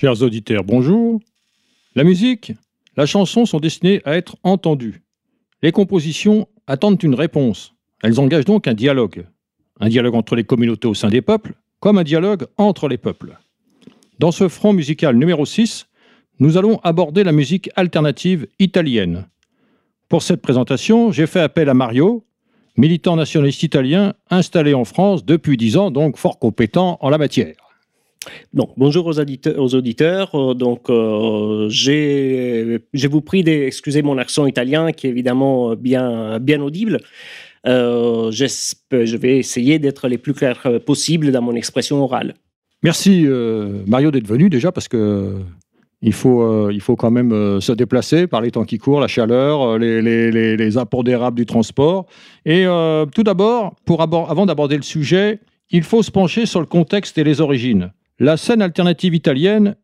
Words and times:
Chers 0.00 0.22
auditeurs, 0.22 0.64
bonjour. 0.64 1.20
La 1.94 2.04
musique, 2.04 2.54
la 2.96 3.04
chanson 3.04 3.44
sont 3.44 3.60
destinées 3.60 4.00
à 4.06 4.16
être 4.16 4.36
entendues. 4.44 5.02
Les 5.62 5.72
compositions 5.72 6.48
attendent 6.66 7.02
une 7.02 7.14
réponse. 7.14 7.74
Elles 8.02 8.18
engagent 8.18 8.46
donc 8.46 8.66
un 8.66 8.72
dialogue. 8.72 9.26
Un 9.78 9.90
dialogue 9.90 10.14
entre 10.14 10.36
les 10.36 10.44
communautés 10.44 10.88
au 10.88 10.94
sein 10.94 11.10
des 11.10 11.20
peuples, 11.20 11.52
comme 11.80 11.98
un 11.98 12.02
dialogue 12.02 12.46
entre 12.56 12.88
les 12.88 12.96
peuples. 12.96 13.36
Dans 14.18 14.32
ce 14.32 14.48
front 14.48 14.72
musical 14.72 15.16
numéro 15.16 15.44
6, 15.44 15.86
nous 16.38 16.56
allons 16.56 16.80
aborder 16.82 17.22
la 17.22 17.32
musique 17.32 17.68
alternative 17.76 18.46
italienne. 18.58 19.28
Pour 20.08 20.22
cette 20.22 20.40
présentation, 20.40 21.12
j'ai 21.12 21.26
fait 21.26 21.40
appel 21.40 21.68
à 21.68 21.74
Mario, 21.74 22.24
militant 22.78 23.16
nationaliste 23.16 23.64
italien 23.64 24.14
installé 24.30 24.72
en 24.72 24.86
France 24.86 25.26
depuis 25.26 25.58
10 25.58 25.76
ans, 25.76 25.90
donc 25.90 26.16
fort 26.16 26.38
compétent 26.38 26.96
en 27.02 27.10
la 27.10 27.18
matière. 27.18 27.69
Bonjour 28.52 29.06
aux, 29.06 29.74
auditeurs. 29.74 30.34
Euh, 30.34 30.54
donc, 30.54 30.90
euh, 30.90 31.68
j'ai 31.70 32.80
vous 33.08 33.20
prie 33.20 33.42
d'excuser 33.42 34.02
mon 34.02 34.18
accent 34.18 34.46
italien 34.46 34.92
qui 34.92 35.06
est 35.06 35.10
évidemment 35.10 35.74
bien, 35.74 36.38
bien 36.38 36.60
audible. 36.60 36.98
Euh, 37.66 38.30
je 38.30 39.16
vais 39.16 39.38
essayer 39.38 39.78
d'être 39.78 40.08
le 40.08 40.18
plus 40.18 40.34
clair 40.34 40.66
possible 40.84 41.32
dans 41.32 41.42
mon 41.42 41.54
expression 41.54 42.02
orale. 42.02 42.34
Merci 42.82 43.26
Mario 43.86 44.10
d'être 44.10 44.26
venu 44.26 44.48
déjà 44.48 44.72
parce 44.72 44.88
que 44.88 45.36
il 46.02 46.14
faut, 46.14 46.70
il 46.70 46.80
faut 46.80 46.96
quand 46.96 47.10
même 47.10 47.60
se 47.60 47.72
déplacer 47.72 48.26
par 48.26 48.40
les 48.40 48.50
temps 48.50 48.64
qui 48.64 48.78
courent, 48.78 49.00
la 49.00 49.08
chaleur, 49.08 49.78
les, 49.78 50.00
les, 50.00 50.56
les, 50.56 50.78
impondérables 50.78 51.36
du 51.36 51.44
transport. 51.44 52.06
Et 52.46 52.64
tout 53.14 53.22
d'abord, 53.22 53.74
avant 53.86 54.46
d'aborder 54.46 54.76
le 54.76 54.82
sujet, 54.82 55.40
il 55.70 55.82
faut 55.82 56.02
se 56.02 56.10
pencher 56.10 56.46
sur 56.46 56.60
le 56.60 56.66
contexte 56.66 57.18
et 57.18 57.24
les 57.24 57.42
origines. 57.42 57.92
La 58.22 58.36
scène 58.36 58.60
alternative 58.60 59.14
italienne 59.14 59.76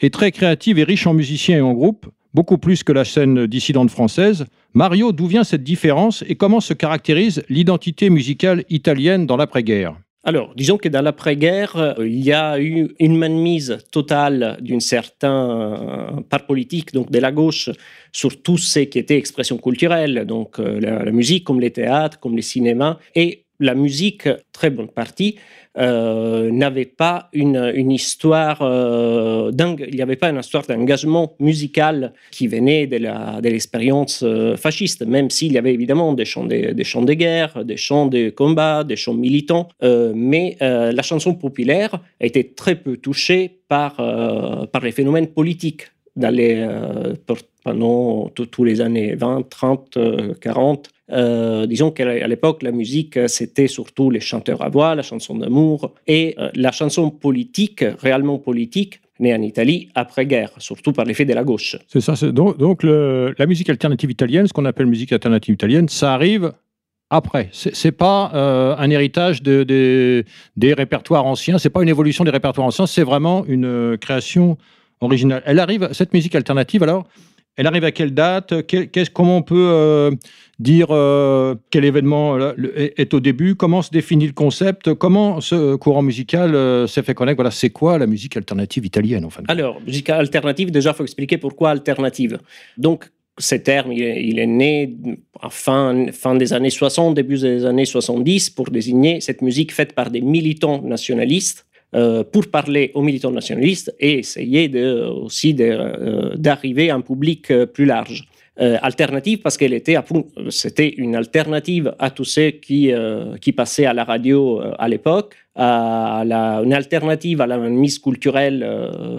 est 0.00 0.12
très 0.12 0.32
créative 0.32 0.80
et 0.80 0.82
riche 0.82 1.06
en 1.06 1.14
musiciens 1.14 1.58
et 1.58 1.60
en 1.60 1.74
groupes, 1.74 2.06
beaucoup 2.34 2.58
plus 2.58 2.82
que 2.82 2.90
la 2.90 3.04
scène 3.04 3.46
dissidente 3.46 3.88
française. 3.88 4.46
Mario, 4.72 5.12
d'où 5.12 5.28
vient 5.28 5.44
cette 5.44 5.62
différence 5.62 6.24
et 6.26 6.34
comment 6.34 6.58
se 6.58 6.74
caractérise 6.74 7.44
l'identité 7.48 8.10
musicale 8.10 8.64
italienne 8.68 9.26
dans 9.26 9.36
l'après-guerre? 9.36 9.96
Alors, 10.24 10.54
disons 10.56 10.76
que 10.76 10.88
dans 10.88 11.02
l'après-guerre, 11.02 11.76
euh, 11.76 12.08
il 12.08 12.24
y 12.24 12.32
a 12.32 12.58
eu 12.58 12.88
une 12.98 13.16
mainmise 13.16 13.78
totale 13.92 14.56
d'une 14.60 14.80
certaine 14.80 15.30
euh, 15.30 16.20
part 16.28 16.46
politique, 16.46 16.92
donc 16.92 17.12
de 17.12 17.20
la 17.20 17.30
gauche, 17.30 17.70
sur 18.10 18.42
tout 18.42 18.58
ce 18.58 18.80
qui 18.80 18.98
était 18.98 19.18
expression 19.18 19.56
culturelle, 19.56 20.24
donc 20.26 20.58
euh, 20.58 20.80
la, 20.80 21.04
la 21.04 21.12
musique 21.12 21.44
comme 21.44 21.60
les 21.60 21.70
théâtres, 21.70 22.18
comme 22.18 22.34
les 22.34 22.42
cinémas, 22.42 22.98
et 23.14 23.44
la 23.60 23.74
musique, 23.74 24.28
très 24.52 24.70
bonne 24.70 24.88
partie, 24.88 25.36
euh, 25.76 26.52
n'avait 26.52 26.84
pas 26.84 27.28
une, 27.32 27.72
une 27.74 27.90
histoire 27.90 28.62
euh, 28.62 29.50
il 29.88 29.96
n'y 29.96 30.02
avait 30.02 30.14
pas 30.14 30.30
une 30.30 30.38
histoire 30.38 30.64
d'engagement 30.64 31.34
musical 31.40 32.12
qui 32.30 32.46
venait 32.46 32.86
de 32.86 33.48
l'expérience 33.48 34.22
euh, 34.22 34.56
fasciste, 34.56 35.04
même 35.04 35.30
s'il 35.30 35.52
y 35.52 35.58
avait 35.58 35.74
évidemment 35.74 36.12
des 36.12 36.24
chants 36.24 36.44
de, 36.44 36.70
des 36.72 36.84
chants 36.84 37.02
de 37.02 37.12
guerre, 37.14 37.64
des 37.64 37.76
chants 37.76 38.06
de 38.06 38.30
combat, 38.30 38.84
des 38.84 38.94
chants 38.94 39.14
militants, 39.14 39.68
mais 40.14 40.56
la 40.60 41.02
chanson 41.02 41.34
populaire 41.34 42.00
été 42.20 42.52
très 42.52 42.76
peu 42.76 42.96
touchée 42.96 43.58
par, 43.68 43.96
par 43.96 44.82
les 44.82 44.92
phénomènes 44.92 45.28
politiques 45.28 45.88
dans 46.16 46.32
les, 46.32 46.66
pendant 47.64 48.28
tous 48.28 48.64
les 48.64 48.80
années 48.80 49.14
20, 49.16 49.48
30, 49.48 49.98
40. 50.40 50.93
Euh, 51.12 51.66
disons 51.66 51.90
qu'à 51.90 52.26
l'époque, 52.26 52.62
la 52.62 52.72
musique, 52.72 53.18
c'était 53.28 53.66
surtout 53.68 54.10
les 54.10 54.20
chanteurs 54.20 54.62
à 54.62 54.68
voix, 54.68 54.94
la 54.94 55.02
chanson 55.02 55.36
d'amour, 55.36 55.92
et 56.06 56.34
euh, 56.38 56.50
la 56.54 56.72
chanson 56.72 57.10
politique, 57.10 57.84
réellement 58.00 58.38
politique, 58.38 59.00
née 59.20 59.34
en 59.34 59.42
Italie 59.42 59.90
après-guerre, 59.94 60.50
surtout 60.58 60.92
par 60.92 61.04
l'effet 61.04 61.24
de 61.24 61.34
la 61.34 61.44
gauche. 61.44 61.76
C'est 61.88 62.00
ça. 62.00 62.14
Donc, 62.32 62.82
la 62.82 63.46
musique 63.46 63.70
alternative 63.70 64.10
italienne, 64.10 64.46
ce 64.46 64.52
qu'on 64.52 64.64
appelle 64.64 64.86
musique 64.86 65.12
alternative 65.12 65.54
italienne, 65.54 65.88
ça 65.88 66.14
arrive 66.14 66.52
après. 67.10 67.48
C'est 67.52 67.92
pas 67.92 68.32
euh, 68.34 68.74
un 68.76 68.90
héritage 68.90 69.42
de, 69.42 70.24
des 70.56 70.74
répertoires 70.74 71.26
anciens, 71.26 71.58
c'est 71.58 71.70
pas 71.70 71.82
une 71.82 71.88
évolution 71.88 72.24
des 72.24 72.30
répertoires 72.30 72.66
anciens, 72.66 72.86
c'est 72.86 73.04
vraiment 73.04 73.44
une 73.46 73.96
création 74.00 74.56
originale. 75.00 75.42
Elle 75.46 75.60
arrive, 75.60 75.90
cette 75.92 76.12
musique 76.12 76.34
alternative, 76.34 76.82
alors, 76.82 77.06
elle 77.56 77.66
arrive 77.66 77.84
à 77.84 77.92
quelle 77.92 78.12
date? 78.12 78.54
Comment 79.12 79.38
on 79.38 79.42
peut 79.42 79.68
euh, 79.70 80.10
dire 80.58 80.88
euh, 80.90 81.54
quel 81.70 81.84
événement 81.84 82.38
est, 82.76 83.14
au 83.14 83.20
début? 83.20 83.54
Comment 83.54 83.82
se 83.82 83.90
définit 83.90 84.26
le 84.26 84.32
concept? 84.32 84.94
Comment 84.94 85.40
ce 85.40 85.76
courant 85.76 86.02
musical 86.02 86.54
euh, 86.54 86.86
s'est 86.86 87.02
fait 87.02 87.14
connaître? 87.14 87.36
Voilà, 87.36 87.50
c'est 87.50 87.70
quoi 87.70 87.98
la 87.98 88.06
musique 88.06 88.36
alternative 88.36 88.84
italienne 88.84 89.24
en 89.24 89.30
fait 89.30 89.42
Alors, 89.48 89.80
musique 89.82 90.10
alternative, 90.10 90.70
déjà, 90.70 90.90
il 90.90 90.96
faut 90.96 91.04
expliquer 91.04 91.38
pourquoi 91.38 91.70
alternative. 91.70 92.38
Donc, 92.76 93.10
ce 93.38 93.56
terme, 93.56 93.92
il 93.92 94.38
est, 94.38 94.46
né 94.46 94.94
à 95.40 95.50
fin, 95.50 96.06
fin 96.12 96.36
des 96.36 96.52
années 96.52 96.70
60, 96.70 97.14
début 97.14 97.38
des 97.38 97.64
années 97.64 97.84
70, 97.84 98.50
pour 98.50 98.70
désigner 98.70 99.20
cette 99.20 99.42
musique 99.42 99.72
faite 99.72 99.92
par 99.92 100.10
des 100.10 100.20
militants 100.20 100.80
nationalistes 100.82 101.66
euh, 101.66 101.73
pour 102.32 102.48
parler 102.48 102.90
aux 102.94 103.02
militants 103.02 103.30
nationalistes 103.30 103.94
et 104.00 104.18
essayer 104.18 104.68
de, 104.68 105.04
aussi 105.24 105.54
euh, 105.60 106.34
d'arriver 106.34 106.90
à 106.90 106.96
un 106.96 107.00
public 107.00 107.50
euh, 107.50 107.66
plus 107.66 107.86
large. 107.86 108.24
alternative 108.90 109.38
parce 109.42 109.56
qu'elle 109.56 109.74
était 109.74 109.96
c'était 110.48 110.90
une 111.04 111.16
alternative 111.16 111.92
à 111.98 112.10
tous 112.10 112.28
ceux 112.36 112.50
qui, 112.52 112.92
qui 113.40 113.52
passaient 113.52 113.88
à 113.92 113.92
la 113.92 114.04
radio 114.04 114.60
à 114.78 114.86
l'époque, 114.88 115.34
à 115.56 116.22
une 116.64 116.72
alternative 116.72 117.40
à 117.40 117.46
la 117.46 117.58
mise 117.58 117.98
culturelle 117.98 118.60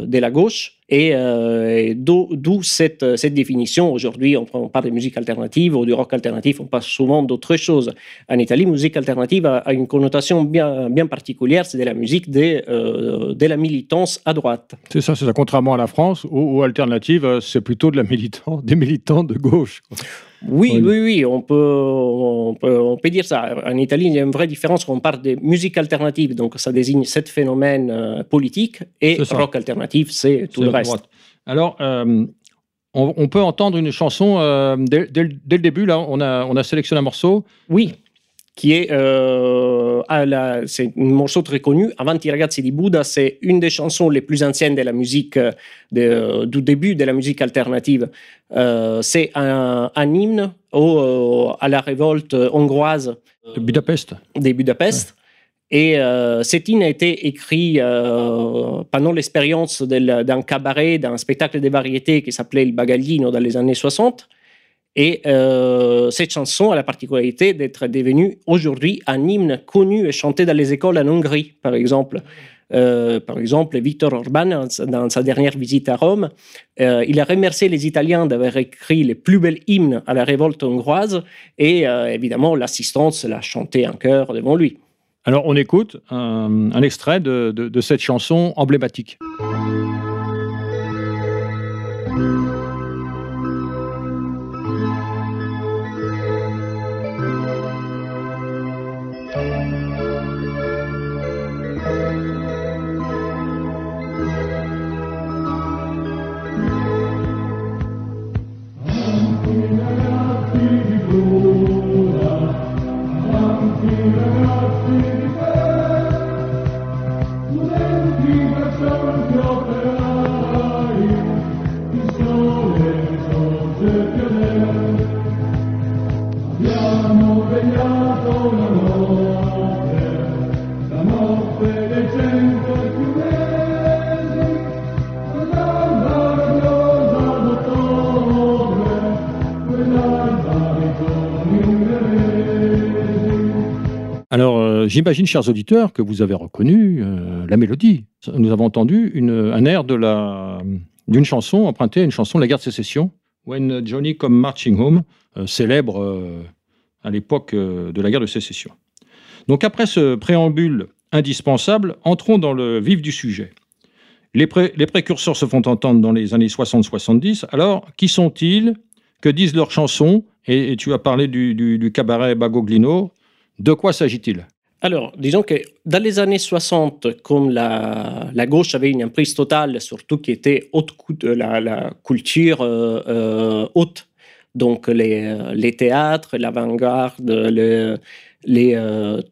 de 0.06 0.18
la 0.19 0.31
gauche 0.31 0.75
et, 0.88 1.12
euh, 1.13 1.94
d'où 1.96 2.62
cette, 2.62 3.18
cette, 3.18 3.34
définition. 3.34 3.91
Aujourd'hui, 3.91 4.38
on, 4.38 4.46
parle 4.69 4.85
de 4.85 4.91
musique 4.91 5.18
alternative 5.18 5.75
ou 5.75 5.85
du 5.85 5.94
rock 5.94 6.13
alternatif, 6.13 6.59
on 6.59 6.66
parle 6.66 6.84
souvent 6.84 7.23
d'autres 7.23 7.57
choses. 7.57 7.91
En 8.29 8.38
Italie, 8.38 8.66
musique 8.66 8.96
alternative 8.96 9.46
a, 9.46 9.73
une 9.73 9.88
connotation 9.88 10.44
bien, 10.44 11.07
particulière, 11.07 11.66
c'est 11.66 11.78
de 11.78 11.84
la 11.84 11.94
musique 11.94 12.29
de, 12.29 12.63
euh, 12.69 13.34
la 13.40 13.57
militance 13.57 14.22
à 14.25 14.34
droite. 14.34 14.75
C'est 14.90 15.02
ça, 15.02 15.16
c'est 15.16 15.25
ça. 15.25 15.34
Contrairement 15.34 15.73
à 15.73 15.78
la 15.78 15.88
France, 15.88 16.25
où, 16.29 16.62
alternative, 16.62 17.40
c'est 17.41 17.62
plutôt 17.62 17.90
de 17.91 17.97
la 17.97 18.03
militant, 18.03 18.62
des 18.63 18.75
militants 18.75 19.23
de 19.23 19.35
gauche. 19.35 19.81
Oui, 20.47 20.81
oui, 20.84 21.00
oui, 21.00 21.25
on 21.25 21.41
peut, 21.41 21.53
on 21.56 22.56
peut, 22.56 22.79
on, 22.79 22.97
peut, 22.97 23.09
dire 23.09 23.25
ça. 23.25 23.56
En 23.66 23.78
Italie, 23.78 24.06
il 24.07 24.13
y 24.13 24.19
a 24.19 24.23
une 24.23 24.31
vraie 24.31 24.47
différence 24.47 24.85
quand 24.85 24.94
on 24.94 25.00
parle 25.00 25.22
de 25.22 25.38
musique 25.41 25.78
alternative, 25.78 26.35
donc 26.35 26.53
ça 26.57 26.72
désigne 26.72 27.03
ce 27.03 27.19
phénomène 27.22 27.90
euh, 27.90 28.23
politique, 28.23 28.84
et 29.01 29.18
rock 29.31 29.56
alternatif, 29.56 30.12
c'est 30.12 30.50
tout 30.51 30.62
le 30.62 30.69
reste. 30.69 31.03
Alors, 31.46 31.78
euh, 31.79 32.25
on, 32.94 33.28
peut 33.28 33.41
entendre 33.41 33.78
une 33.78 33.91
chanson 33.91 34.38
euh, 34.40 34.78
dès, 34.79 35.07
dès, 35.07 35.23
le 35.23 35.57
début, 35.57 35.85
là, 35.85 36.00
on 36.00 36.22
a, 36.22 36.46
on 36.46 36.56
a 36.56 36.63
sélectionné 36.63 37.00
un 37.00 37.03
morceau. 37.03 37.44
Oui 37.69 37.94
qui 38.56 38.72
est, 38.74 38.90
euh, 38.92 40.02
c'est 40.66 40.94
un 40.98 41.04
morceau 41.04 41.42
très 41.42 41.60
connu. 41.60 41.92
Avanti 41.98 42.32
ragazzi 42.32 42.62
di 42.62 42.72
Buddha, 42.72 43.04
c'est 43.04 43.38
une 43.42 43.60
des 43.60 43.70
chansons 43.70 44.10
les 44.10 44.22
plus 44.22 44.44
anciennes 44.44 44.76
de 44.76 44.82
la 44.82 44.94
musique, 44.94 45.38
de, 45.38 45.52
euh, 45.98 46.46
du 46.46 46.62
début 46.62 46.96
de 46.96 47.04
la 47.04 47.12
musique 47.12 47.42
alternative. 47.42 48.10
Euh, 48.56 49.02
c'est 49.02 49.32
un, 49.36 49.92
un, 49.94 50.14
hymne 50.14 50.54
au, 50.72 51.00
euh, 51.00 51.58
à 51.59 51.68
la 51.68 51.82
révolte 51.82 52.34
hongroise 52.34 53.18
de 53.56 53.59
Budapest. 53.59 54.14
De 54.35 54.52
Budapest. 54.53 55.16
Et 55.72 55.97
euh, 55.97 56.44
cet 56.44 56.70
hymne 56.70 56.84
a 56.84 56.88
été 56.88 57.28
écrit 57.28 57.79
euh, 57.79 58.84
pendant 58.91 59.12
l'expérience 59.12 59.82
d'un 59.82 60.41
cabaret, 60.44 61.00
d'un 61.00 61.18
spectacle 61.18 61.59
de 61.59 61.70
variétés 61.70 62.22
qui 62.22 62.32
s'appelait 62.32 62.66
le 62.66 62.72
Bagaglino 62.72 63.32
dans 63.32 63.40
les 63.40 63.58
années 63.58 63.74
60. 63.74 64.29
Et 64.96 65.22
euh, 65.26 66.09
cette 66.09 66.32
chanson 66.32 66.72
a 66.72 66.76
la 66.76 66.84
particularité 66.84 67.53
d'être 67.53 67.88
devenue 67.88 68.38
aujourd'hui 68.47 69.02
un 69.08 69.28
hymne 69.28 69.62
connu 69.66 70.08
et 70.08 70.12
chanté 70.12 70.46
dans 70.46 70.56
les 70.56 70.72
écoles 70.72 70.97
en 70.97 71.08
Hongrie, 71.08 71.53
par 71.62 71.76
exemple. 71.76 72.22
Euh, 72.74 73.20
par 73.20 73.38
exemple, 73.38 73.78
Victor 73.78 74.14
Orban, 74.14 74.68
dans 74.88 75.09
sa 75.09 75.22
dernière 75.22 75.56
visite 75.56 75.90
à 75.90 75.97
Rome, 75.97 76.30
euh, 76.80 77.06
il 77.08 77.20
a 77.20 77.26
remercié 77.26 77.68
les 77.68 77.86
Italiens 77.86 78.26
d'avoir 78.26 78.56
écrit 78.58 79.03
les 79.03 79.16
plus 79.16 79.38
belles 79.38 79.59
hymnes 79.68 80.02
à 80.08 80.14
la 80.14 80.24
révolte 80.24 80.64
hongroise 80.64 81.22
et 81.58 81.82
évidemment 81.84 82.56
l'assistance 82.56 83.24
l'a 83.26 83.41
chanté 83.41 83.88
en 83.88 83.94
chœur 83.94 84.34
devant 84.34 84.56
lui. 84.56 84.80
Alors 85.26 85.44
on 85.46 85.56
écoute 85.56 85.98
un, 86.09 86.82
extrait 86.82 87.20
de 87.20 87.82
cette 87.82 88.02
chanson 88.02 88.53
emblématique. 88.56 89.20
J'imagine, 144.96 145.26
chers 145.26 145.50
auditeurs, 145.50 145.92
que 145.92 146.02
vous 146.02 146.22
avez 146.22 146.34
reconnu 146.34 147.03
la 147.47 147.58
mélodie. 147.58 148.06
Nous 148.34 148.52
avons 148.52 148.66
entendu 148.66 149.14
un 149.22 149.66
air 149.66 149.84
d'une 149.84 151.26
chanson 151.26 151.66
empruntée 151.66 152.02
à 152.02 152.03
une 152.03 152.12
chanson 152.12 152.38
de 152.38 152.44
la 152.44 152.47
guerre 152.47 152.59
de 152.59 152.64
sécession, 152.64 153.12
When 153.46 153.86
Johnny 153.86 154.16
Come 154.16 154.34
Marching 154.34 154.80
Home, 154.80 155.03
célèbre 155.46 156.44
à 157.03 157.12
l'époque 157.12 157.53
de 157.53 158.02
la 158.02 158.09
guerre 158.09 158.22
de 158.22 158.26
sécession. 158.26 158.72
Donc 159.50 159.64
après 159.66 159.86
ce 159.86 160.16
préambule 160.16 160.88
indispensable, 161.12 161.98
entrons 162.03 162.38
dans 162.38 162.53
le 162.53 162.80
vif 162.80 163.02
du 163.02 163.12
sujet. 163.12 163.52
Les, 164.34 164.48
précurseurs 164.48 165.36
se 165.36 165.46
font 165.46 165.62
entendre 165.66 166.02
dans 166.02 166.12
les 166.12 166.34
années 166.34 166.48
60-70. 166.48 167.46
Alors, 167.52 167.88
qui 167.96 168.08
sont-ils? 168.08 168.76
Que 169.22 169.30
disent 169.30 169.56
leurs 169.56 169.72
chansons? 169.72 170.26
Et, 170.46 170.76
tu 170.78 170.94
as 170.94 171.00
parlé 171.00 171.28
du, 171.28 171.91
cabaret 171.94 172.36
Bagoglino. 172.36 173.12
De 173.59 173.74
quoi 173.74 173.94
s'agit-il? 173.94 174.46
Alors, 174.82 175.14
disons 175.18 175.42
que 175.42 175.56
dans 175.86 176.04
les 176.04 176.20
années 176.20 176.38
60, 176.38 177.22
comme 177.22 177.50
la, 177.50 178.46
gauche 178.48 178.76
avait 178.76 178.92
une 178.92 179.06
emprise 179.06 179.34
totale, 179.34 179.82
surtout 179.82 180.18
qui 180.18 180.32
était 180.32 180.70
haute, 180.74 180.94
la, 181.24 181.60
la 181.60 181.92
culture 182.04 182.62
euh, 182.62 183.02
euh, 183.08 183.68
haute, 183.74 184.08
donc 184.54 184.88
les, 184.88 185.76
théâtres, 185.78 186.38
l'avant-garde, 186.38 187.30
euh, 187.30 187.98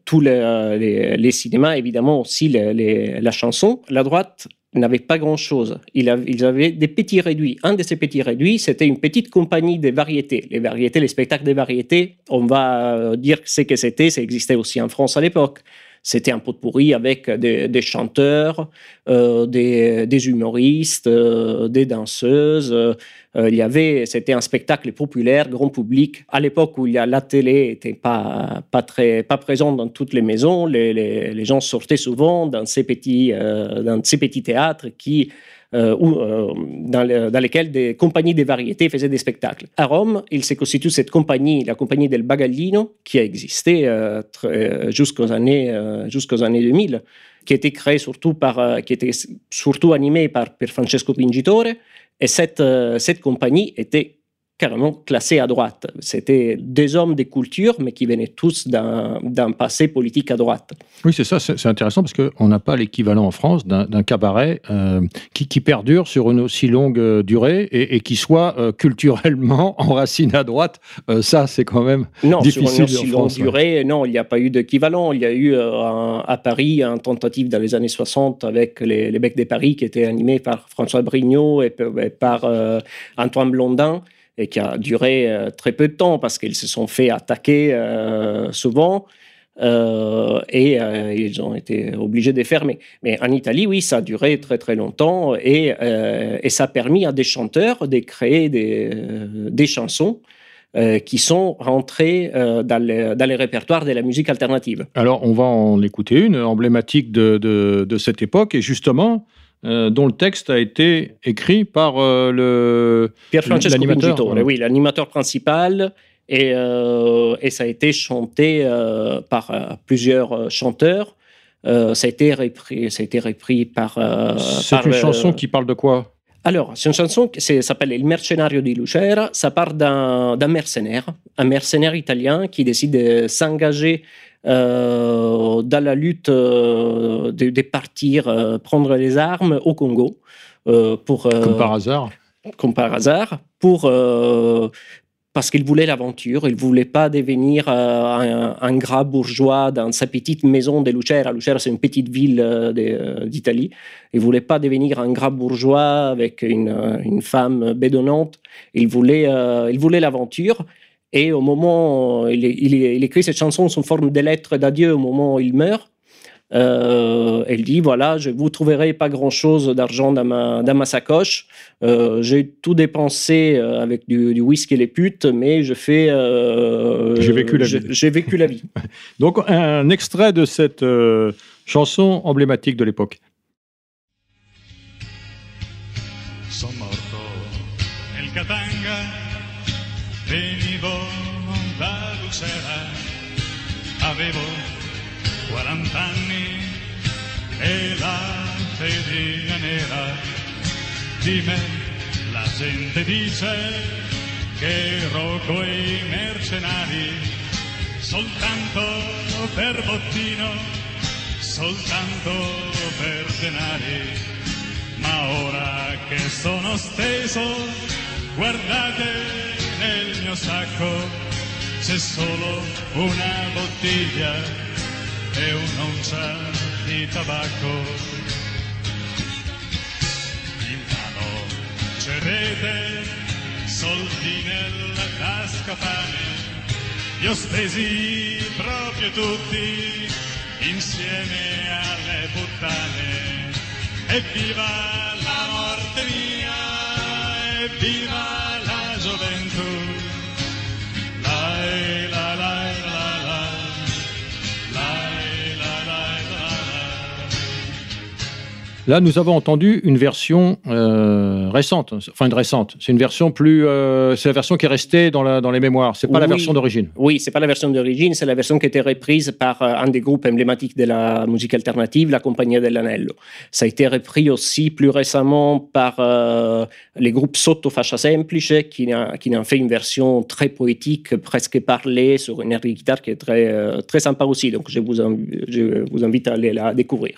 tous 0.04 0.20
les, 0.20 1.30
cinémas, 1.30 1.76
évidemment 1.76 2.20
aussi 2.20 2.48
la 2.48 3.30
chanson, 3.30 3.80
la 3.88 4.02
droite 4.02 4.48
n'avait 4.80 4.98
pas 4.98 5.18
grand-chose. 5.18 5.78
Ils 5.94 6.08
avaient 6.08 6.72
des 6.72 6.88
petits 6.88 7.20
réduits. 7.20 7.58
Un 7.62 7.74
de 7.74 7.82
ces 7.82 7.96
petits 7.96 8.22
réduits, 8.22 8.58
c'était 8.58 8.86
une 8.86 8.98
petite 8.98 9.30
compagnie 9.30 9.78
de 9.78 9.90
variétés. 9.90 10.46
Les 10.50 10.58
variétés, 10.58 11.00
les 11.00 11.08
spectacles 11.08 11.44
des 11.44 11.54
variétés, 11.54 12.16
on 12.28 12.46
va 12.46 12.96
euh, 12.96 13.16
dire 13.16 13.38
ce 13.44 13.62
que 13.62 13.76
c'était, 13.76 14.10
ça 14.10 14.20
existait 14.20 14.54
aussi 14.54 14.80
en 14.80 14.88
France 14.88 15.16
à 15.16 15.20
l'époque. 15.20 15.60
C'était 16.06 16.32
un 16.32 16.38
pot 16.38 16.52
de 16.52 16.58
pourri 16.58 16.92
avec 16.92 17.30
des, 17.30 17.80
chanteurs, 17.80 18.68
euh, 19.08 19.46
des, 19.46 20.28
humoristes, 20.28 21.06
euh, 21.06 21.66
des 21.68 21.86
danseuses. 21.86 22.74
Euh, 22.74 22.94
il 23.34 23.54
y 23.54 23.62
avait, 23.62 24.04
c'était 24.04 24.34
un 24.34 24.42
spectacle 24.42 24.92
populaire, 24.92 25.48
grand 25.48 25.70
public. 25.70 26.26
À 26.28 26.40
l'époque 26.40 26.76
où 26.76 26.86
il 26.86 26.92
y 26.92 26.98
a, 26.98 27.06
la 27.06 27.22
télé 27.22 27.68
n'était 27.68 27.94
pas, 27.94 28.62
pas, 28.70 28.82
très, 28.82 29.22
pas 29.22 29.38
présente 29.38 29.78
dans 29.78 29.88
toutes 29.88 30.12
les 30.12 30.20
maisons, 30.20 30.66
les, 30.66 30.92
les, 30.92 31.44
gens 31.46 31.60
sortaient 31.60 31.96
souvent 31.96 32.46
dans 32.46 32.66
ces 32.66 32.84
petits, 32.84 33.32
dans 33.32 34.04
ces 34.04 34.18
petits 34.18 34.42
théâtres 34.42 34.88
qui 34.98 35.32
euh, 35.74 35.96
euh, 36.00 36.52
dans, 36.86 37.40
lesquels 37.40 37.72
des 37.72 37.96
compagnies 37.96 38.34
de 38.34 38.44
variétés 38.44 38.88
faisaient 38.88 39.08
des 39.08 39.18
spectacles. 39.18 39.66
À 39.76 39.86
Rome, 39.86 40.22
il 40.30 40.44
s'est 40.44 40.54
constitué 40.54 40.88
cette 40.88 41.10
compagnie, 41.10 41.64
la 41.64 41.74
compagnie 41.74 42.08
del 42.08 42.22
Bagallino, 42.22 42.94
qui 43.02 43.18
a 43.18 43.24
existé 43.24 43.88
euh, 43.88 44.22
jusqu'aux 44.92 45.32
années, 45.32 45.76
jusqu'aux 46.06 46.44
années 46.44 46.62
2000, 46.62 47.02
qui 47.44 47.54
était 47.54 47.72
créée 47.72 47.98
surtout 47.98 48.34
par, 48.34 48.82
qui 48.84 48.92
était 48.92 49.10
surtout 49.50 49.94
animée 49.94 50.28
par, 50.28 50.56
par 50.56 50.68
Francesco 50.68 51.12
Pingitore. 51.12 51.66
Et 52.20 52.28
cette, 52.28 52.62
cette 52.98 53.20
compagnie 53.20 53.74
était 53.76 54.18
carrément 54.56 54.92
classés 54.92 55.40
à 55.40 55.48
droite. 55.48 55.86
C'était 55.98 56.56
des 56.58 56.94
hommes 56.94 57.16
des 57.16 57.24
cultures, 57.24 57.74
mais 57.80 57.90
qui 57.90 58.06
venaient 58.06 58.28
tous 58.28 58.68
d'un 58.68 59.52
passé 59.52 59.88
politique 59.88 60.30
à 60.30 60.36
droite. 60.36 60.70
Oui, 61.04 61.12
c'est 61.12 61.24
ça, 61.24 61.40
c'est 61.40 61.66
intéressant 61.66 62.02
parce 62.02 62.12
qu'on 62.12 62.48
n'a 62.48 62.60
pas 62.60 62.76
l'équivalent 62.76 63.24
en 63.24 63.32
France 63.32 63.66
d'un 63.66 64.02
cabaret 64.04 64.60
euh, 64.70 65.00
qui, 65.32 65.48
qui, 65.48 65.60
perdure 65.60 66.06
sur 66.06 66.30
une 66.30 66.40
aussi 66.40 66.68
longue 66.68 66.98
euh, 66.98 67.22
durée 67.22 67.68
et, 67.72 68.00
qui 68.00 68.14
soit 68.14 68.54
euh, 68.58 68.70
culturellement 68.70 69.74
enraciné 69.80 70.36
à 70.36 70.44
droite. 70.44 70.80
ça, 71.20 71.46
c'est 71.46 71.64
quand 71.64 71.82
même 71.82 72.06
non, 72.22 72.40
difficile. 72.40 72.68
Sur 72.68 72.78
une 72.78 72.84
aussi 72.84 73.06
longue 73.06 73.32
durée, 73.32 73.84
non, 73.84 74.04
il 74.04 74.12
n'y 74.12 74.18
a 74.18 74.24
pas 74.24 74.38
eu 74.38 74.50
d'équivalent. 74.50 75.12
Il 75.12 75.20
y 75.20 75.26
a 75.26 75.32
eu 75.32 75.56
à 75.56 76.40
Paris 76.42 76.82
une 76.82 77.00
tentative 77.00 77.48
dans 77.48 77.58
les 77.58 77.74
années 77.74 77.88
60 77.88 78.44
avec 78.44 78.80
les, 78.80 79.10
les 79.10 79.18
Becs 79.18 79.36
des 79.36 79.46
Paris 79.46 79.74
qui 79.74 79.84
était 79.84 80.04
animé 80.04 80.38
par 80.38 80.68
François 80.68 81.02
Brignot 81.02 81.62
et, 81.62 81.74
et 82.00 82.10
par 82.10 82.46
Antoine 83.16 83.50
Blondin 83.50 84.02
et 84.38 84.48
qui 84.48 84.60
a 84.60 84.76
duré 84.78 85.30
euh, 85.30 85.50
très 85.50 85.72
peu 85.72 85.88
de 85.88 85.94
temps 85.94 86.18
parce 86.18 86.38
qu'ils 86.38 86.54
se 86.54 86.66
sont 86.66 86.86
fait 86.86 87.10
attaquer 87.10 87.72
euh, 87.72 88.52
souvent. 88.52 89.06
Euh, 89.62 90.40
et 90.48 90.78
ils 91.16 91.40
ont 91.40 91.54
été 91.54 91.94
obligés 91.94 92.32
de 92.32 92.42
fermer. 92.42 92.80
Mais 93.04 93.22
en 93.22 93.30
Italie, 93.30 93.68
oui, 93.68 93.82
ça 93.82 93.98
a 93.98 94.00
duré 94.00 94.40
très 94.40 94.58
très 94.58 94.74
longtemps 94.74 95.36
et, 95.36 95.72
ça 96.48 96.64
a 96.64 96.66
permis 96.66 97.06
à 97.06 97.12
des 97.12 97.22
chanteurs 97.22 97.86
de 97.86 97.98
créer 98.00 98.48
des, 98.48 99.66
chansons 99.68 100.20
qui 101.06 101.18
sont 101.18 101.54
rentrées 101.60 102.32
dans, 102.34 102.82
les, 102.84 103.36
répertoires 103.36 103.84
de 103.84 103.92
la 103.92 104.02
musique 104.02 104.28
alternative. 104.28 104.86
Alors, 104.96 105.22
on 105.22 105.32
va 105.32 105.44
en 105.44 105.80
écouter 105.82 106.18
une 106.18 106.38
emblématique 106.38 107.12
de, 107.12 107.38
de 107.38 107.96
cette 107.96 108.22
époque 108.22 108.56
et 108.56 108.60
justement, 108.60 109.24
euh, 109.64 109.88
dont 109.88 110.06
le 110.06 110.12
texte 110.12 110.50
a 110.50 110.58
été 110.58 111.12
écrit 111.24 111.64
par 111.64 111.98
euh, 111.98 112.30
le 112.32 113.14
Pier 113.30 113.40
Francesco 113.40 113.82
Pingitore, 113.82 114.36
oui, 114.44 114.56
l'animateur 114.56 115.08
principal, 115.08 115.94
et, 116.28 116.52
euh, 116.54 117.36
et, 117.40 117.48
ça 117.50 117.64
a 117.64 117.66
été 117.66 117.92
chanté 117.92 118.68
par 119.30 119.78
plusieurs 119.86 120.50
chanteurs. 120.50 121.16
ça, 121.64 121.92
a 121.92 122.06
été 122.06 122.34
repris, 122.34 122.90
ça 122.90 123.02
a 123.02 123.04
été 123.04 123.20
repris 123.20 123.64
par. 123.64 123.98
C'est 124.38 124.84
une 124.84 124.92
chanson 124.92 125.32
qui 125.32 125.48
parle 125.48 125.66
de 125.66 125.74
quoi? 125.74 126.14
Alors, 126.46 126.72
c'est 126.74 126.90
une 126.90 126.94
chanson 126.94 127.26
qui 127.26 127.40
s'appelle 127.40 127.92
Il 127.92 128.04
mercenario 128.04 128.60
di 128.60 128.74
Lucera. 128.74 129.30
Ça 129.32 129.50
part 129.50 129.72
d'un 129.72 130.48
mercenaire, 130.48 131.06
un 131.38 131.44
mercenaire 131.44 131.94
italien 131.94 132.48
qui 132.48 132.64
décide 132.64 132.90
de 132.90 133.28
s'engager 133.28 134.02
dans 134.44 135.84
la 135.84 135.94
lutte 135.94 136.28
euh, 136.28 137.32
de, 137.32 137.62
partir 137.62 138.28
euh, 138.28 138.58
prendre 138.58 138.94
les 138.96 139.16
armes 139.16 139.60
au 139.64 139.74
Congo. 139.74 140.18
pour, 140.64 141.28
comme 141.28 141.56
par 141.56 141.72
hasard 141.72 142.10
Comme 142.56 142.74
par 142.74 142.92
hasard, 142.92 143.38
pour, 143.58 143.90
parce 145.32 145.50
qu'il 145.50 145.64
voulait 145.64 145.86
l'aventure, 145.86 146.46
il 146.46 146.54
ne 146.54 146.60
voulait 146.60 146.84
pas 146.84 147.08
devenir 147.08 147.68
un, 147.68 148.56
un, 148.60 148.76
gras 148.76 149.04
bourgeois 149.04 149.72
dans 149.72 149.90
sa 149.92 150.06
petite 150.06 150.44
maison 150.44 150.80
de 150.82 150.90
Lucera. 150.90 151.32
Lucera, 151.32 151.58
c'est 151.58 151.70
une 151.70 151.78
petite 151.78 152.08
ville 152.08 152.72
d'Italie. 153.26 153.70
Il 154.12 154.20
ne 154.20 154.24
voulait 154.24 154.40
pas 154.40 154.58
devenir 154.58 155.00
un 155.00 155.10
gras 155.12 155.30
bourgeois 155.30 156.08
avec 156.08 156.42
une, 156.42 157.00
une 157.04 157.20
femme 157.20 157.72
bédonnante. 157.72 158.38
Il 158.74 158.88
voulait, 158.88 159.28
il 159.72 159.78
voulait 159.78 160.00
l'aventure. 160.00 160.64
Et 161.14 161.32
au 161.32 161.40
moment, 161.40 162.26
il, 162.26 162.44
il, 162.44 163.04
écrit 163.04 163.22
cette 163.22 163.38
chanson 163.38 163.68
sous 163.68 163.84
forme 163.84 164.10
de 164.10 164.20
lettre 164.20 164.56
d'adieu 164.58 164.92
au 164.92 164.98
moment 164.98 165.36
où 165.36 165.40
il 165.40 165.54
meurt. 165.54 165.90
Euh, 166.52 167.42
elle 167.48 167.62
dit 167.62 167.80
voilà, 167.80 168.18
je 168.18 168.30
vous 168.30 168.50
trouverai 168.50 168.92
pas 168.92 169.08
grand 169.08 169.30
chose 169.30 169.68
d'argent 169.68 170.12
dans 170.12 170.24
ma, 170.24 170.62
dans 170.62 170.74
ma 170.74 170.84
sacoche. 170.84 171.46
Euh, 171.82 172.20
j'ai 172.20 172.48
tout 172.48 172.74
dépensé 172.74 173.54
euh, 173.56 173.80
avec 173.80 174.06
du, 174.06 174.40
whisky 174.40 174.74
et 174.74 174.76
les 174.76 174.86
putes, 174.86 175.24
mais 175.24 175.62
je 175.62 175.74
fais. 175.74 176.06
j'ai 177.20 177.32
vécu 177.32 177.56
la 177.56 177.66
vie. 177.66 177.80
J'ai 177.88 178.10
vécu 178.10 178.36
la 178.36 178.46
vie. 178.46 178.62
Donc 179.18 179.38
un 179.48 179.88
extrait 179.88 180.32
de 180.32 180.44
cette 180.44 180.84
chanson 181.64 182.20
emblématique 182.24 182.76
de 182.76 182.84
l'époque. 182.84 183.20
Avevo 194.14 194.40
40 195.50 195.98
anni 195.98 196.46
e 197.58 197.96
la 197.98 198.20
fedina 198.76 199.56
nera 199.56 200.14
di 201.20 201.42
me 201.44 201.58
la 202.30 202.44
gente 202.56 203.02
dice 203.02 203.56
che 204.58 204.98
ero 204.98 205.40
coi 205.46 206.00
mercenari 206.08 207.10
soltanto 207.98 208.82
per 209.54 209.82
bottino, 209.84 210.48
soltanto 211.40 212.30
per 213.00 213.24
denari. 213.40 214.12
Ma 214.96 215.28
ora 215.42 215.98
che 216.08 216.18
sono 216.18 216.76
steso, 216.76 217.42
guardate 218.36 219.04
nel 219.80 220.22
mio 220.22 220.34
sacco 220.36 221.33
c'è 221.84 221.98
solo 221.98 222.62
una 222.94 223.50
bottiglia 223.52 224.32
e 225.34 225.52
un'oncia 225.52 226.34
di 226.86 227.06
tabacco. 227.08 227.72
In 230.70 230.80
mano 230.88 231.44
c'è 231.98 232.18
rete, 232.20 233.04
soldi 233.66 234.44
nella 234.44 235.04
tasca 235.18 235.74
pane, 235.74 236.24
li 237.20 237.26
ho 237.26 237.34
spesi 237.34 238.42
proprio 238.56 239.10
tutti 239.10 240.08
insieme 240.60 241.68
alle 241.68 242.28
puttane. 242.32 243.52
Evviva 244.06 245.12
la 245.22 245.48
morte 245.50 246.02
mia, 246.04 247.64
evviva 247.64 248.44
gioventù. 249.04 249.43
La, 249.43 249.43
la, 249.43 249.43
la, 251.76 252.34
la, 252.36 252.83
Là, 258.86 259.00
nous 259.00 259.18
avons 259.18 259.34
entendu 259.34 259.80
une 259.84 259.96
version 259.96 260.58
euh, 260.66 261.48
récente, 261.50 261.94
enfin 262.10 262.26
une 262.26 262.34
récente. 262.34 262.76
C'est 262.80 262.92
une 262.92 262.98
version 262.98 263.30
plus, 263.30 263.66
euh, 263.66 264.14
c'est 264.14 264.28
la 264.28 264.34
version 264.34 264.58
qui 264.58 264.66
est 264.66 264.68
restée 264.68 265.10
dans, 265.10 265.22
la, 265.22 265.40
dans 265.40 265.50
les 265.50 265.58
mémoires. 265.60 265.96
C'est 265.96 266.06
pas 266.06 266.20
la 266.20 266.26
Oui. 266.26 266.32
version 266.32 266.52
d'origine. 266.52 266.88
Oui, 266.96 267.18
c'est 267.18 267.30
pas 267.30 267.40
la 267.40 267.46
version 267.46 267.70
d'origine, 267.70 268.12
c'est 268.12 268.26
la 268.26 268.34
version 268.34 268.58
qui 268.58 268.66
a 268.66 268.68
été 268.68 268.82
reprise 268.82 269.34
par 269.38 269.62
euh, 269.62 269.72
un 269.74 269.88
des 269.88 270.00
groupes 270.02 270.26
emblématiques 270.26 270.76
de 270.76 270.84
la 270.84 271.26
musique 271.26 271.54
alternative, 271.54 272.10
la 272.10 272.20
Compagnia 272.20 272.60
dell'Anello. 272.60 273.14
Ça 273.50 273.64
a 273.64 273.68
été 273.68 273.88
repris 273.88 274.28
aussi 274.28 274.68
plus 274.70 274.90
récemment 274.90 275.60
par 275.60 275.94
euh, 275.98 276.66
les 276.96 277.10
groupes 277.10 277.38
Sotto 277.38 277.70
Fascia 277.70 277.96
Semplice, 277.96 278.52
qui 278.70 278.92
a, 278.92 279.16
qui 279.16 279.34
a 279.34 279.42
fait 279.44 279.56
une 279.56 279.68
version 279.68 280.22
très 280.22 280.50
poétique, 280.50 281.16
presque 281.16 281.58
parlée, 281.60 282.18
sur 282.18 282.42
une 282.42 282.52
air 282.52 282.60
de 282.60 282.68
guitare 282.68 283.00
qui 283.00 283.12
est 283.12 283.16
très, 283.16 283.80
très 283.88 284.00
sympa 284.00 284.26
aussi. 284.26 284.50
Donc 284.50 284.68
je 284.68 284.78
vous, 284.80 285.00
inv- 285.00 285.44
je 285.48 285.90
vous 285.90 286.04
invite 286.04 286.28
à 286.28 286.34
aller 286.34 286.52
la 286.52 286.74
découvrir. 286.74 287.14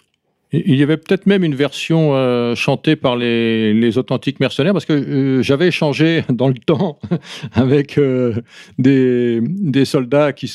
Il 0.64 0.76
y 0.76 0.82
avait 0.82 0.96
peut-être 0.96 1.26
même 1.26 1.44
une 1.44 1.54
version 1.54 2.14
euh, 2.14 2.54
chantée 2.54 2.96
par 2.96 3.16
les, 3.16 3.74
les 3.74 3.98
authentiques 3.98 4.40
mercenaires, 4.40 4.72
parce 4.72 4.84
que 4.84 4.92
euh, 4.92 5.42
j'avais 5.42 5.68
échangé 5.68 6.22
dans 6.32 6.48
le 6.48 6.54
temps 6.54 6.98
avec 7.52 7.98
euh, 7.98 8.34
des, 8.78 9.40
des 9.42 9.84
soldats 9.84 10.32
qui, 10.32 10.52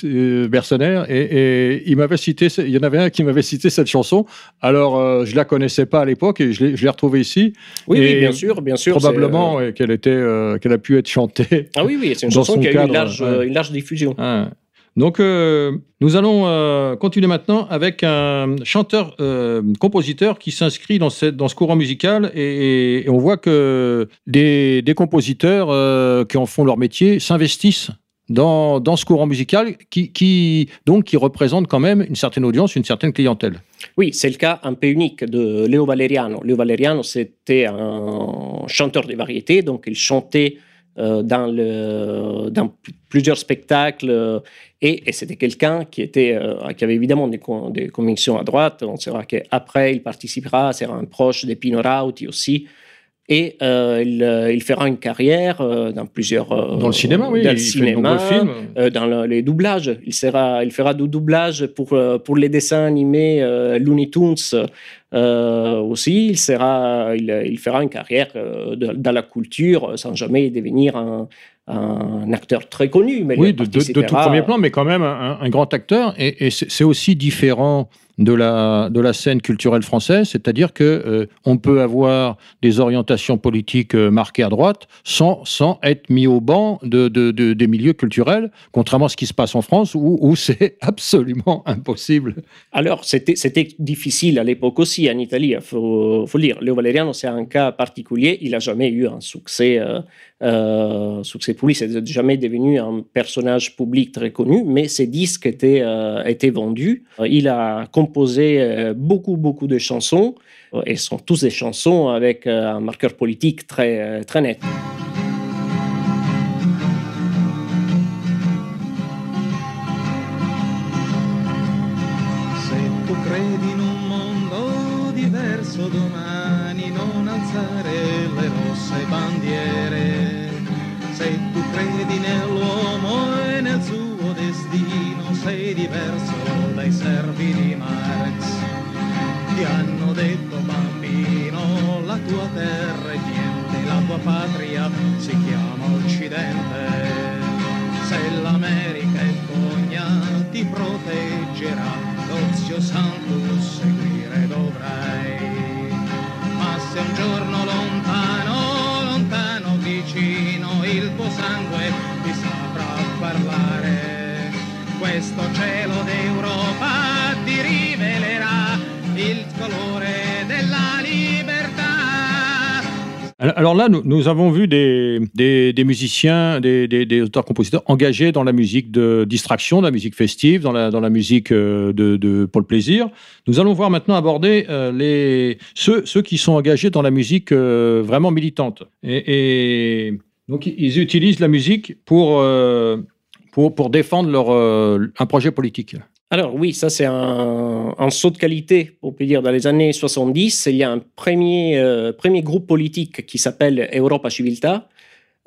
mercenaires, 0.52 1.06
et, 1.10 1.92
et 1.92 2.18
cité, 2.18 2.48
il 2.58 2.70
y 2.70 2.78
en 2.78 2.84
avait 2.84 2.98
un 2.98 3.10
qui 3.10 3.24
m'avait 3.24 3.42
cité 3.42 3.70
cette 3.70 3.88
chanson. 3.88 4.26
Alors, 4.62 4.98
euh, 4.98 5.26
je 5.26 5.36
la 5.36 5.46
connaissais 5.46 5.86
pas 5.86 6.02
à 6.02 6.06
l'époque, 6.06 6.42
et 6.42 6.54
je 6.54 6.66
l'ai 6.66 6.76
je 6.76 6.88
retrouvée 6.88 7.22
ici. 7.22 7.54
Oui, 7.88 8.00
Et 8.00 8.14
oui, 8.14 8.20
bien 8.20 8.32
sûr, 8.32 8.62
bien 8.62 8.76
sûr. 8.76 8.98
Probablement 8.98 9.60
qu'elle 9.74 9.92
était, 9.92 10.22
qu'elle 10.62 10.74
a 10.74 10.78
pu 10.78 10.98
être 10.98 11.08
chantée. 11.08 11.70
Ah 11.76 11.86
oui, 11.86 11.98
oui, 12.00 12.14
c'est 12.16 12.26
une 12.26 12.32
chanson 12.32 12.54
son 12.54 12.60
qui 12.60 12.68
a 12.68 12.72
eu 12.72 12.86
une 12.86 12.94
large, 12.94 13.22
ouais. 13.22 13.48
une 13.48 13.54
large 13.54 13.72
diffusion. 13.72 14.16
Ah. 14.18 14.50
Donc, 14.98 15.20
euh, 15.20 15.78
nous 16.02 16.18
allons 16.18 16.44
euh, 16.46 16.96
continuer 16.98 17.28
maintenant 17.28 17.66
avec 17.70 18.04
un 18.04 18.56
chanteur-compositeur 18.64 20.38
qui 20.38 20.52
s'inscrit 20.52 21.00
dans, 21.00 21.10
dans 21.34 21.48
ce 21.48 21.56
courant 21.56 21.78
musical 21.78 22.32
et, 22.36 23.06
on 23.08 23.18
voit 23.18 23.38
que 23.38 24.10
des, 24.28 24.82
des 24.82 24.94
compositeurs 24.94 25.70
euh, 25.70 26.26
qui 26.26 26.38
en 26.38 26.46
font 26.46 26.66
leur 26.66 26.78
métier 26.78 27.20
s'investissent 27.20 27.92
dans, 28.30 28.80
dans 28.80 28.96
ce 28.96 29.06
courant 29.06 29.28
musical 29.28 29.78
qui, 29.90 30.12
qui, 30.12 30.70
donc, 30.86 31.06
qui 31.06 31.18
représente 31.18 31.68
quand 31.68 31.80
même 31.80 32.06
une 32.08 32.16
certaine 32.16 32.46
audience, 32.46 32.76
une 32.76 32.84
certaine 32.84 33.14
clientèle. 33.14 33.56
Oui, 33.98 34.14
c'est 34.14 34.30
le 34.30 34.36
cas 34.36 34.60
un 34.64 34.74
peu 34.74 34.88
unique 34.88 35.24
de 35.24 35.66
Leo 35.68 35.86
Valeriano. 35.86 36.42
Leo 36.44 36.56
Valeriano, 36.56 37.04
c'était 37.04 37.66
un 37.66 38.68
chanteur 38.68 39.08
de 39.08 39.16
variété, 39.16 39.62
donc 39.62 39.84
il 39.88 39.96
chantait 39.96 40.58
euh, 40.58 40.71
dans, 40.98 41.48
le, 41.48 42.50
dans 42.50 42.74
plusieurs 43.10 43.38
spectacles 43.38 44.10
euh, 44.10 44.40
et, 44.82 45.12
c'était 45.12 45.36
quelqu'un 45.36 45.86
qui, 45.86 46.02
était, 46.02 46.34
euh, 46.34 46.74
qui 46.74 46.84
avait 46.84 46.96
évidemment 46.96 47.28
des, 47.28 47.38
con- 47.38 47.70
des 47.70 47.90
convictions 47.90 48.40
à 48.40 48.44
droite. 48.44 48.82
On 48.84 48.98
saura 48.98 49.26
qu'après, 49.26 49.94
il 49.94 50.02
participera, 50.02 50.74
sera 50.74 50.96
un 50.96 51.06
proche 51.06 51.46
de 51.46 51.54
Pino 51.54 51.82
Rauti 51.82 52.28
aussi. 52.28 52.68
Et 53.34 53.56
euh, 53.62 54.04
il, 54.06 54.22
euh, 54.22 54.52
il 54.52 54.62
fera 54.62 54.90
une 54.90 54.98
carrière 54.98 55.62
euh, 55.62 55.94
dans 55.94 56.06
plusieurs. 56.06 56.52
euh, 56.52 56.76
Dans 56.78 56.88
le 56.88 56.92
cinéma, 57.04 57.30
oui. 57.32 57.42
Dans 57.44 57.52
il 57.52 57.54
le 57.54 57.58
cinéma, 57.74 58.18
films. 58.20 58.52
dans 58.98 59.06
le- 59.06 59.26
les 59.26 59.42
doublages. 59.42 59.92
Il, 60.06 60.14
sera, 60.14 60.66
il 60.66 60.72
fera 60.72 60.94
du 60.94 61.08
doublage 61.08 61.66
pour, 61.68 61.90
pour 62.26 62.36
les 62.36 62.50
dessins 62.50 62.84
animés 62.94 63.36
Looney 63.80 64.10
Tunes 64.10 64.36
aussi. 65.92 66.28
Il, 66.28 66.38
sera, 66.38 67.14
il, 67.16 67.30
il 67.46 67.58
fera 67.60 67.82
une 67.84 67.90
carrière 67.90 68.28
de- 68.34 68.94
dans 68.94 69.12
la 69.12 69.22
culture 69.24 69.98
sans 69.98 70.14
jamais 70.16 70.50
devenir 70.50 70.96
un, 70.98 71.28
un 71.68 72.34
acteur 72.34 72.68
très 72.70 72.90
connu. 72.90 73.24
Mais 73.24 73.36
Oui, 73.38 73.54
de, 73.54 73.66
de- 73.66 73.94
de 73.94 74.02
tout 74.02 74.16
premier 74.16 74.42
plan, 74.42 74.58
mais 74.58 74.72
quand 74.72 74.86
même 74.86 75.04
un, 75.04 75.38
un 75.42 75.50
grand 75.50 75.74
acteur. 75.74 76.14
Et, 76.18 76.50
c'est 76.50 76.84
aussi 76.84 77.16
différent 77.16 77.90
de 78.18 78.34
la, 78.34 78.90
de 78.90 79.00
la 79.00 79.14
scène 79.14 79.42
culturelle 79.42 79.84
française, 79.84 80.30
c'est-à-dire 80.30 80.74
que 80.74 80.84
euh, 80.84 81.26
on 81.46 81.58
peut 81.58 81.82
avoir 81.82 82.38
des 82.62 82.80
orientations 82.80 83.38
politiques 83.38 83.96
euh, 83.96 84.12
marquées 84.12 84.44
à 84.44 84.50
droite 84.50 84.88
sans, 85.04 85.44
sans 85.46 85.80
être 85.84 86.10
mis 86.10 86.28
au 86.28 86.42
banc 86.42 86.80
de, 86.84 87.08
de- 87.08 87.32
de- 87.32 87.54
des 87.54 87.68
milieux 87.68 87.94
culturels, 87.94 88.52
contrairement 88.72 89.06
à 89.06 89.10
ce 89.10 89.18
qui 89.18 89.26
se 89.28 89.34
passe 89.34 89.56
en 89.56 89.62
France 89.62 89.96
où, 89.96 90.36
c'est 90.36 90.78
absolument 90.82 91.64
impossible. 91.66 92.36
Alors, 92.72 93.06
c'était 93.06 93.68
difficile 93.80 94.40
à 94.40 94.44
l'époque 94.44 94.80
aussi 94.80 95.10
en 95.10 95.18
Italie, 95.18 95.50
il 95.58 95.62
faut, 95.62 96.26
faut 96.28 96.38
le 96.38 96.74
Valeriano, 96.74 97.14
c'est 97.14 97.28
un 97.28 97.46
cas 97.46 97.72
particulier. 97.72 98.38
Il 98.42 98.52
n'a 98.52 98.60
jamais 98.60 98.90
eu 98.90 99.08
un 99.08 99.20
succès, 99.20 99.80
euh, 100.42 101.24
succès 101.24 101.54
public. 101.54 101.78
C'est 101.78 102.06
jamais 102.08 102.38
devenu 102.38 102.80
un 102.80 103.04
personnage 103.14 103.76
public 103.76 104.12
très 104.12 104.32
connu, 104.32 104.64
mais 104.66 104.88
ses 104.88 105.08
disques 105.08 105.46
étaient, 105.46 105.82
euh, 105.82 106.24
étaient 106.24 106.50
vendus. 106.50 107.04
Euh, 107.20 107.28
Il 107.28 107.48
a 107.48 107.86
composé 107.92 108.62
euh, 108.62 108.94
beaucoup, 108.96 109.38
beaucoup 109.38 109.68
de 109.68 109.78
chansons, 109.78 110.36
et 110.86 110.96
sont 110.96 111.18
tous 111.18 111.42
des 111.42 111.50
chansons 111.50 112.08
avec 112.08 112.48
un 112.48 112.80
marqueur 112.80 113.14
politique 113.16 113.68
très, 113.68 114.24
très 114.24 114.40
net. 114.42 114.60
Nous, 173.90 174.28
avons 174.28 174.52
vu 174.52 174.68
des, 174.68 175.84
musiciens, 175.86 176.60
des, 176.60 177.22
auteurs-compositeurs 177.22 177.84
engagés 177.86 178.32
dans 178.32 178.44
la 178.44 178.52
musique 178.52 178.92
de 178.92 179.26
distraction, 179.28 179.78
dans 179.78 179.88
la 179.88 179.92
musique 179.92 180.16
festive, 180.16 180.62
dans 180.62 180.72
la, 180.72 181.10
musique 181.10 181.52
euh, 181.52 182.48
pour 182.48 182.62
le 182.62 182.68
plaisir. 182.68 183.10
Nous 183.48 183.60
allons 183.60 183.74
voir 183.74 183.90
maintenant 183.90 184.16
aborder 184.16 184.66
euh, 184.70 185.54
ceux, 185.76 186.22
qui 186.22 186.38
sont 186.38 186.54
engagés 186.54 186.90
dans 186.90 187.02
la 187.02 187.12
musique 187.12 187.52
euh, 187.52 188.02
vraiment 188.06 188.32
militante. 188.32 188.84
Et, 189.04 190.18
donc, 190.48 190.66
ils 190.66 191.00
utilisent 191.00 191.40
la 191.40 191.48
musique 191.48 192.04
pour, 192.06 192.44
défendre 193.90 195.12
un 195.18 195.26
projet 195.26 195.52
politique. 195.52 195.96
Alors 196.34 196.56
oui, 196.56 196.72
ça 196.74 196.90
c'est 196.90 197.06
un, 197.06 198.10
saut 198.10 198.30
de 198.30 198.38
qualité, 198.38 198.98
on 199.02 199.12
peut 199.12 199.26
dire, 199.26 199.42
dans 199.42 199.52
les 199.52 199.68
années 199.68 199.92
70. 199.92 200.68
Il 200.68 200.78
y 200.78 200.84
a 200.84 200.90
un 200.90 201.00
premier, 201.00 201.78
euh, 201.78 202.14
premier 202.14 202.42
groupe 202.42 202.68
politique 202.68 203.26
qui 203.26 203.38
s'appelle 203.38 203.90
Europa 203.94 204.30
Civiltà, 204.30 204.88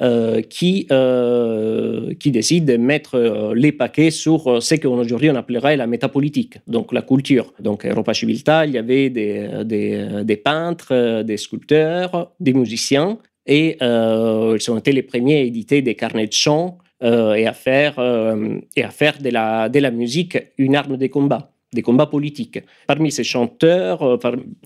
euh, 0.03 0.43
qui, 0.43 0.87
euh, 0.93 2.12
qui 2.21 2.31
décide 2.31 2.67
de 2.67 2.76
mettre 2.76 3.53
les 3.55 3.73
paquets 3.73 4.11
sur 4.11 4.62
ce 4.62 4.75
qu'aujourd'hui 4.75 5.31
on 5.31 5.37
appellerait 5.37 5.79
la 5.79 5.87
métapolitique, 5.87 6.59
donc 6.67 6.93
la 6.93 7.00
culture. 7.00 7.55
Donc 7.61 7.87
Europa 7.87 8.12
Civiltà, 8.12 8.67
il 8.67 8.73
y 8.73 8.79
avait 8.79 9.09
des, 9.09 9.64
des, 9.64 10.23
des 10.23 10.37
peintres, 10.37 11.23
des 11.23 11.38
sculpteurs, 11.38 12.33
des 12.41 12.53
musiciens, 12.53 13.17
et 13.47 13.79
ils 13.81 14.71
ont 14.71 14.76
été 14.76 14.93
les 14.93 15.03
premiers 15.03 15.37
à 15.37 15.41
éditer 15.41 15.81
des 15.81 15.95
carnets 15.95 16.26
de 16.26 16.33
chants 16.35 16.76
et 17.02 17.46
à 17.46 17.52
faire, 17.52 17.98
euh, 17.98 18.58
et 18.76 18.82
à 18.84 18.90
faire 18.90 19.18
de, 19.20 19.30
la, 19.30 19.68
de 19.68 19.78
la 19.80 19.90
musique 19.90 20.38
une 20.58 20.76
arme 20.76 20.96
de 20.96 21.06
combat, 21.08 21.50
des 21.72 21.82
combats 21.82 22.06
politiques. 22.06 22.60
Parmi 22.86 23.10
ces 23.10 23.24
chanteurs, 23.24 24.02
euh, 24.02 24.16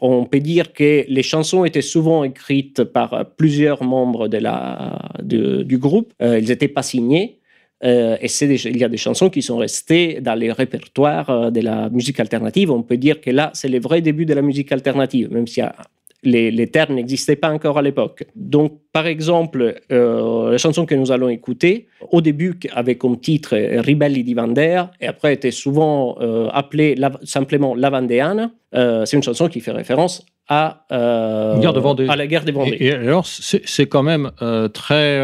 on 0.00 0.24
peut 0.24 0.40
dire 0.40 0.72
que 0.72 1.04
les 1.08 1.22
chansons 1.22 1.64
étaient 1.64 1.80
souvent 1.82 2.24
écrites 2.24 2.84
par 2.84 3.14
euh, 3.14 3.24
plusieurs 3.24 3.82
membres 3.82 4.28
de 4.28 4.38
la, 4.38 4.98
du 5.22 5.78
groupe. 5.78 6.12
Euh, 6.22 6.38
ils 6.38 6.48
n'étaient 6.48 6.68
pas 6.68 6.82
signés. 6.82 7.36
Euh, 7.84 8.16
et 8.20 8.46
des- 8.46 8.66
il 8.66 8.76
y 8.76 8.84
a 8.84 8.88
des 8.88 8.96
chansons 8.96 9.30
qui 9.30 9.40
sont 9.40 9.56
restées 9.58 10.20
dans 10.20 10.34
les 10.34 10.50
répertoires 10.50 11.30
euh, 11.30 11.50
de 11.50 11.60
la 11.60 11.88
musique 11.90 12.18
alternative. 12.18 12.72
On 12.72 12.82
peut 12.82 12.96
dire 12.96 13.20
que 13.20 13.30
là, 13.30 13.50
c'est 13.54 13.68
le 13.68 13.78
vrai 13.78 14.00
début 14.02 14.26
de 14.26 14.34
la 14.34 14.42
musique 14.42 14.72
alternative, 14.72 15.32
même 15.32 15.46
si 15.46 15.60
les, 16.22 16.50
les 16.50 16.66
termes 16.66 16.94
n'existaient 16.96 17.36
pas 17.36 17.50
encore 17.50 17.78
à 17.78 17.82
l'époque. 17.82 18.24
Donc, 18.34 18.80
par 18.92 19.06
exemple, 19.06 19.80
euh, 19.92 20.50
la 20.50 20.58
chanson 20.58 20.84
que 20.84 20.94
nous 20.94 21.12
allons 21.12 21.28
écouter, 21.28 21.86
au 22.10 22.20
début 22.20 22.58
avait 22.72 22.96
comme 22.96 23.20
titre 23.20 23.54
euh, 23.56 23.80
Ribelli 23.80 24.24
di 24.24 24.34
Vandea, 24.34 24.90
et 25.00 25.06
après 25.06 25.34
était 25.34 25.52
souvent 25.52 26.16
euh, 26.20 26.48
appelée 26.52 26.94
la- 26.96 27.12
simplement 27.22 27.74
La 27.74 27.90
Vandeana. 27.90 28.50
Euh, 28.74 29.04
c'est 29.04 29.16
une 29.16 29.22
chanson 29.22 29.48
qui 29.48 29.60
fait 29.60 29.70
référence 29.70 30.26
à, 30.48 30.86
Guerre 30.90 31.72
de 31.74 31.80
Vendée. 31.80 32.06
à 32.08 32.16
la 32.16 32.26
guerre 32.26 32.44
des 32.44 32.52
Vendées. 32.52 32.76
Et, 32.80 32.86
et 32.86 32.92
alors, 32.92 33.26
c'est 33.26 33.86
quand 33.86 34.02
même 34.02 34.30
très 34.72 35.20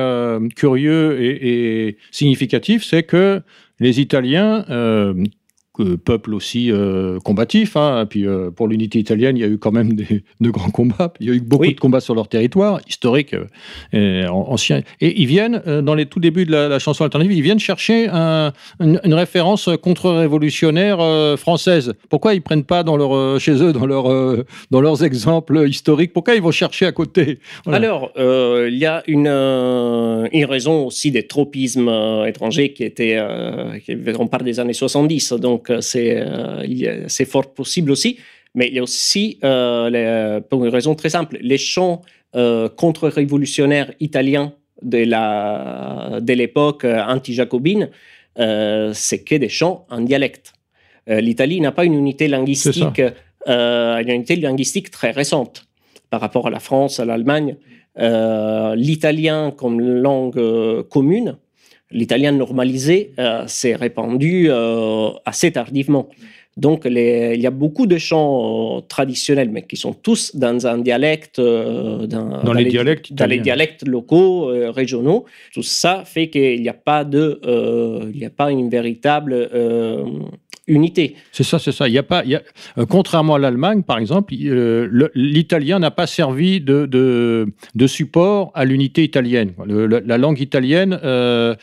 curieux 0.55 1.21
et, 1.23 1.87
et 1.89 1.97
significatif, 2.11 2.85
c'est 2.85 3.05
que 3.05 3.41
les 3.81 4.01
Italiens, 4.03 4.67
euh, 5.81 5.97
peuple 5.97 6.35
aussi 6.35 6.71
euh, 6.71 7.19
combatif, 7.21 7.77
hein, 7.77 8.07
puis 8.09 8.27
euh, 8.27 8.51
pour 8.51 8.69
l'unité 8.69 8.99
italienne, 8.99 9.37
il 9.37 9.41
y 9.41 9.45
a 9.45 9.49
eu 9.49 9.59
quand 9.59 9.73
même 9.73 9.95
des, 9.95 10.23
de 10.41 10.51
grands 10.51 10.71
combats, 10.71 11.13
il 11.21 11.27
y 11.27 11.31
a 11.31 11.35
eu 11.35 11.41
beaucoup 11.41 11.63
Oui. 11.63 11.75
de 11.75 11.81
combats 11.81 12.01
sur 12.01 12.15
leur 12.15 12.29
territoire, 12.29 12.81
historique, 12.89 13.35
euh, 13.35 13.45
et 13.93 14.27
an- 14.29 14.47
ancien. 14.49 14.83
Et 15.01 15.21
ils 15.21 15.27
viennent, 15.27 15.63
euh, 15.67 15.83
dans 15.83 15.95
les 15.95 16.07
tout 16.07 16.21
débuts 16.21 16.45
de 16.47 16.53
la, 16.53 16.69
la 16.69 16.79
chanson 16.79 17.05
alternative, 17.05 17.33
ils 17.37 17.43
viennent 17.43 17.59
chercher 17.59 18.09
un- 18.09 18.53
une, 18.81 19.01
une 19.05 19.15
référence 19.15 19.69
contre-révolutionnaire 19.83 20.99
française. 21.39 21.95
Pourquoi 22.09 22.35
ils 22.35 22.43
prennent 22.43 22.65
pas 22.65 22.83
dans 22.83 22.97
leur, 22.97 23.41
chez 23.41 23.53
eux, 23.63 23.73
dans, 23.73 23.87
leur, 23.87 24.05
dans 24.71 24.81
leurs 24.81 25.05
exemples 25.05 25.67
historiques, 25.69 26.13
pourquoi 26.13 26.35
ils 26.35 26.43
vont 26.43 26.51
chercher 26.51 26.87
à 26.87 26.93
côté? 26.93 27.39
Voilà. 27.65 27.79
Alors, 27.79 28.13
il 28.17 28.77
y 28.77 28.87
a 28.87 29.03
une, 29.07 29.27
une 29.29 30.45
raison 30.45 30.87
aussi 30.87 31.11
des 31.11 31.27
tropismes 31.27 31.91
étrangers 32.27 32.73
qui 32.73 32.85
étaient, 32.85 33.19
qui- 33.85 33.97
on 34.19 34.27
parle 34.27 34.45
des 34.45 34.61
années 34.61 34.73
70, 34.73 35.33
donc 35.35 35.64
euh, 35.71 35.81
c'est 35.81 36.17
euh, 36.17 36.61
a- 36.61 37.09
c'est 37.09 37.25
fort 37.25 37.53
possible 37.55 37.91
aussi. 37.91 38.19
Mais 38.55 38.69
il 38.69 38.75
y 38.75 38.79
a 38.79 38.83
aussi, 38.83 39.39
euh, 39.43 39.91
les- 39.91 40.41
pour 40.49 40.65
une 40.65 40.71
raison 40.73 40.95
très 40.95 41.11
simple, 41.11 41.39
les 41.41 41.59
chants 41.59 42.03
euh, 42.37 42.69
contre-révolutionnaires 42.69 43.93
italiens 44.01 44.53
de 44.83 46.33
l'époque 46.33 46.85
euh, 46.85 47.01
anti-jacobine, 47.07 47.91
euh, 48.39 48.91
c'est 48.93 49.23
que 49.23 49.37
des 49.37 49.49
chants 49.49 49.87
en 49.91 50.01
dialecte. 50.01 50.53
Euh, 51.09 51.21
L'Italie 51.21 51.61
n'a 51.61 51.73
pas 51.73 51.85
une 51.85 51.95
unité 51.95 52.29
linguistique, 52.29 53.01
euh, 53.49 53.97
une 54.03 54.11
unité 54.11 54.37
linguistique 54.37 54.91
très 54.91 55.11
récente 55.13 55.65
par 56.11 56.21
rapport 56.21 56.47
à 56.47 56.51
la 56.51 56.61
France, 56.61 56.99
à 57.01 57.05
l'Allemagne. 57.05 57.57
Euh, 57.99 58.75
l'italien 58.75 59.53
comme 59.53 59.81
langue 59.81 60.37
euh, 60.39 60.83
commune, 60.83 61.37
l'italien 61.95 62.33
normalisé, 62.33 63.13
euh, 63.19 63.45
s'est 63.47 63.77
répandu 63.77 64.49
euh, 64.51 65.09
assez 65.25 65.51
tardivement. 65.53 66.09
Donc, 66.57 66.85
les- 66.85 67.33
il 67.35 67.41
y 67.41 67.49
a 67.49 67.51
beaucoup 67.51 67.87
de 67.87 67.99
chants 67.99 68.77
euh, 68.79 68.81
traditionnels, 68.95 69.51
mais 69.51 69.63
qui 69.63 69.77
sont 69.77 69.93
tous 69.93 70.37
dans 70.37 70.67
un 70.69 70.79
dialecte, 70.79 71.41
dans, 71.41 72.43
Dans 72.45 72.53
les 72.53 72.67
dialectes 72.67 73.13
dans 73.13 73.27
les 73.27 73.37
italiens. 73.37 73.43
dialectes 73.43 73.89
locaux, 73.89 74.47
régionaux. 74.81 75.25
Tout 75.53 75.65
ça 75.65 76.03
fait 76.05 76.29
qu'il 76.29 76.61
n'y 76.63 76.69
a 76.69 76.73
pas 76.91 77.03
de, 77.05 77.41
il 78.13 78.19
n'y 78.21 78.27
a 78.27 78.31
pas 78.31 78.51
une 78.53 78.69
véritable 78.71 79.35
unité. 80.67 81.15
C'est 81.33 81.43
ça, 81.45 81.59
c'est 81.59 81.73
ça. 81.73 81.89
Il 81.89 81.95
y 81.95 81.99
a 81.99 82.03
pas, 82.03 82.23
il 82.25 82.31
y 82.31 82.35
a, 82.37 82.43
euh, 82.79 82.87
contrairement 82.87 83.35
à 83.35 83.39
l'Allemagne, 83.39 83.83
par 83.83 83.99
exemple, 83.99 84.33
euh, 84.43 85.09
l'italien 85.15 85.79
n'a 85.79 85.91
pas 85.91 86.07
servi 86.07 86.61
de, 86.61 86.87
de, 86.87 87.47
de 87.75 87.87
support 87.87 88.51
à 88.55 88.65
l'unité 88.65 89.03
italienne. 89.05 89.53
Le- 89.67 89.87
la 89.87 90.19
langue 90.19 90.41
italienne, 90.41 90.99
euh, 91.05 91.55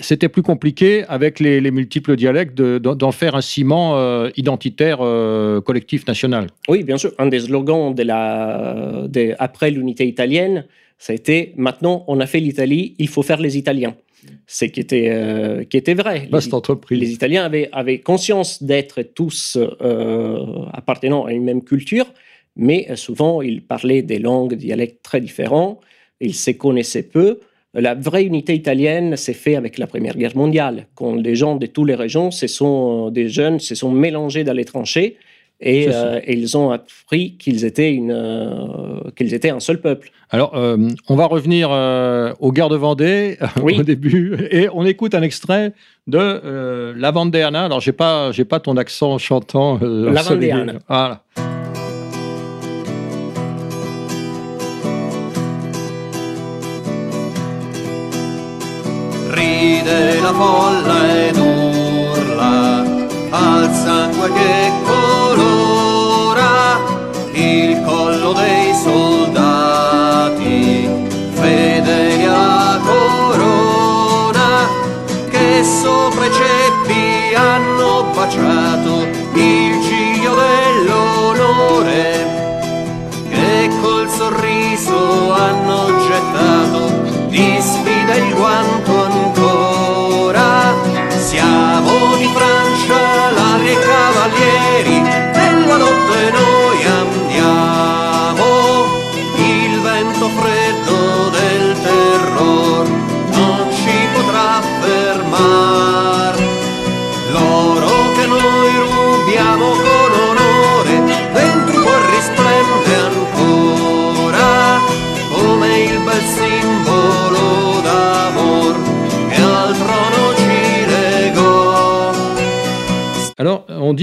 c'était 0.00 0.28
plus 0.28 0.42
compliqué 0.42 1.04
avec 1.08 1.40
les, 1.40 1.60
les 1.60 1.70
multiples 1.70 2.16
dialectes 2.16 2.56
de- 2.56 2.78
d'en 2.78 3.12
faire 3.12 3.34
un 3.34 3.40
ciment 3.40 3.96
euh, 3.96 4.28
identitaire 4.36 4.98
collectif 5.64 6.06
national. 6.06 6.48
Oui, 6.68 6.82
bien 6.82 6.98
sûr. 6.98 7.12
Un 7.18 7.26
des 7.26 7.40
slogans 7.40 7.94
de 7.94 8.02
la, 8.02 9.06
après 9.38 9.70
l'unité 9.70 10.06
italienne, 10.06 10.64
ça 10.98 11.12
a 11.12 11.16
été 11.16 11.52
maintenant 11.56 12.04
on 12.06 12.20
a 12.20 12.26
fait 12.26 12.38
l'Italie, 12.40 12.94
il 12.98 13.08
faut 13.08 13.22
faire 13.22 13.40
les 13.40 13.56
Italiens. 13.58 13.94
C'est 14.46 14.70
qui 14.70 14.80
était, 14.80 15.08
euh, 15.10 15.64
qui 15.64 15.76
était 15.76 15.94
vrai. 15.94 16.28
Vaste 16.30 16.54
Les, 16.90 17.12
Italiens 17.12 17.44
avaient, 17.44 17.68
avaient 17.72 18.00
conscience 18.00 18.62
d'être 18.62 19.02
tous 19.02 19.58
euh, 19.58 20.64
appartenant 20.72 21.24
à 21.24 21.32
une 21.32 21.44
même 21.44 21.62
culture, 21.62 22.06
mais 22.56 22.86
euh, 22.90 22.96
souvent 22.96 23.42
ils 23.42 23.62
parlaient 23.62 24.02
des 24.02 24.18
langues, 24.18 24.54
dialectes 24.54 25.02
très 25.02 25.20
différents, 25.20 25.80
ils 26.20 26.34
se 26.34 26.50
connaissaient 26.50 27.02
peu. 27.02 27.40
La 27.74 27.94
vraie 27.94 28.24
unité 28.24 28.54
italienne 28.54 29.16
s'est 29.16 29.32
faite 29.32 29.56
avec 29.56 29.78
la 29.78 29.86
Première 29.86 30.16
Guerre 30.16 30.36
mondiale, 30.36 30.86
quand 30.94 31.14
les 31.14 31.34
gens 31.34 31.56
de 31.56 31.66
toutes 31.66 31.88
les 31.88 31.94
régions, 31.94 32.30
se 32.30 32.46
sont, 32.46 33.10
des 33.10 33.28
jeunes, 33.28 33.58
se 33.58 33.74
sont 33.74 33.90
mélangés 33.90 34.44
dans 34.44 34.52
les 34.52 34.66
tranchées 34.66 35.16
et, 35.62 35.86
euh, 35.88 36.20
et 36.24 36.34
ils 36.34 36.56
ont 36.56 36.70
appris 36.70 37.36
qu'ils 37.36 37.64
étaient, 37.64 37.92
une, 37.92 38.10
euh, 38.10 39.10
qu'ils 39.16 39.32
étaient 39.32 39.50
un 39.50 39.60
seul 39.60 39.80
peuple. 39.80 40.10
Alors, 40.30 40.56
euh, 40.56 40.76
on 41.08 41.14
va 41.14 41.26
revenir 41.26 41.70
aux 42.40 42.52
guerres 42.52 42.68
de 42.68 42.76
Vendée 42.76 43.38
Oui. 43.62 43.78
au 43.78 43.82
début, 43.82 44.36
et 44.50 44.68
on 44.72 44.84
écoute 44.84 45.14
un 45.14 45.22
extrait 45.22 45.72
de 46.06 46.92
La 46.96 47.10
Vandeana. 47.10 47.64
Alors, 47.64 47.80
j'ai 47.80 47.92
pas, 47.92 48.32
j'ai 48.32 48.44
pas 48.44 48.58
ton 48.60 48.76
accent 48.76 49.18
chantant. 49.18 49.78
La. 49.80 50.22
Vandeana. 50.22 50.74
Voilà. 50.88 51.22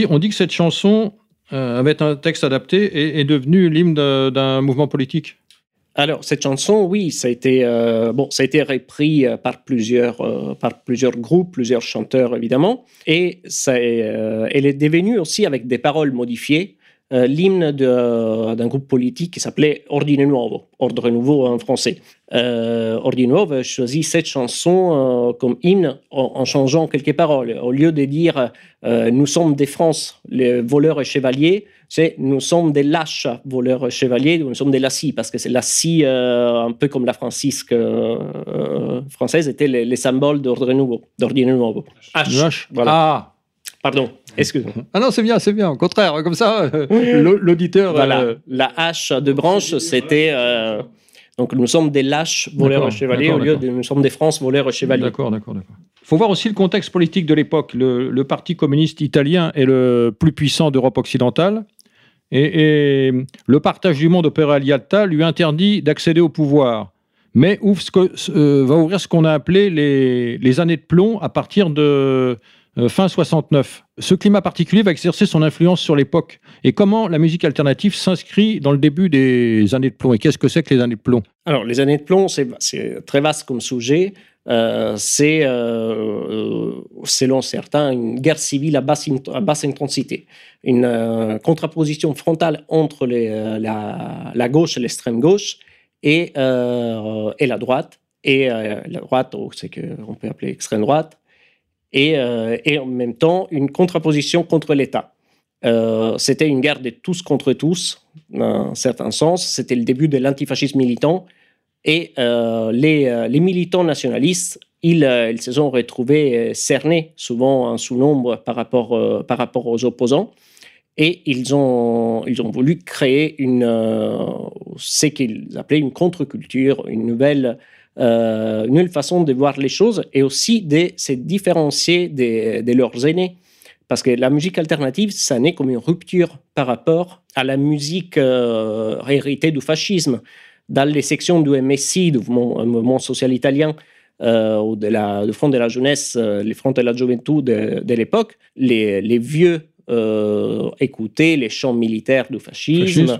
On 0.10 0.20
dit, 0.20 0.30
que 0.30 0.36
cette 0.36 0.52
chanson, 0.52 1.14
euh, 1.54 1.80
avec 1.80 2.02
un 2.02 2.16
texte 2.16 2.44
adapté, 2.44 2.84
est, 2.84 3.20
est 3.20 3.26
devenue 3.26 3.70
l'hymne 3.70 3.94
d'un 3.94 4.62
mouvement 4.62 4.88
politique. 4.88 5.38
Alors, 6.00 6.24
cette 6.24 6.44
chanson, 6.44 6.86
oui, 6.86 7.12
ça 7.12 7.28
a 7.28 7.32
été, 7.32 7.66
euh, 7.66 8.14
bon, 8.14 8.30
ça 8.32 8.44
a 8.44 8.46
été 8.46 8.64
repris 8.64 9.26
euh, 9.26 9.36
par 9.36 9.66
plusieurs, 9.66 10.22
euh, 10.22 10.54
par 10.54 10.82
plusieurs 10.84 11.18
groupes, 11.18 11.52
plusieurs 11.52 11.82
chanteurs, 11.82 12.38
évidemment. 12.38 12.86
Et 13.06 13.42
ça 13.46 13.78
elle 13.78 14.66
est 14.66 14.74
devenue 14.74 15.20
aussi, 15.20 15.46
avec 15.46 15.68
des 15.68 15.78
paroles 15.78 16.14
modifiées, 16.14 16.78
euh, 17.12 17.26
l'hymne 17.28 17.72
de- 17.72 18.54
d'un 18.56 18.68
groupe 18.68 18.88
politique 18.88 19.32
qui 19.34 19.40
s'appelait 19.40 19.84
Ordine 19.90 20.24
Nuovo, 20.26 20.68
Ordre 20.80 21.10
Nouveau 21.10 21.46
en 21.48 21.58
français. 21.60 21.98
Euh, 22.34 23.00
Ordine 23.04 23.30
Nuovo 23.32 23.54
a 23.56 23.64
choisi 23.64 24.04
cette 24.04 24.28
chanson 24.28 24.78
euh, 25.30 25.34
comme 25.34 25.58
hymne 25.64 25.98
en, 26.12 26.32
en 26.36 26.46
changeant 26.46 26.88
quelques 26.88 27.14
paroles. 27.16 27.58
Au 27.62 27.72
lieu 27.72 27.92
de 27.92 28.06
dire 28.06 28.52
euh, 28.86 29.10
Nous 29.12 29.26
sommes 29.26 29.56
des 29.56 29.66
France, 29.66 30.22
les 30.30 30.62
voleurs 30.62 31.02
et 31.02 31.06
chevaliers, 31.06 31.66
c'est 31.88 32.14
Nous 32.20 32.40
sommes 32.40 32.72
des 32.72 32.84
lâches 32.84 33.26
voleurs 33.46 33.88
et 33.88 33.90
chevaliers, 33.90 34.44
ou 34.44 34.50
nous 34.50 34.54
sommes 34.56 34.70
des 34.70 34.78
lacis, 34.78 35.12
parce 35.12 35.32
que 35.32 35.40
c'est 35.40 35.50
la 35.50 35.64
scie, 35.64 36.02
euh, 36.06 36.62
un 36.68 36.72
peu 36.74 36.88
comme 36.88 37.06
la 37.08 37.14
francisque 37.14 37.72
euh, 37.72 39.02
française, 39.10 39.48
était 39.48 39.68
les, 39.68 39.86
les 39.86 39.96
symboles 39.96 40.40
d'Ordre 40.42 40.72
Nouveau, 40.74 41.02
d'Ordine 41.18 41.48
Nuovo. 41.56 41.86
H, 42.16 42.68
voilà. 42.72 42.92
Ah. 42.94 43.34
Pardon, 43.82 44.10
excuse-moi. 44.38 44.74
Ah 44.94 45.00
non, 45.00 45.10
c'est 45.12 45.24
bien, 45.24 45.40
c'est 45.40 45.54
bien. 45.54 45.70
Au 45.70 45.78
contraire, 45.78 46.14
comme 46.24 46.34
ça, 46.34 46.64
euh, 46.74 47.22
l'au- 47.22 47.38
l'auditeur. 47.38 47.94
Voilà, 47.94 48.22
euh, 48.22 48.36
la 48.48 48.72
hache 48.76 49.12
de 49.14 49.32
branche, 49.34 49.78
c'était. 49.78 50.32
euh, 50.34 50.82
donc 51.38 51.54
nous 51.54 51.68
sommes 51.68 51.90
des 51.90 52.04
lâches 52.04 52.50
voleurs 52.58 52.92
chevaliers 52.92 53.32
au 53.32 53.38
lieu 53.40 53.56
de 53.56 53.70
nous 53.70 53.84
sommes 53.84 54.02
des 54.02 54.10
France 54.10 54.42
voleurs 54.42 54.70
chevaliers. 54.74 55.04
D'accord, 55.04 55.32
d'accord, 55.32 55.54
d'accord. 55.54 55.76
Il 56.02 56.06
faut 56.10 56.18
voir 56.18 56.30
aussi 56.30 56.50
le 56.50 56.56
contexte 56.56 56.92
politique 56.92 57.26
de 57.26 57.34
l'époque. 57.34 57.74
Le, 57.74 58.10
le 58.10 58.24
Parti 58.26 58.56
communiste 58.58 59.00
italien 59.00 59.52
est 59.56 59.64
le 59.66 60.14
plus 60.18 60.34
puissant 60.34 60.72
d'Europe 60.72 60.98
occidentale. 60.98 61.64
Et, 62.32 63.08
et 63.08 63.14
le 63.48 63.60
partage 63.60 63.98
du 63.98 64.10
monde 64.10 64.26
opéré 64.26 64.56
à 64.56 64.60
Yalta 64.60 65.06
lui 65.06 65.24
interdit 65.24 65.82
d'accéder 65.82 66.20
au 66.20 66.30
pouvoir. 66.30 66.92
Mais 67.34 67.58
ouvre 67.62 67.82
ce 67.82 67.92
que- 67.92 68.12
euh, 68.36 68.66
va 68.66 68.76
ouvrir 68.76 69.00
ce 69.00 69.08
qu'on 69.08 69.24
a 69.24 69.32
appelé 69.32 69.70
les, 69.70 70.38
les 70.40 70.60
années 70.60 70.78
de 70.78 70.82
plomb 70.82 71.20
à 71.20 71.30
partir 71.30 71.70
de, 71.70 72.38
fin 72.88 73.08
69. 73.08 73.84
Ce 73.98 74.16
climat 74.16 74.42
particulier 74.42 74.84
va 74.84 74.92
exercer 74.92 75.26
son 75.26 75.42
influence 75.42 75.82
sur 75.82 75.96
l'époque. 75.96 76.40
Et 76.64 76.74
comment 76.74 77.08
la 77.08 77.20
musique 77.20 77.44
alternative 77.44 77.96
s'inscrit 77.96 78.60
dans 78.60 78.72
le 78.72 78.78
début 78.78 79.10
des 79.10 79.74
années 79.76 79.90
de 79.90 79.96
plomb? 79.96 80.14
Et 80.14 80.18
qu'est-ce 80.18 80.38
que 80.38 80.48
c'est 80.48 80.64
que 80.64 80.74
les 80.74 80.82
années 80.82 80.96
de 80.96 81.02
plomb? 81.02 81.24
Alors, 81.46 81.66
les 81.66 81.80
années 81.80 81.98
de 81.98 82.04
plomb, 82.04 82.28
c'est 82.28 83.06
très 83.06 83.22
vaste 83.22 83.48
comme 83.48 83.62
sujet. 83.62 84.14
Euh, 84.48 84.96
c'est, 84.98 85.42
euh, 85.44 86.72
selon 87.04 87.42
certains, 87.42 87.92
une 87.92 88.20
guerre 88.20 88.40
civile 88.40 88.78
à 88.78 88.82
basse, 88.82 89.08
intensité, 89.64 90.26
une 90.64 91.40
contraposition 91.44 92.16
frontale 92.16 92.64
entre 92.68 93.06
la, 93.06 94.50
gauche 94.50 94.78
et 94.78 94.80
l'extrême 94.80 95.20
gauche 95.20 95.58
et, 96.04 96.34
et 96.34 97.48
la 97.48 97.58
droite. 97.58 98.00
Et 98.24 98.48
la 98.48 99.00
droite, 99.00 99.34
oh, 99.36 99.50
c'est 99.56 99.70
qu'on 99.70 100.16
peut 100.16 100.28
appeler 100.30 100.52
extrême 100.52 100.82
droite, 100.82 101.18
euh, 101.96 102.58
et, 102.66 102.78
en 102.78 102.86
même 102.86 103.16
temps 103.16 103.48
une 103.52 103.72
contraposition 103.72 104.44
contre 104.44 104.76
l'État. 104.76 105.14
Euh, 105.66 106.18
c'était 106.18 106.48
une 106.48 106.62
guerre 106.62 106.80
de 106.80 106.90
tous 106.90 107.22
contre 107.22 107.54
tous, 107.54 108.06
dans 108.30 108.72
un 108.72 108.76
certain 108.76 109.12
sens. 109.12 109.46
C'était 109.46 109.76
le 109.76 109.84
début 109.84 110.08
de 110.08 110.18
l'antifascisme 110.18 110.78
militant. 110.78 111.26
Et 111.86 112.14
euh, 112.18 112.72
les, 112.72 113.40
militants 113.40 113.84
nationalistes, 113.84 114.60
ils, 114.84 115.04
ils, 115.32 115.42
se 115.42 115.52
sont 115.54 115.70
retrouvés 115.70 116.54
cernés, 116.54 117.14
souvent 117.16 117.72
en 117.72 117.78
sous-nombre 117.78 118.38
par 118.38 118.56
rapport, 118.56 119.26
par 119.26 119.38
rapport 119.38 119.68
aux 119.68 119.84
opposants. 119.84 120.32
Et 120.98 121.22
ils 121.26 121.56
ont, 121.56 122.26
ils 122.28 122.42
ont 122.42 122.52
voulu 122.52 122.80
créer 122.80 123.42
une, 123.42 123.66
ce 124.78 125.06
qu'ils 125.08 125.58
appelaient 125.58 125.80
une 125.80 125.94
contre-culture, 125.94 126.88
une 126.88 127.06
nouvelle 127.06 127.58
euh, 127.98 128.64
une 128.66 128.72
nouvelle 128.72 128.90
façon 128.90 129.24
de 129.24 129.34
voir 129.34 129.60
les 129.60 129.70
choses 129.70 130.04
et 130.14 130.24
aussi 130.24 130.62
de 130.62 130.92
se 130.96 131.14
différencier 131.14 132.08
de, 132.08 132.74
leurs 132.74 133.06
aînés. 133.06 133.38
Parce 133.88 134.04
que 134.04 134.12
la 134.12 134.30
musique 134.30 134.58
alternative, 134.58 135.12
ça 135.12 135.40
n'est 135.40 135.56
comme 135.56 135.70
une 135.70 135.78
rupture 135.78 136.38
par 136.54 136.68
rapport 136.68 137.24
à 137.36 137.44
la 137.44 137.58
musique 137.58 138.18
euh, 138.18 139.02
héritée 139.08 139.52
du 139.52 139.62
fascisme. 139.62 140.22
Dans 140.70 140.88
les 140.88 141.02
sections 141.02 141.42
du 141.42 141.50
MSI, 141.62 142.12
du 142.12 142.20
mouvement, 142.20 143.00
social 143.00 143.34
italien, 143.34 143.76
euh, 144.22 144.60
ou 144.60 144.76
de 144.76 144.88
la, 144.88 145.26
du 145.26 145.34
Front 145.34 145.50
de 145.50 145.58
la 145.58 145.70
jeunesse, 145.70 146.16
les 146.16 146.54
Fronts 146.54 146.74
de 146.74 146.82
la 146.82 146.94
Juventud 146.94 147.44
de, 147.44 147.94
l'époque, 147.96 148.38
les, 148.56 149.18
vieux 149.18 149.62
écoutaient 150.80 151.36
les 151.36 151.50
chants 151.50 151.74
militaires 151.74 152.28
du 152.30 152.40
fascisme. 152.40 153.18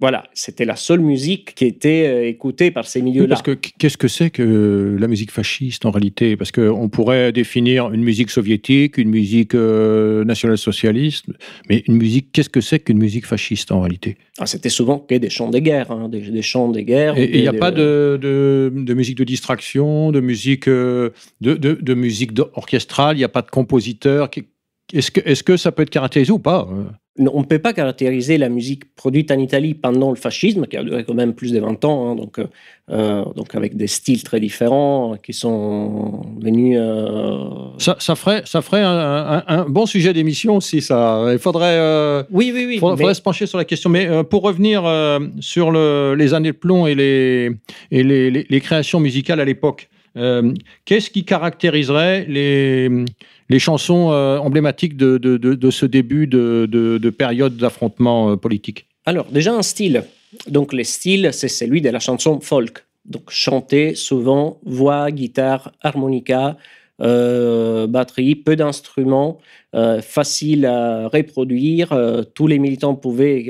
Voilà, 0.00 0.24
c'était 0.32 0.64
la 0.64 0.76
seule 0.76 1.00
musique 1.00 1.54
qui 1.54 1.66
était 1.66 2.06
euh, 2.06 2.28
écoutée 2.28 2.70
par 2.70 2.86
ces 2.86 3.02
milieux-là. 3.02 3.28
parce 3.28 3.42
que 3.42 3.52
qu'est-ce 3.52 3.98
que 3.98 4.08
c'est 4.08 4.30
que 4.30 4.96
la 4.98 5.08
musique 5.08 5.30
fasciste 5.30 5.84
en 5.84 5.90
réalité? 5.90 6.36
Parce 6.36 6.52
qu'on 6.52 6.88
pourrait 6.88 7.32
définir 7.32 7.92
une 7.92 8.02
musique 8.02 8.30
soviétique, 8.30 8.96
une 8.96 9.10
musique 9.10 9.54
euh, 9.54 10.24
nationale-socialiste, 10.24 11.26
mais 11.68 11.84
une 11.86 11.96
musique, 11.96 12.32
qu'est-ce 12.32 12.48
que 12.48 12.62
c'est 12.62 12.78
qu'une 12.78 12.96
musique 12.96 13.26
fasciste 13.26 13.72
en 13.72 13.80
réalité? 13.80 14.16
Ah, 14.38 14.46
C'était 14.46 14.70
souvent 14.70 14.98
que 14.98 15.14
des 15.16 15.28
chants 15.28 15.50
de 15.50 15.58
guerre, 15.58 15.90
hein, 15.90 16.08
des, 16.08 16.40
chants 16.40 16.70
de 16.70 16.80
guerre. 16.80 17.18
Et 17.18 17.36
il 17.36 17.42
n'y 17.42 17.48
a 17.48 17.52
pas 17.52 17.70
de, 17.70 18.18
de, 18.20 18.94
musique 18.94 19.18
de 19.18 19.24
distraction, 19.24 20.12
de 20.12 20.20
musique, 20.20 20.66
euh, 20.66 21.10
de, 21.42 21.54
de, 21.54 21.94
musique 21.94 22.32
orchestrale, 22.54 23.16
il 23.16 23.18
n'y 23.18 23.24
a 23.24 23.28
pas 23.28 23.42
de 23.42 23.50
compositeur. 23.50 24.30
Est-ce 24.92 25.10
que, 25.10 25.20
est 25.20 25.42
que 25.42 25.56
ça 25.56 25.72
peut 25.72 25.82
être 25.82 25.90
caractérisé 25.90 26.32
ou 26.32 26.38
pas 26.38 26.68
on 27.28 27.40
ne 27.40 27.44
peut 27.44 27.58
pas 27.58 27.72
caractériser 27.72 28.38
la 28.38 28.48
musique 28.48 28.94
produite 28.94 29.30
en 29.30 29.38
Italie 29.38 29.74
pendant 29.74 30.10
le 30.10 30.16
fascisme, 30.16 30.66
qui 30.66 30.76
a 30.76 30.82
duré 30.82 31.04
quand 31.04 31.14
même 31.14 31.34
plus 31.34 31.52
de 31.52 31.60
20 31.60 31.84
ans, 31.84 32.10
hein, 32.10 32.14
donc, 32.14 32.38
euh, 32.38 32.46
euh, 32.90 33.24
donc 33.34 33.54
avec 33.54 33.76
des 33.76 33.88
styles 33.88 34.22
très 34.22 34.40
différents 34.40 35.16
qui 35.22 35.32
sont 35.32 36.22
venus. 36.40 36.78
Euh, 36.80 37.48
ça, 37.78 37.96
ça, 37.98 38.14
ferait, 38.14 38.42
ça 38.46 38.62
ferait 38.62 38.82
un, 38.82 39.66
bon 39.68 39.86
sujet 39.86 40.12
d'émission 40.12 40.56
aussi, 40.56 40.80
ça. 40.80 41.26
Il 41.32 41.38
faudrait. 41.38 41.78
oui, 42.30 42.52
oui, 42.54 42.64
oui. 42.66 42.78
faudrait 42.78 43.14
se 43.14 43.22
pencher 43.22 43.46
sur 43.46 43.58
la 43.58 43.64
question. 43.64 43.90
Mais 43.90 44.24
pour 44.24 44.42
revenir 44.42 44.84
sur 45.40 45.72
les 45.72 46.34
années 46.34 46.52
de 46.52 46.56
plomb 46.56 46.86
et 46.86 46.94
les, 46.94 47.50
et 47.90 48.02
les 48.02 48.60
créations 48.60 49.00
musicales 49.00 49.40
à 49.40 49.44
l'époque, 49.44 49.88
qu'est-ce 50.14 51.10
qui 51.10 51.24
caractériserait 51.24 52.26
les 52.28 52.88
les 53.50 53.58
chansons 53.58 54.12
euh, 54.12 54.38
emblématiques 54.38 54.96
de, 54.96 55.18
de, 55.18 55.70
ce 55.70 55.84
début 55.84 56.26
de, 56.26 57.10
période 57.10 57.56
d'affrontement 57.56 58.30
euh, 58.30 58.36
politique? 58.36 58.86
Alors, 59.04 59.26
déjà 59.26 59.52
un 59.52 59.62
style. 59.62 60.04
Donc, 60.46 60.72
le 60.72 60.84
style, 60.84 61.30
c'est 61.32 61.48
celui 61.48 61.82
de 61.82 61.90
la 61.90 61.98
chanson 61.98 62.40
folk. 62.40 62.84
Donc, 63.04 63.30
chanter 63.30 63.96
souvent, 63.96 64.60
voix, 64.64 65.10
guitare, 65.10 65.72
harmonica, 65.82 66.56
euh, 67.02 67.88
batterie, 67.88 68.36
peu 68.36 68.54
d'instruments, 68.56 69.38
facile 70.02 70.66
à 70.66 71.08
reproduire. 71.08 71.88
tous 72.34 72.46
les 72.46 72.58
militants 72.58 72.94
pouvaient 72.94 73.46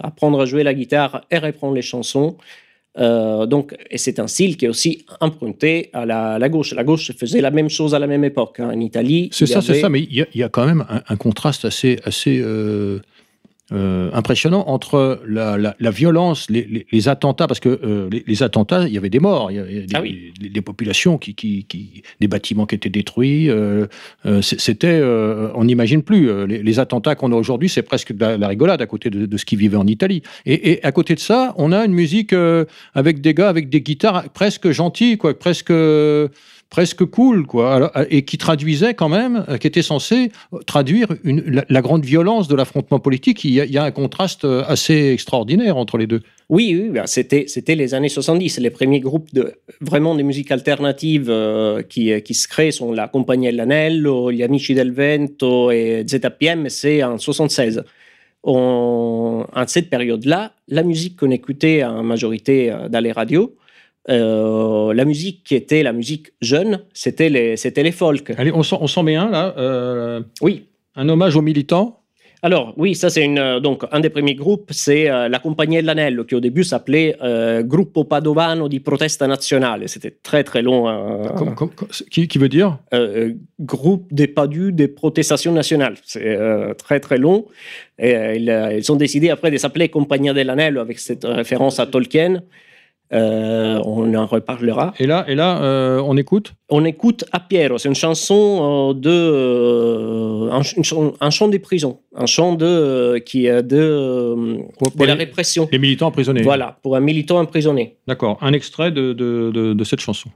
apprendre 0.00 0.40
à 0.40 0.46
jouer 0.46 0.64
la 0.64 0.74
guitare 0.74 1.24
et 1.30 1.38
reprendre 1.38 1.74
les 1.74 1.82
chansons. 1.82 2.36
Euh, 2.98 3.46
donc, 3.46 3.76
et 3.90 3.98
c'est 3.98 4.18
un 4.18 4.26
style 4.26 4.56
qui 4.56 4.64
est 4.64 4.68
aussi 4.68 5.04
emprunté 5.20 5.90
à 5.92 6.04
la, 6.04 6.48
gauche. 6.48 6.74
La 6.74 6.84
gauche 6.84 7.12
faisait 7.12 7.40
la 7.40 7.50
même 7.50 7.68
chose 7.68 7.94
à 7.94 7.98
la 7.98 8.06
même 8.06 8.24
époque. 8.24 8.60
Hein. 8.60 8.70
En 8.74 8.80
Italie. 8.80 9.28
C'est 9.32 9.46
ça, 9.46 9.60
c'est 9.60 9.80
ça, 9.80 9.88
mais 9.88 10.00
il 10.00 10.26
y, 10.34 10.42
a 10.42 10.48
quand 10.48 10.66
même 10.66 10.84
un, 10.88 11.16
contraste 11.16 11.64
assez, 11.64 11.98
assez 12.04 12.40
euh, 12.42 13.00
euh, 13.70 14.08
impressionnant 14.14 14.64
entre 14.66 15.20
la, 15.26 15.90
violence, 15.90 16.48
les, 16.48 17.08
attentats, 17.08 17.46
parce 17.46 17.60
que 17.60 17.68
euh, 17.68 18.08
les, 18.26 18.42
attentats, 18.42 18.86
il 18.86 18.94
y 18.94 18.96
avait 18.96 19.10
des 19.10 19.20
morts, 19.20 19.50
il 19.50 19.56
y 19.56 19.58
avait 19.58 19.82
des, 19.82 19.94
ah 19.94 20.62
populations, 20.62 21.18
qui, 21.18 21.34
qui, 21.34 22.02
des 22.18 22.28
bâtiments 22.28 22.64
qui 22.64 22.76
étaient 22.76 22.88
détruits. 22.88 23.50
Euh, 23.50 23.86
c'était, 24.40 25.02
on 25.54 25.64
n'imagine 25.64 26.02
plus. 26.02 26.46
Les, 26.46 26.78
attentats 26.78 27.14
qu'on 27.14 27.30
a 27.32 27.36
aujourd'hui, 27.36 27.68
c'est 27.68 27.82
presque 27.82 28.14
de 28.14 28.24
la, 28.24 28.48
rigolade 28.48 28.80
à 28.80 28.86
côté 28.86 29.10
de, 29.10 29.36
ce 29.36 29.44
qui 29.44 29.56
vivait 29.56 29.76
en 29.76 29.86
Italie. 29.86 30.22
Et, 30.46 30.80
à 30.82 30.92
côté 30.92 31.14
de 31.14 31.20
ça, 31.20 31.54
on 31.58 31.70
a 31.70 31.84
une 31.84 31.92
musique 31.92 32.34
avec 32.94 33.20
des 33.20 33.34
gars 33.34 33.50
avec 33.50 33.68
des 33.68 33.82
guitares 33.82 34.30
presque 34.30 34.70
gentilles, 34.70 35.18
quoi, 35.18 35.38
presque 35.38 35.72
presque 36.70 37.04
cool, 37.06 37.46
quoi, 37.46 37.90
euh, 37.96 38.04
et 38.10 38.22
qui 38.22 38.36
traduisait 38.36 38.94
quand 38.94 39.08
même, 39.08 39.44
euh, 39.48 39.56
qui 39.56 39.66
était 39.66 39.82
censé 39.82 40.30
traduire 40.66 41.08
la, 41.24 41.80
grande 41.80 42.04
violence 42.04 42.48
de 42.48 42.54
l'affrontement 42.54 42.98
politique. 42.98 43.44
Il 43.44 43.52
y, 43.52 43.78
a, 43.78 43.84
un 43.84 43.90
contraste 43.90 44.44
euh, 44.44 44.64
assez 44.66 45.10
extraordinaire 45.12 45.76
entre 45.76 45.96
les 45.96 46.06
deux. 46.06 46.20
Oui, 46.50 46.78
oui 46.78 46.90
ben, 46.90 47.06
c'était, 47.06 47.46
les 47.74 47.94
années 47.94 48.08
70. 48.08 48.58
Les 48.58 48.70
premiers 48.70 49.00
groupes 49.00 49.32
de 49.32 49.54
vraiment 49.80 50.14
de 50.14 50.22
musique 50.22 50.50
alternative 50.50 51.32
qui, 51.88 52.22
qui 52.22 52.34
se 52.34 52.48
créent 52.48 52.72
sont 52.72 52.92
la 52.92 53.06
Compagnie 53.08 53.52
L'Anello, 53.52 54.30
gli 54.30 54.42
Amici 54.42 54.74
del 54.74 54.92
Vento 54.92 55.70
et 55.70 56.04
ZPM, 56.08 56.68
c'est 56.68 57.02
en 57.02 57.18
76. 57.18 57.84
en 58.44 59.44
cette 59.66 59.90
période-là, 59.90 60.52
la 60.68 60.82
musique 60.82 61.18
qu'on 61.18 61.30
écoutait 61.30 61.84
en 61.84 62.02
majorité 62.02 62.74
dans 62.88 63.00
les 63.00 63.12
radios, 63.12 63.57
euh, 64.08 64.94
la 64.94 65.04
musique 65.04 65.44
qui 65.44 65.54
était 65.54 65.82
la 65.82 65.92
musique 65.92 66.32
jeune, 66.40 66.80
c'était 66.94 67.28
les, 67.28 67.56
c'était 67.56 67.82
les 67.82 67.92
folk. 67.92 68.32
Allez, 68.38 68.52
on 68.52 68.62
s'en, 68.62 68.80
on 68.96 69.02
met 69.02 69.16
un 69.16 69.30
là. 69.30 69.54
Euh, 69.58 70.22
oui. 70.40 70.66
Un 70.94 71.08
hommage 71.08 71.36
aux 71.36 71.42
militants. 71.42 71.94
Alors 72.40 72.72
oui, 72.76 72.94
ça 72.94 73.10
c'est 73.10 73.24
une, 73.24 73.38
euh, 73.38 73.58
donc 73.58 73.82
un 73.90 73.98
des 73.98 74.10
premiers 74.10 74.36
groupes, 74.36 74.70
c'est 74.70 75.06
la 75.06 75.38
Compagnie 75.40 75.82
L'Anello 75.82 76.24
qui 76.24 76.36
au 76.36 76.40
début 76.40 76.62
s'appelait 76.62 77.16
Gruppo 77.64 78.04
Padovano 78.04 78.68
di 78.68 78.80
Protesta 78.80 79.26
Nazionale. 79.26 79.88
C'était 79.88 80.12
très 80.22 80.44
très 80.44 80.62
long. 80.62 80.86
qui, 82.10 82.28
qui, 82.28 82.38
veut 82.38 82.48
dire? 82.48 82.78
Groupe 83.60 84.06
des 84.12 84.28
Padus 84.28 84.72
des 84.72 84.88
protestations 84.88 85.52
nationales. 85.52 85.96
C'est 86.04 86.38
très 86.78 87.00
très 87.00 87.18
long. 87.18 87.46
Et 87.98 88.12
ils, 88.36 88.76
ils, 88.78 88.92
ont 88.92 88.96
décidé 88.96 89.30
après 89.30 89.50
de 89.50 89.56
s'appeler 89.58 89.88
Compagnia 89.88 90.32
dell'Anello 90.32 90.80
avec 90.80 91.00
cette 91.00 91.24
référence 91.24 91.80
à 91.80 91.86
Tolkien. 91.86 92.42
Euh, 93.12 93.80
on 93.84 94.14
en 94.14 94.26
reparlera. 94.26 94.92
Et 94.98 95.06
là, 95.06 95.24
et 95.28 95.34
là 95.34 95.62
euh, 95.62 96.02
on 96.04 96.16
écoute? 96.16 96.52
On 96.68 96.84
écoute 96.84 97.24
A 97.32 97.40
Piero, 97.40 97.78
c'est 97.78 97.88
une 97.88 97.94
chanson 97.94 98.90
euh, 98.90 98.94
de. 98.94 100.50
Un, 100.50 101.30
chant 101.30 101.48
des 101.48 101.58
prisons, 101.58 102.00
un 102.14 102.26
chant 102.26 102.52
de, 102.52 103.18
qui 103.24 103.46
est 103.46 103.62
de, 103.62 104.58
la 104.98 105.14
répression. 105.14 105.68
Les 105.72 105.78
militants 105.78 106.08
emprisonnés. 106.08 106.42
Voilà, 106.42 106.78
pour 106.82 106.96
un 106.96 107.00
militant 107.00 107.38
emprisonné. 107.38 107.96
D'accord, 108.06 108.36
un 108.42 108.52
extrait 108.52 108.90
de, 108.90 109.12
de, 109.14 109.50
de 109.72 109.84
cette 109.84 110.00
chanson. 110.00 110.28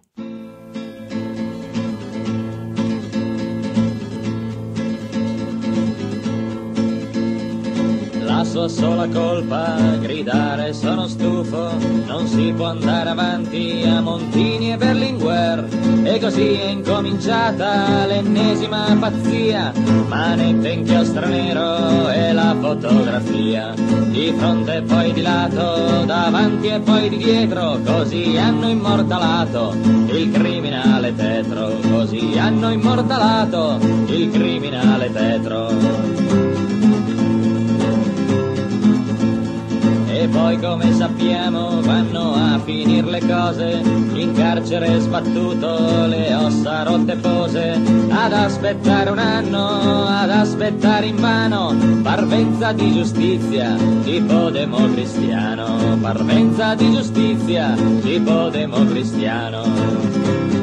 Sua 8.52 8.68
sola 8.68 9.08
colpa, 9.08 9.76
gridare 9.98 10.74
sono 10.74 11.06
stufo, 11.06 11.72
non 12.04 12.26
si 12.26 12.52
può 12.54 12.66
andare 12.66 13.08
avanti 13.08 13.82
a 13.86 14.02
Montini 14.02 14.72
e 14.72 14.76
Berlinguer. 14.76 15.66
E 16.02 16.20
così 16.20 16.52
è 16.52 16.68
incominciata 16.68 18.04
l'ennesima 18.04 18.94
pazzia, 19.00 19.72
manette 20.06 20.68
inchiostro 20.68 21.26
nero 21.28 22.10
e 22.10 22.32
la 22.34 22.54
fotografia. 22.60 23.72
Di 24.10 24.34
fronte 24.36 24.76
e 24.76 24.82
poi 24.82 25.12
di 25.14 25.22
lato, 25.22 26.04
davanti 26.04 26.66
e 26.66 26.80
poi 26.80 27.08
di 27.08 27.16
dietro, 27.16 27.78
così 27.82 28.36
hanno 28.36 28.68
immortalato 28.68 29.74
il 30.08 30.30
criminale 30.30 31.14
tetro, 31.14 31.78
così 31.90 32.36
hanno 32.36 32.70
immortalato 32.70 33.78
il 34.08 34.30
criminale 34.30 35.10
tetro. 35.10 36.71
E 40.22 40.28
poi 40.28 40.56
come 40.60 40.92
sappiamo 40.92 41.80
vanno 41.80 42.34
a 42.34 42.60
finire 42.60 43.10
le 43.10 43.26
cose. 43.26 43.82
In 44.14 44.32
carcere 44.34 45.00
sbattuto 45.00 46.06
le 46.06 46.32
ossa 46.32 46.84
rotte 46.84 47.16
pose. 47.16 47.80
Ad 48.08 48.32
aspettare 48.32 49.10
un 49.10 49.18
anno, 49.18 50.06
ad 50.06 50.30
aspettare 50.30 51.06
in 51.06 51.16
vano. 51.16 51.74
Parvenza 52.02 52.70
di 52.70 52.92
giustizia, 52.92 53.74
tipo 54.04 54.50
democristiano 54.50 55.98
Parvenza 56.00 56.76
di 56.76 56.92
giustizia, 56.92 57.74
tipo 58.00 58.48
democristiano 58.48 60.61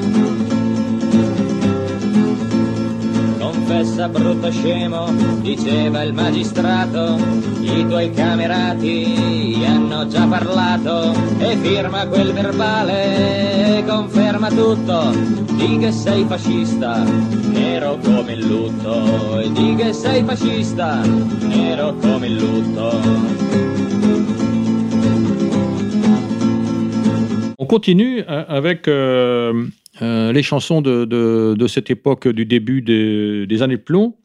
confessa 3.69 4.10
brutto 4.10 4.49
scemo, 4.49 5.12
diceva 5.41 6.01
il 6.01 6.12
magistrato, 6.12 7.19
i 7.62 7.86
tuoi 7.88 8.10
camerati 8.10 9.63
hanno 9.63 10.08
già 10.08 10.25
parlato 10.25 11.13
e 11.38 11.55
firma 11.58 12.08
quel 12.08 12.34
verbale 12.34 13.77
e 13.77 13.86
conferma 13.86 14.49
tutto, 14.49 15.12
di 15.53 15.77
che 15.77 15.91
sei 15.91 16.25
fascista, 16.25 17.03
nero 17.03 17.99
come 18.03 18.34
il 18.34 18.47
lutto, 18.47 19.39
e 19.39 19.51
di 19.51 19.75
che 19.75 19.93
sei 19.93 20.23
fascista, 20.23 21.01
nero 21.03 21.93
come 21.93 22.25
il 22.25 22.38
lutto. 22.38 22.88
On 27.55 27.67
continue 27.67 28.25
euh, 28.25 28.45
avec 28.47 28.88
euh, 28.88 29.69
euh, 30.01 30.31
les 30.31 30.43
chansons 30.43 30.81
de, 30.81 31.05
de, 31.05 31.55
de, 31.57 31.67
cette 31.67 31.89
époque 31.89 32.27
du 32.27 32.45
début 32.45 32.81
des, 32.81 33.45
des, 33.45 33.62
années 33.62 33.77
de 33.77 33.81
plomb, 33.81 34.15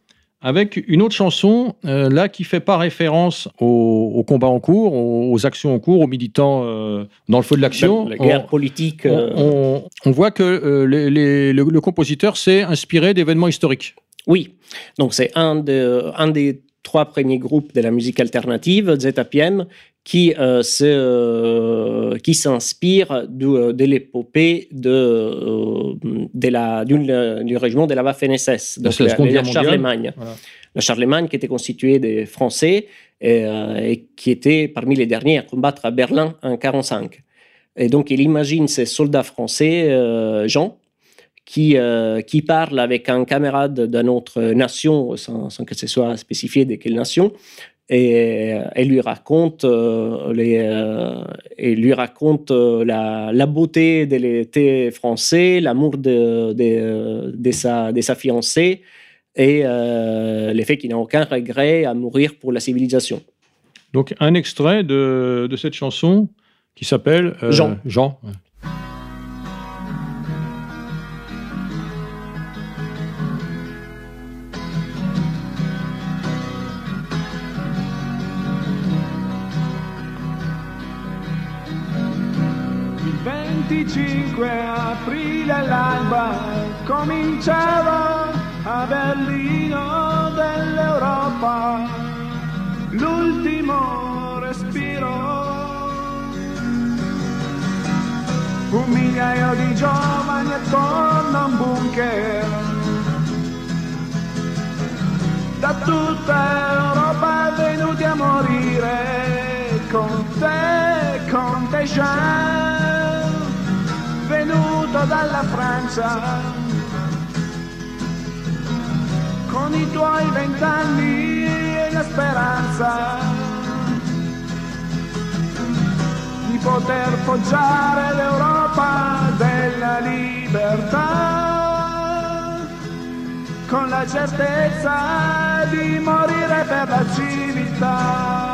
avec 0.40 0.82
une 0.88 1.02
autre 1.02 1.14
chanson, 1.14 1.74
euh, 1.84 2.08
là, 2.10 2.28
qui 2.28 2.44
fait 2.44 2.60
pas 2.60 2.76
référence 2.76 3.48
au, 3.60 4.12
au, 4.14 4.22
combat 4.24 4.46
en 4.46 4.60
cours, 4.60 4.92
aux, 4.92 5.32
aux, 5.32 5.46
actions 5.46 5.74
en 5.74 5.78
cours, 5.78 6.00
aux 6.00 6.06
militants 6.06 6.62
euh, 6.64 7.04
dans 7.28 7.38
le 7.38 7.44
feu 7.44 7.56
de 7.56 7.62
l'action. 7.62 8.08
La, 8.08 8.16
la, 8.16 8.24
guerre 8.24 8.44
on, 8.44 8.48
politique. 8.48 9.06
On, 9.06 9.82
voit 10.06 10.30
que 10.30 10.84
les, 10.84 11.10
les, 11.10 11.52
le, 11.52 11.64
le, 11.64 11.80
compositeur 11.80 12.36
s'est 12.36 12.62
inspiré 12.62 13.14
d'événements 13.14 13.48
historiques. 13.48 13.94
Oui, 14.26 14.54
donc 14.98 15.12
c'est 15.12 15.30
un, 15.34 15.56
de, 15.56 16.10
un 16.16 16.28
des 16.28 16.62
trois 16.84 17.06
premiers 17.06 17.38
groupes 17.38 17.74
de 17.74 17.80
la 17.80 17.90
musique 17.90 18.20
alternative, 18.20 18.94
ZAPM, 19.00 19.66
qui, 20.04 20.34
euh, 20.38 20.62
euh, 20.82 22.16
qui 22.18 22.34
s'inspire 22.34 23.26
de, 23.26 23.72
de 23.72 23.84
l'épopée 23.84 24.68
de, 24.70 24.90
euh, 24.90 25.94
de 26.02 26.48
la, 26.48 26.84
du 26.84 27.56
régiment 27.56 27.86
de 27.86 27.94
la 27.94 28.02
Waffen-SS, 28.04 28.80
donc 28.80 28.98
la, 29.00 29.16
la, 29.16 29.30
la 29.32 29.44
Charlemagne. 29.44 30.12
Voilà. 30.14 30.36
La 30.74 30.80
Charlemagne 30.80 31.28
qui 31.28 31.36
était 31.36 31.48
constituée 31.48 31.98
des 31.98 32.26
Français 32.26 32.86
et, 33.20 33.44
et, 33.78 34.06
qui 34.16 34.30
était 34.30 34.68
parmi 34.68 34.94
les 34.94 35.06
derniers 35.06 35.38
à 35.38 35.42
combattre 35.42 35.86
à 35.86 35.90
Berlin 35.90 36.36
en 36.42 36.58
1945. 36.58 37.22
Et 37.76 37.88
donc 37.88 38.10
il 38.10 38.20
imagine 38.20 38.68
ces 38.68 38.84
soldats 38.84 39.22
français, 39.22 39.88
Jean, 40.48 40.76
qui, 41.44 41.76
euh, 41.76 42.20
qui 42.22 42.42
parle 42.42 42.78
avec 42.78 43.08
un 43.08 43.24
camarade 43.24 43.90
d'une 43.90 44.08
autre 44.08 44.40
nation, 44.42 45.16
sans, 45.16 45.50
sans, 45.50 45.64
que 45.64 45.74
ce 45.74 45.86
soit 45.86 46.16
spécifié 46.16 46.64
de 46.64 46.76
quelle 46.76 46.94
nation, 46.94 47.32
et, 47.90 48.56
et 48.76 48.84
lui 48.86 49.00
raconte, 49.02 49.64
euh, 49.64 50.32
les, 50.32 50.56
euh, 50.58 51.22
et 51.58 51.74
lui 51.74 51.92
raconte 51.92 52.50
la, 52.50 53.30
la, 53.32 53.46
beauté 53.46 54.06
de 54.06 54.16
l'été 54.16 54.90
français, 54.90 55.60
l'amour 55.60 55.98
de, 55.98 56.54
de, 56.54 57.32
de, 57.36 57.50
sa, 57.50 57.92
de 57.92 58.00
sa 58.00 58.14
fiancée 58.14 58.80
et 59.36 59.64
le 59.64 60.62
fait 60.62 60.78
qu'il 60.78 60.90
n'a 60.90 60.98
aucun 60.98 61.24
regret 61.24 61.84
à 61.84 61.92
mourir 61.92 62.36
pour 62.40 62.52
la 62.52 62.60
civilisation. 62.60 63.20
Donc 63.92 64.14
un 64.20 64.34
extrait 64.34 64.84
de, 64.84 65.48
de 65.50 65.56
cette 65.56 65.74
chanson 65.74 66.28
qui 66.76 66.84
s'appelle 66.84 67.34
Jean. 67.50 67.78
Jean. 67.84 68.18
25 83.84 84.48
aprile 84.48 85.52
all'alba 85.52 86.32
cominciava 86.84 88.30
a 88.64 88.86
Berlino 88.86 90.30
dell'Europa. 90.30 91.86
L'ultimo 92.90 94.38
respiro. 94.38 95.12
Un 98.70 98.84
migliaio 98.88 99.54
di 99.54 99.74
giovani 99.74 100.52
attorno 100.52 101.38
a 101.38 101.44
un 101.44 101.56
bunker. 101.56 102.44
Da 105.60 105.74
tutta 105.84 106.72
Europa 106.72 107.52
venuti 107.56 108.02
a 108.02 108.14
morire. 108.14 109.22
Con 109.90 110.24
te, 110.38 111.30
con 111.30 111.68
te 111.70 111.84
Jean, 111.84 112.73
dalla 115.06 115.42
Francia, 115.42 116.20
con 119.50 119.74
i 119.74 119.90
tuoi 119.90 120.30
vent'anni 120.30 121.46
e 121.46 121.90
la 121.92 122.02
speranza 122.02 123.18
di 126.50 126.58
poter 126.58 127.18
poggiare 127.24 128.14
l'Europa 128.14 129.32
della 129.36 129.98
libertà 130.00 131.34
con 133.68 133.88
la 133.88 134.06
certezza 134.06 135.64
di 135.70 135.98
morire 135.98 136.64
per 136.68 136.88
la 136.88 137.04
civiltà. 137.12 138.53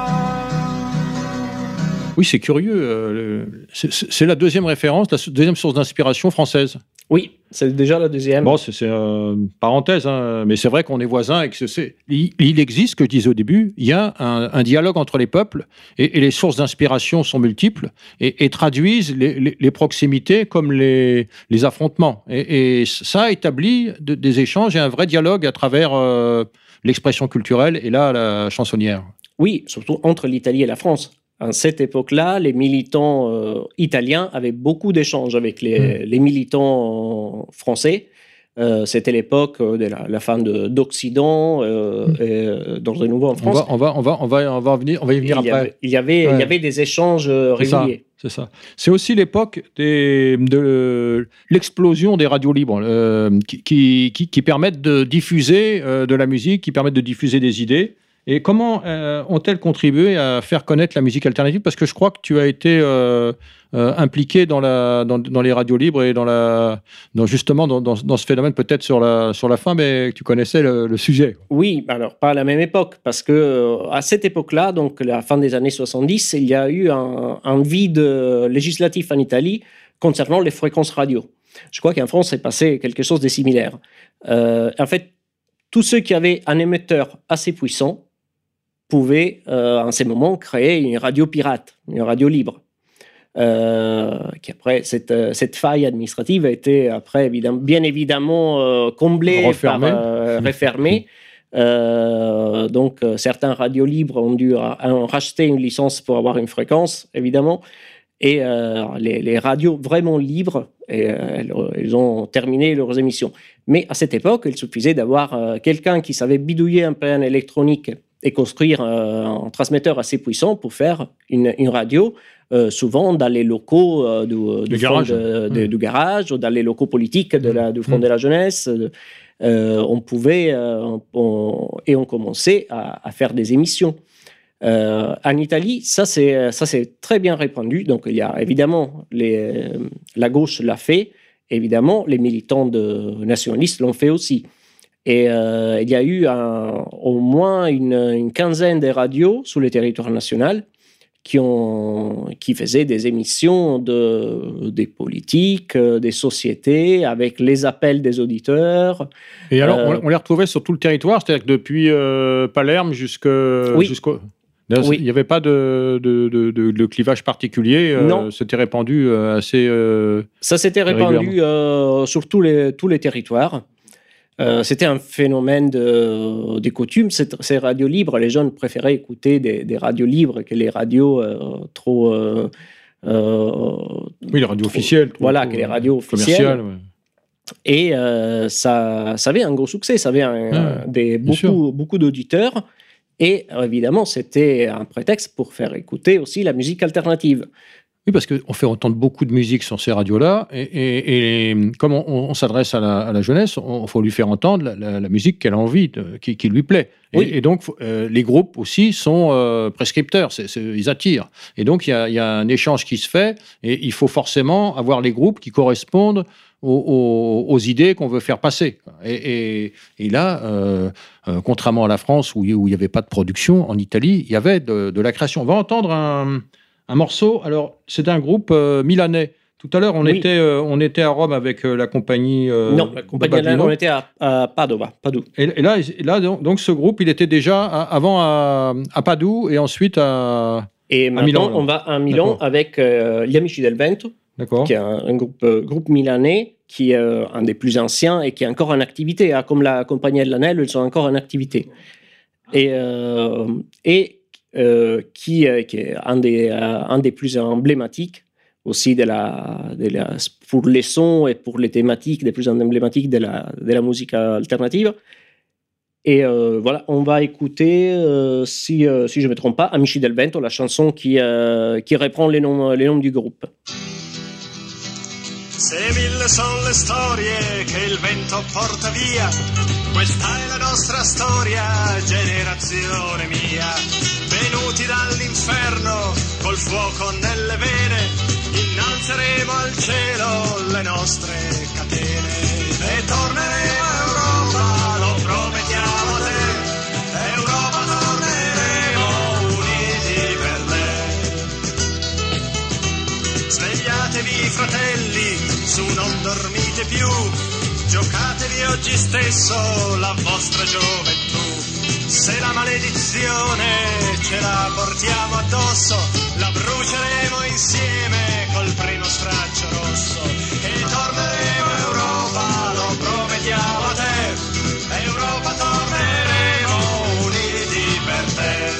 Oui, 2.20 2.26
c'est 2.26 2.38
curieux. 2.38 2.74
Euh, 2.74 3.46
c'est 3.72 4.26
la 4.26 4.34
deuxième 4.34 4.66
référence, 4.66 5.10
la 5.10 5.16
deuxième 5.32 5.56
source 5.56 5.72
d'inspiration 5.72 6.30
française. 6.30 6.76
Oui, 7.08 7.38
c'est 7.50 7.74
déjà 7.74 7.98
la 7.98 8.10
deuxième. 8.10 8.44
Bon, 8.44 8.58
c'est 8.58 8.74
euh, 8.82 9.32
une 9.32 9.48
parenthèse, 9.48 10.06
hein, 10.06 10.44
mais 10.46 10.56
c'est 10.56 10.68
vrai 10.68 10.84
qu'on 10.84 11.00
est 11.00 11.06
voisins 11.06 11.40
et 11.40 11.48
que 11.48 11.66
c'est. 11.66 11.96
Il, 12.08 12.34
il, 12.38 12.60
existe, 12.60 12.96
que 12.96 13.04
je 13.04 13.08
disais 13.08 13.28
au 13.28 13.32
début, 13.32 13.72
il 13.78 13.86
y 13.86 13.94
a 13.94 14.12
un, 14.18 14.50
un 14.52 14.62
dialogue 14.62 14.98
entre 14.98 15.16
les 15.16 15.26
peuples 15.26 15.64
et, 15.96 16.18
et 16.18 16.20
les 16.20 16.30
sources 16.30 16.56
d'inspiration 16.56 17.22
sont 17.22 17.38
multiples 17.38 17.88
et, 18.20 18.44
et 18.44 18.50
traduisent 18.50 19.16
les, 19.16 19.40
les, 19.40 19.56
les, 19.58 19.70
proximités 19.70 20.44
comme 20.44 20.72
les, 20.72 21.26
les 21.48 21.64
affrontements. 21.64 22.22
Et, 22.28 22.84
ça 22.84 23.32
établit 23.32 23.92
de, 23.98 24.14
des 24.14 24.40
échanges 24.40 24.76
et 24.76 24.78
un 24.78 24.90
vrai 24.90 25.06
dialogue 25.06 25.46
à 25.46 25.52
travers 25.52 25.94
euh, 25.94 26.44
l'expression 26.84 27.28
culturelle 27.28 27.80
et 27.82 27.88
là, 27.88 28.12
la 28.12 28.50
chansonnière. 28.50 29.04
Oui, 29.38 29.64
surtout 29.68 30.00
entre 30.02 30.26
l'Italie 30.26 30.62
et 30.62 30.66
la 30.66 30.76
France 30.76 31.12
à 31.40 31.52
cette 31.52 31.80
époque-là, 31.80 32.38
les 32.38 32.52
militants 32.52 33.30
euh, 33.32 33.62
italiens 33.78 34.30
avaient 34.32 34.52
beaucoup 34.52 34.92
d'échanges 34.92 35.34
avec 35.34 35.62
les, 35.62 35.78
mmh. 35.78 36.02
les, 36.04 36.18
militants 36.18 37.48
français. 37.50 38.08
Euh, 38.58 38.84
C'était 38.84 39.12
l'époque 39.12 39.60
de 39.60 39.86
la, 39.86 40.06
la, 40.08 40.20
fin 40.20 40.38
d'Occident 40.38 41.62
euh, 41.62 42.06
mmh. 42.06 42.78
dans 42.80 42.94
le 42.94 43.06
nouveau 43.06 43.28
en 43.28 43.36
France. 43.36 43.64
On 43.68 43.76
va, 43.76 43.94
on 43.96 44.02
va, 44.02 44.18
on 44.20 44.26
va, 44.26 44.52
on 44.52 44.60
va, 44.60 44.76
venir, 44.76 45.02
on 45.02 45.06
va 45.06 45.14
y 45.14 45.20
venir 45.20 45.40
il 45.42 45.48
après. 45.50 45.50
Y 45.50 45.52
avait, 45.52 45.76
il, 45.82 45.90
y 45.90 45.96
avait, 45.96 46.26
ouais. 46.26 46.34
il 46.34 46.40
y 46.40 46.42
avait 46.42 46.58
des 46.58 46.80
échanges 46.80 47.28
réguliers. 47.28 48.04
C'est 48.20 48.28
ça. 48.28 48.50
C'est 48.76 48.90
aussi 48.90 49.14
l'époque 49.14 49.62
de 49.78 51.26
l'explosion 51.48 52.18
des 52.18 52.26
radios 52.26 52.52
libres 52.52 52.78
euh, 52.82 53.30
qui, 53.48 53.62
qui, 53.62 54.12
qui, 54.14 54.28
qui, 54.28 54.42
permettent 54.42 54.82
de 54.82 55.04
diffuser 55.04 55.80
euh, 55.82 56.04
de 56.04 56.14
la 56.14 56.26
musique, 56.26 56.62
qui 56.62 56.70
permettent 56.70 56.94
de 56.94 57.00
diffuser 57.00 57.40
des 57.40 57.62
idées 57.62 57.96
Et 58.26 58.42
comment 58.42 58.82
euh, 58.84 59.24
ont-elles 59.28 59.58
contribué 59.58 60.16
à 60.16 60.40
faire 60.42 60.64
connaître 60.64 60.92
la 60.94 61.00
musique 61.00 61.24
alternative? 61.24 61.60
Parce 61.60 61.76
que 61.76 61.86
je 61.86 61.94
crois 61.94 62.10
que 62.10 62.20
tu 62.22 62.38
as 62.38 62.46
été 62.46 62.78
euh, 62.78 63.32
euh, 63.74 63.94
impliqué 63.96 64.44
dans, 64.44 64.60
les 64.60 65.52
radios 65.52 65.78
libres 65.78 66.02
et 66.02 66.12
dans 66.12 67.26
justement 67.26 67.66
dans, 67.66 68.16
ce 68.16 68.26
phénomène 68.26 68.52
peut-être 68.52 68.82
sur 68.82 69.00
la, 69.00 69.56
fin, 69.56 69.74
mais 69.74 70.12
tu 70.12 70.22
connaissais 70.22 70.62
le, 70.62 70.96
sujet. 70.98 71.38
Oui, 71.48 71.84
alors 71.88 72.16
pas 72.16 72.30
à 72.30 72.34
la 72.34 72.44
même 72.44 72.60
époque, 72.60 72.96
parce 73.02 73.22
que 73.22 73.78
à 73.90 74.02
cette 74.02 74.26
époque-là, 74.26 74.72
donc 74.72 75.00
la 75.00 75.22
fin 75.22 75.38
des 75.38 75.54
années 75.54 75.70
70, 75.70 76.34
il 76.34 76.44
y 76.44 76.54
a 76.54 76.68
eu 76.68 76.90
un, 76.90 77.62
vide 77.62 77.98
législatif 78.50 79.12
en 79.12 79.18
Italie 79.18 79.62
concernant 79.98 80.40
les 80.40 80.50
fréquences 80.50 80.90
radio. 80.90 81.24
Je 81.72 81.80
crois 81.80 81.94
qu'en 81.94 82.06
France, 82.06 82.30
c'est 82.30 82.42
passé 82.42 82.78
quelque 82.78 83.02
chose 83.02 83.20
de 83.20 83.28
similaire. 83.28 83.78
En 84.28 84.86
fait, 84.86 85.14
tous 85.70 85.82
ceux 85.82 86.00
qui 86.00 86.14
avaient 86.14 86.42
un 86.46 86.58
émetteur 86.58 87.18
assez 87.28 87.52
puissant 87.52 88.04
pouvaient, 88.90 89.42
euh, 89.48 89.80
en 89.80 89.92
ces 89.92 90.04
moments, 90.04 90.36
créer 90.36 90.78
une 90.80 90.98
radio 90.98 91.26
pirate, 91.26 91.78
une 91.88 92.02
radio 92.02 92.28
libre. 92.28 92.60
Euh, 93.38 94.18
qui 94.42 94.50
après 94.50 94.82
cette, 94.82 95.12
euh, 95.12 95.32
cette 95.34 95.54
faille 95.54 95.86
administrative 95.86 96.44
a 96.44 96.50
été 96.50 96.88
après 96.88 97.26
évidemment, 97.26 97.58
bien 97.58 97.84
évidemment 97.84 98.90
comblée 98.90 99.46
Refermée. 99.46 99.90
par 99.90 100.44
refermée. 100.44 101.06
Euh, 101.54 102.68
donc 102.68 103.02
euh, 103.02 103.16
certains 103.16 103.54
radios 103.54 103.84
libres 103.84 104.22
ont 104.22 104.34
dû 104.34 104.54
racheter 104.54 105.46
une 105.46 105.56
licence 105.56 106.00
pour 106.00 106.16
avoir 106.16 106.38
une 106.38 106.46
fréquence 106.46 107.08
évidemment 107.12 107.60
et 108.20 108.44
euh, 108.44 108.84
les, 108.98 109.20
les 109.20 109.38
radios 109.38 109.76
vraiment 109.76 110.16
libres 110.16 110.68
et, 110.88 111.00
elles, 111.00 111.52
elles 111.74 111.96
ont 111.96 112.26
terminé 112.26 112.74
leurs 112.74 112.98
émissions. 112.98 113.32
Mais 113.66 113.86
à 113.88 113.94
cette 113.94 114.14
époque, 114.14 114.42
il 114.44 114.56
suffisait 114.56 114.94
d'avoir 114.94 115.60
quelqu'un 115.62 116.00
qui 116.00 116.12
savait 116.12 116.38
bidouiller 116.38 116.84
un 116.84 116.92
peu 116.92 117.10
en 117.10 117.22
électronique 117.22 117.92
et 118.22 118.32
construire 118.32 118.80
euh, 118.82 119.24
un 119.24 119.50
transmetteur 119.50 119.98
assez 119.98 120.18
puissant 120.18 120.54
pour 120.56 120.72
faire 120.74 121.06
une, 121.30 121.54
une 121.58 121.68
radio, 121.70 122.14
euh, 122.52 122.68
souvent 122.70 123.14
dans 123.14 123.28
les 123.28 123.44
locaux 123.44 124.06
euh, 124.06 124.26
du, 124.26 124.76
garage. 124.76 125.08
de- 125.08 125.48
de- 125.48 125.64
Mm. 125.64 125.68
du 125.68 125.78
garage 125.78 126.32
ou 126.32 126.36
dans 126.38 126.50
les 126.52 126.62
locaux 126.62 126.86
politiques 126.86 127.34
de 127.36 127.50
la, 127.50 127.72
du 127.72 127.82
Front 127.82 127.98
Mm. 127.98 128.02
de 128.02 128.08
la 128.08 128.16
Jeunesse. 128.18 128.68
Euh, 129.42 129.82
on 129.88 130.00
pouvait 130.02 130.54
on- 131.14 131.70
et 131.86 131.96
on 131.96 132.04
commençait 132.04 132.66
à, 132.68 133.06
à 133.08 133.10
faire 133.12 133.32
des 133.32 133.52
émissions. 133.54 133.94
En 134.62 135.36
Italie, 135.38 135.80
ça 135.80 136.04
c'est 136.04 136.52
ça 136.52 136.66
c'est 136.66 137.00
très 137.00 137.18
bien 137.18 137.34
répandu. 137.34 137.84
Donc 137.84 138.02
il 138.06 138.14
y 138.14 138.20
a 138.20 138.40
évidemment 138.42 139.06
les, 139.10 139.70
la 140.16 140.28
gauche 140.28 140.60
l'a 140.60 140.76
fait, 140.76 141.12
évidemment 141.48 142.04
les 142.06 142.18
militants 142.18 142.66
de 142.66 143.24
nationalistes 143.24 143.80
l'ont 143.80 143.94
fait 143.94 144.10
aussi. 144.10 144.44
Et 145.06 145.30
euh, 145.30 145.80
il 145.80 145.88
y 145.88 145.94
a 145.94 146.02
eu 146.02 146.26
un- 146.26 146.84
au 146.92 147.20
moins 147.20 147.66
une, 147.66 147.94
une 147.94 148.32
quinzaine 148.32 148.80
de 148.80 148.88
radios 148.88 149.40
sur 149.44 149.60
le 149.60 149.70
territoire 149.70 150.10
national 150.10 150.64
qui, 151.24 151.38
ont, 151.38 152.26
qui 152.38 152.54
faisaient 152.54 152.84
des 152.84 153.06
émissions 153.06 153.78
de, 153.78 154.68
des 154.70 154.86
politiques, 154.86 155.76
euh, 155.76 156.00
des 156.00 156.12
sociétés, 156.12 157.04
avec 157.04 157.40
les 157.40 157.64
appels 157.66 158.00
des 158.02 158.20
auditeurs. 158.20 159.08
Et 159.50 159.60
alors, 159.62 159.78
Euh, 159.78 159.96
on, 160.02 160.06
on 160.06 160.08
les 160.08 160.16
retrouvait 160.16 160.46
sur 160.46 160.62
tout 160.62 160.72
le 160.72 160.78
territoire, 160.78 161.22
c'est-à-dire 161.24 161.44
que 161.44 161.50
depuis 161.50 161.88
euh, 161.90 162.46
Palerme 162.48 162.90
Oui. 162.90 162.94
jusqu'au. 162.94 164.18
D'ailleurs, 164.68 164.86
Oui. 164.88 164.96
Il 164.98 165.02
n'y 165.04 165.10
avait 165.10 165.24
pas 165.24 165.40
de, 165.40 165.98
de, 166.02 166.28
de- 166.28 166.70
de- 166.70 166.86
clivage 166.86 167.24
particulier. 167.24 167.90
euh, 167.92 168.06
Non. 168.06 168.30
C'était 168.30 168.56
répandu 168.56 169.08
euh, 169.08 169.36
assez. 169.38 169.66
euh, 169.68 170.22
Ça 170.40 170.58
s'était 170.58 170.82
répandu 170.84 171.42
euh, 171.42 172.06
sur 172.06 172.26
tous 172.28 172.40
les, 172.40 172.72
tous 172.72 172.86
les 172.86 172.98
territoires. 173.00 173.62
Euh, 174.40 174.62
C'était 174.62 174.86
un 174.86 174.98
phénomène 174.98 175.68
de, 175.70 176.58
des 176.60 176.70
coutumes. 176.70 177.10
Ces 177.10 177.58
radios 177.58 177.88
libres, 177.88 178.18
les 178.18 178.30
jeunes 178.30 178.50
préféraient 178.52 178.94
écouter 178.94 179.38
des, 179.40 179.64
des 179.64 179.76
radios 179.76 180.06
libres 180.06 180.42
que 180.42 180.54
les 180.54 180.70
radios 180.70 181.22
euh, 181.22 181.66
trop. 181.74 182.14
euh, 182.14 182.48
oui, 184.32 184.40
les 184.40 184.44
radios 184.44 184.66
officielles. 184.66 185.10
Voilà, 185.20 185.42
trop, 185.42 185.50
que 185.52 185.56
les 185.56 185.64
radios 185.66 185.96
officielles. 185.98 186.36
commerciales, 186.36 186.60
ouais. 186.60 186.74
Et 187.64 187.92
ça, 188.48 189.14
ça 189.16 189.30
avait 189.30 189.42
un 189.42 189.52
gros 189.52 189.66
succès, 189.66 189.98
ça 189.98 190.10
avait 190.10 190.22
un- 190.22 190.50
Ouais, 190.52 190.84
des, 190.86 191.32
sûr. 191.32 191.50
beaucoup, 191.52 191.72
beaucoup 191.72 191.98
d'auditeurs. 191.98 192.54
Et 193.18 193.46
évidemment, 193.62 194.04
c'était 194.06 194.68
un 194.68 194.84
prétexte 194.86 195.34
pour 195.36 195.52
faire 195.52 195.74
écouter 195.74 196.18
aussi 196.18 196.42
la 196.42 196.52
musique 196.54 196.82
alternative. 196.82 197.46
Oui, 198.10 198.12
parce 198.12 198.26
qu'on 198.26 198.52
fait 198.54 198.66
entendre 198.66 198.96
beaucoup 198.96 199.24
de 199.24 199.32
musique 199.32 199.62
sur 199.62 199.80
ces 199.80 199.92
radios-là, 199.92 200.48
et, 200.52 200.62
et- 200.62 201.50
et 201.52 201.56
comme 201.78 201.92
on, 201.92 202.02
on 202.08 202.34
s'adresse 202.34 202.74
à 202.74 202.80
la, 202.80 202.98
à 203.02 203.12
la 203.12 203.22
jeunesse, 203.22 203.56
il 203.56 203.88
faut 203.88 204.02
lui 204.02 204.10
faire 204.10 204.28
entendre 204.28 204.64
la, 204.64 204.74
la- 204.74 204.98
la 204.98 205.08
musique 205.08 205.38
qu'elle 205.38 205.52
a 205.54 205.58
envie, 205.58 205.86
de- 205.90 206.16
qui, 206.20 206.36
qui 206.36 206.48
lui 206.48 206.64
plaît. 206.64 206.90
Et, 207.12 207.18
Oui. 207.18 207.28
et 207.32 207.40
donc, 207.40 207.62
euh, 207.80 208.08
les 208.08 208.24
groupes 208.24 208.58
aussi 208.58 208.92
sont 208.92 209.28
euh, 209.30 209.70
prescripteurs, 209.70 210.30
ils 210.56 210.90
attirent. 210.90 211.28
Et 211.56 211.62
donc, 211.62 211.86
il 211.86 211.90
y 211.90 211.92
a, 211.92 212.08
il 212.08 212.14
y 212.14 212.18
a 212.18 212.38
un 212.38 212.48
échange 212.48 212.84
qui 212.84 212.96
se 212.96 213.08
fait, 213.08 213.38
et 213.62 213.78
il 213.86 213.92
faut 213.92 214.08
forcément 214.08 214.76
avoir 214.76 215.00
les 215.02 215.12
groupes 215.12 215.38
qui 215.38 215.50
correspondent 215.50 216.24
aux, 216.62 216.68
aux- 217.48 217.54
aux 217.54 217.58
idées 217.60 217.94
qu'on 217.94 218.08
veut 218.08 218.18
faire 218.18 218.38
passer. 218.40 218.78
Et, 219.04 219.72
là, 220.00 220.40
euh, 220.42 220.90
euh, 221.28 221.40
contrairement 221.42 221.84
à 221.84 221.88
la 221.88 221.96
France, 221.96 222.34
où 222.34 222.44
il 222.44 222.56
n'y 222.56 222.74
avait 222.74 222.88
pas 222.88 223.02
de 223.02 223.06
production, 223.08 223.70
en 223.70 223.78
Italie, 223.78 224.24
il 224.26 224.32
y 224.32 224.36
avait 224.36 224.58
de, 224.58 224.90
de 224.90 225.00
la 225.00 225.12
création. 225.12 225.42
On 225.42 225.44
va 225.44 225.54
entendre 225.54 225.92
un 225.92 226.42
un 226.90 226.96
morceau. 226.96 227.40
Alors, 227.44 227.76
c'est 227.86 228.08
un 228.08 228.18
groupe 228.18 228.50
euh, 228.50 228.82
milanais. 228.82 229.32
Tout 229.58 229.70
à 229.74 229.78
l'heure, 229.80 229.94
on, 229.94 230.04
Oui. 230.06 230.16
était, 230.18 230.38
euh, 230.38 230.62
on 230.62 230.80
était 230.80 231.02
à 231.02 231.10
Rome 231.10 231.32
avec 231.34 231.64
euh, 231.66 231.74
la 231.76 231.86
compagnie. 231.86 232.48
non, 232.48 232.90
la 232.94 233.02
compagnie. 233.02 233.36
Alain, 233.36 233.60
on 233.60 233.70
était 233.70 233.88
à, 233.88 234.08
à 234.18 234.48
Padova, 234.48 234.92
Padoue. 235.02 235.22
Et, 235.36 235.44
et 235.56 235.62
là, 235.62 235.76
et 235.78 236.02
là 236.02 236.18
donc, 236.18 236.42
donc, 236.42 236.58
ce 236.60 236.72
groupe, 236.72 237.00
il 237.00 237.08
était 237.08 237.26
déjà 237.26 237.64
à- 237.64 237.82
avant 237.94 238.20
à, 238.20 238.74
à 238.92 239.02
Padoue 239.02 239.50
et 239.50 239.58
ensuite 239.58 239.98
à. 239.98 240.68
Et 240.88 241.10
maintenant, 241.10 241.26
Milan, 241.26 241.48
là. 241.50 241.56
on 241.56 241.64
va 241.64 241.76
à 241.76 241.98
Milan 241.98 242.36
avec 242.40 242.78
gli 242.78 243.36
Amici 243.36 243.60
del 243.62 243.74
Vento, 243.76 244.10
qui 244.66 244.72
est 244.72 244.76
un, 244.76 244.98
un 245.06 245.14
groupe, 245.14 245.44
groupe 245.44 245.88
milanais 245.88 246.54
qui 246.66 246.92
est 246.92 246.96
un 246.96 247.42
des 247.42 247.54
plus 247.54 247.78
anciens 247.78 248.22
et 248.22 248.32
qui 248.32 248.44
est 248.44 248.46
encore 248.48 248.70
en 248.70 248.80
activité. 248.80 249.32
hein, 249.34 249.42
comme 249.42 249.60
la 249.62 249.84
compagnie 249.84 250.24
de 250.24 250.30
l'Anel, 250.30 250.58
ils 250.62 250.68
sont 250.68 250.80
encore 250.80 251.04
en 251.04 251.14
activité. 251.14 251.68
Et, 252.52 252.70
et 253.84 254.19
qui, 254.52 255.46
euh, 255.46 255.62
qui 255.62 255.76
est 255.78 255.96
un 256.04 256.16
des, 256.16 256.48
euh, 256.48 256.82
un 256.94 256.98
des 256.98 257.12
plus 257.12 257.38
emblématiques 257.38 258.24
aussi 258.64 258.94
de 258.94 259.04
la, 259.04 259.70
de 259.74 259.88
la, 259.88 260.16
pour 260.48 260.66
les 260.68 260.82
sons 260.82 261.26
et 261.26 261.34
pour 261.34 261.58
les 261.58 261.70
thématiques 261.70 262.24
des 262.24 262.32
plus 262.32 262.48
emblématiques 262.48 263.08
de 263.08 263.18
la, 263.18 263.50
de 263.60 263.72
la 263.72 263.80
musique 263.80 264.12
alternative. 264.14 264.92
Et 266.04 266.24
euh, 266.24 266.60
voilà, 266.62 266.84
on 266.88 267.02
va 267.02 267.22
écouter, 267.22 267.92
euh, 267.92 268.44
si, 268.46 268.86
euh, 268.86 269.06
si 269.06 269.20
je 269.20 269.26
ne 269.26 269.30
me 269.30 269.34
trompe 269.34 269.56
pas, 269.56 269.66
Amici 269.66 270.00
del 270.00 270.14
Vento, 270.14 270.40
la 270.40 270.48
chanson 270.48 270.92
qui, 270.92 271.18
euh, 271.18 271.80
qui 271.80 271.94
reprend 271.96 272.26
les 272.26 272.40
noms, 272.40 272.70
les 272.70 272.86
noms 272.86 272.98
du 272.98 273.10
groupe. 273.10 273.46
Se 275.60 275.76
mille 275.94 276.26
sono 276.26 276.66
le 276.66 276.72
storie 276.72 277.64
che 277.64 277.84
il 277.84 277.98
vento 277.98 278.42
porta 278.50 278.90
via, 278.90 279.28
questa 279.92 280.26
è 280.42 280.48
la 280.48 280.56
nostra 280.56 281.04
storia, 281.04 281.62
generazione 282.06 283.28
mia. 283.28 284.09
Venuti 284.70 284.86
dall'inferno 284.86 286.14
col 286.42 286.56
fuoco 286.56 287.10
nelle 287.10 287.56
vene, 287.56 288.08
innalzeremo 288.52 289.52
al 289.52 289.76
cielo 289.76 290.64
le 290.68 290.82
nostre 290.82 291.68
catene 291.74 292.68
e 292.78 293.04
torneremo 293.04 293.82
a 293.82 293.98
Europa, 294.06 294.96
lo 294.98 295.14
promettiamo 295.24 296.14
a 296.14 296.20
te. 296.20 297.32
Europa 297.34 297.84
torneremo 297.84 299.40
uniti 299.58 300.36
per 300.38 300.60
te. 300.68 300.86
Svegliatevi 303.48 304.50
fratelli, 304.50 305.66
su 305.66 305.84
non 305.94 306.22
dormite 306.22 306.84
più, 306.84 307.08
giocatevi 307.88 308.62
oggi 308.66 308.96
stesso 308.96 309.96
la 309.96 310.14
vostra 310.22 310.62
gioventù. 310.62 311.29
Se 312.10 312.36
la 312.40 312.52
maledizione 312.52 314.18
ce 314.20 314.40
la 314.40 314.68
portiamo 314.74 315.36
addosso, 315.36 315.96
la 316.38 316.50
bruceremo 316.50 317.44
insieme 317.44 318.48
col 318.52 318.72
primo 318.72 319.04
straccio 319.04 319.68
rosso. 319.70 320.20
E 320.24 320.72
torneremo 320.90 321.70
Europa, 321.86 322.72
lo 322.74 322.96
promettiamo 322.96 323.84
a 323.86 323.94
te. 323.94 325.04
Europa 325.04 325.52
torneremo 325.52 327.24
uniti 327.26 328.00
per 328.04 328.24
te. 328.34 328.72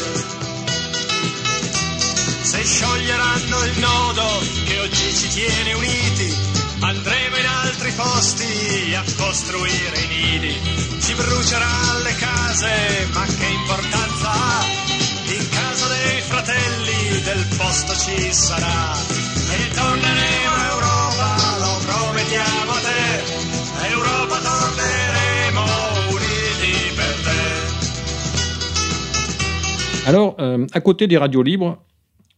Se 2.43 2.65
scioglieranno 2.65 3.65
il 3.65 3.79
nodo 3.79 4.43
che 4.67 4.81
oggi 4.81 5.15
ci 5.15 5.29
tiene 5.29 5.73
uniti, 5.75 6.37
andremo 6.81 7.37
in 7.37 7.47
altri 7.47 7.93
posti 7.93 8.93
a 8.97 9.05
costruire 9.17 10.01
i 10.01 10.07
nidi. 10.09 10.80
Ci 11.11 11.17
bruceranno 11.17 12.03
le 12.05 12.15
case, 12.15 12.71
ma 13.13 13.25
che 13.25 13.47
importanza 13.51 14.31
ha? 14.31 14.63
In 15.27 15.49
casa 15.51 15.89
dei 15.89 16.21
fratelli 16.21 17.21
del 17.25 17.47
posto 17.59 17.93
ci 17.97 18.33
sarà. 18.33 18.95
E 19.51 19.75
torneremo 19.75 20.55
a 20.55 20.71
Europa, 20.71 21.29
lo 21.59 21.73
promettiamo 21.85 22.71
a 22.71 22.81
te. 22.87 23.03
Europa 23.91 24.37
torneremo 24.39 25.65
uniti 26.15 26.95
per 26.95 27.15
te. 27.27 27.43
Alors, 30.07 30.37
euh, 30.39 30.65
à 30.73 30.81
côté 30.81 31.09
des 31.09 31.19
radios 31.19 31.43
libres, 31.43 31.77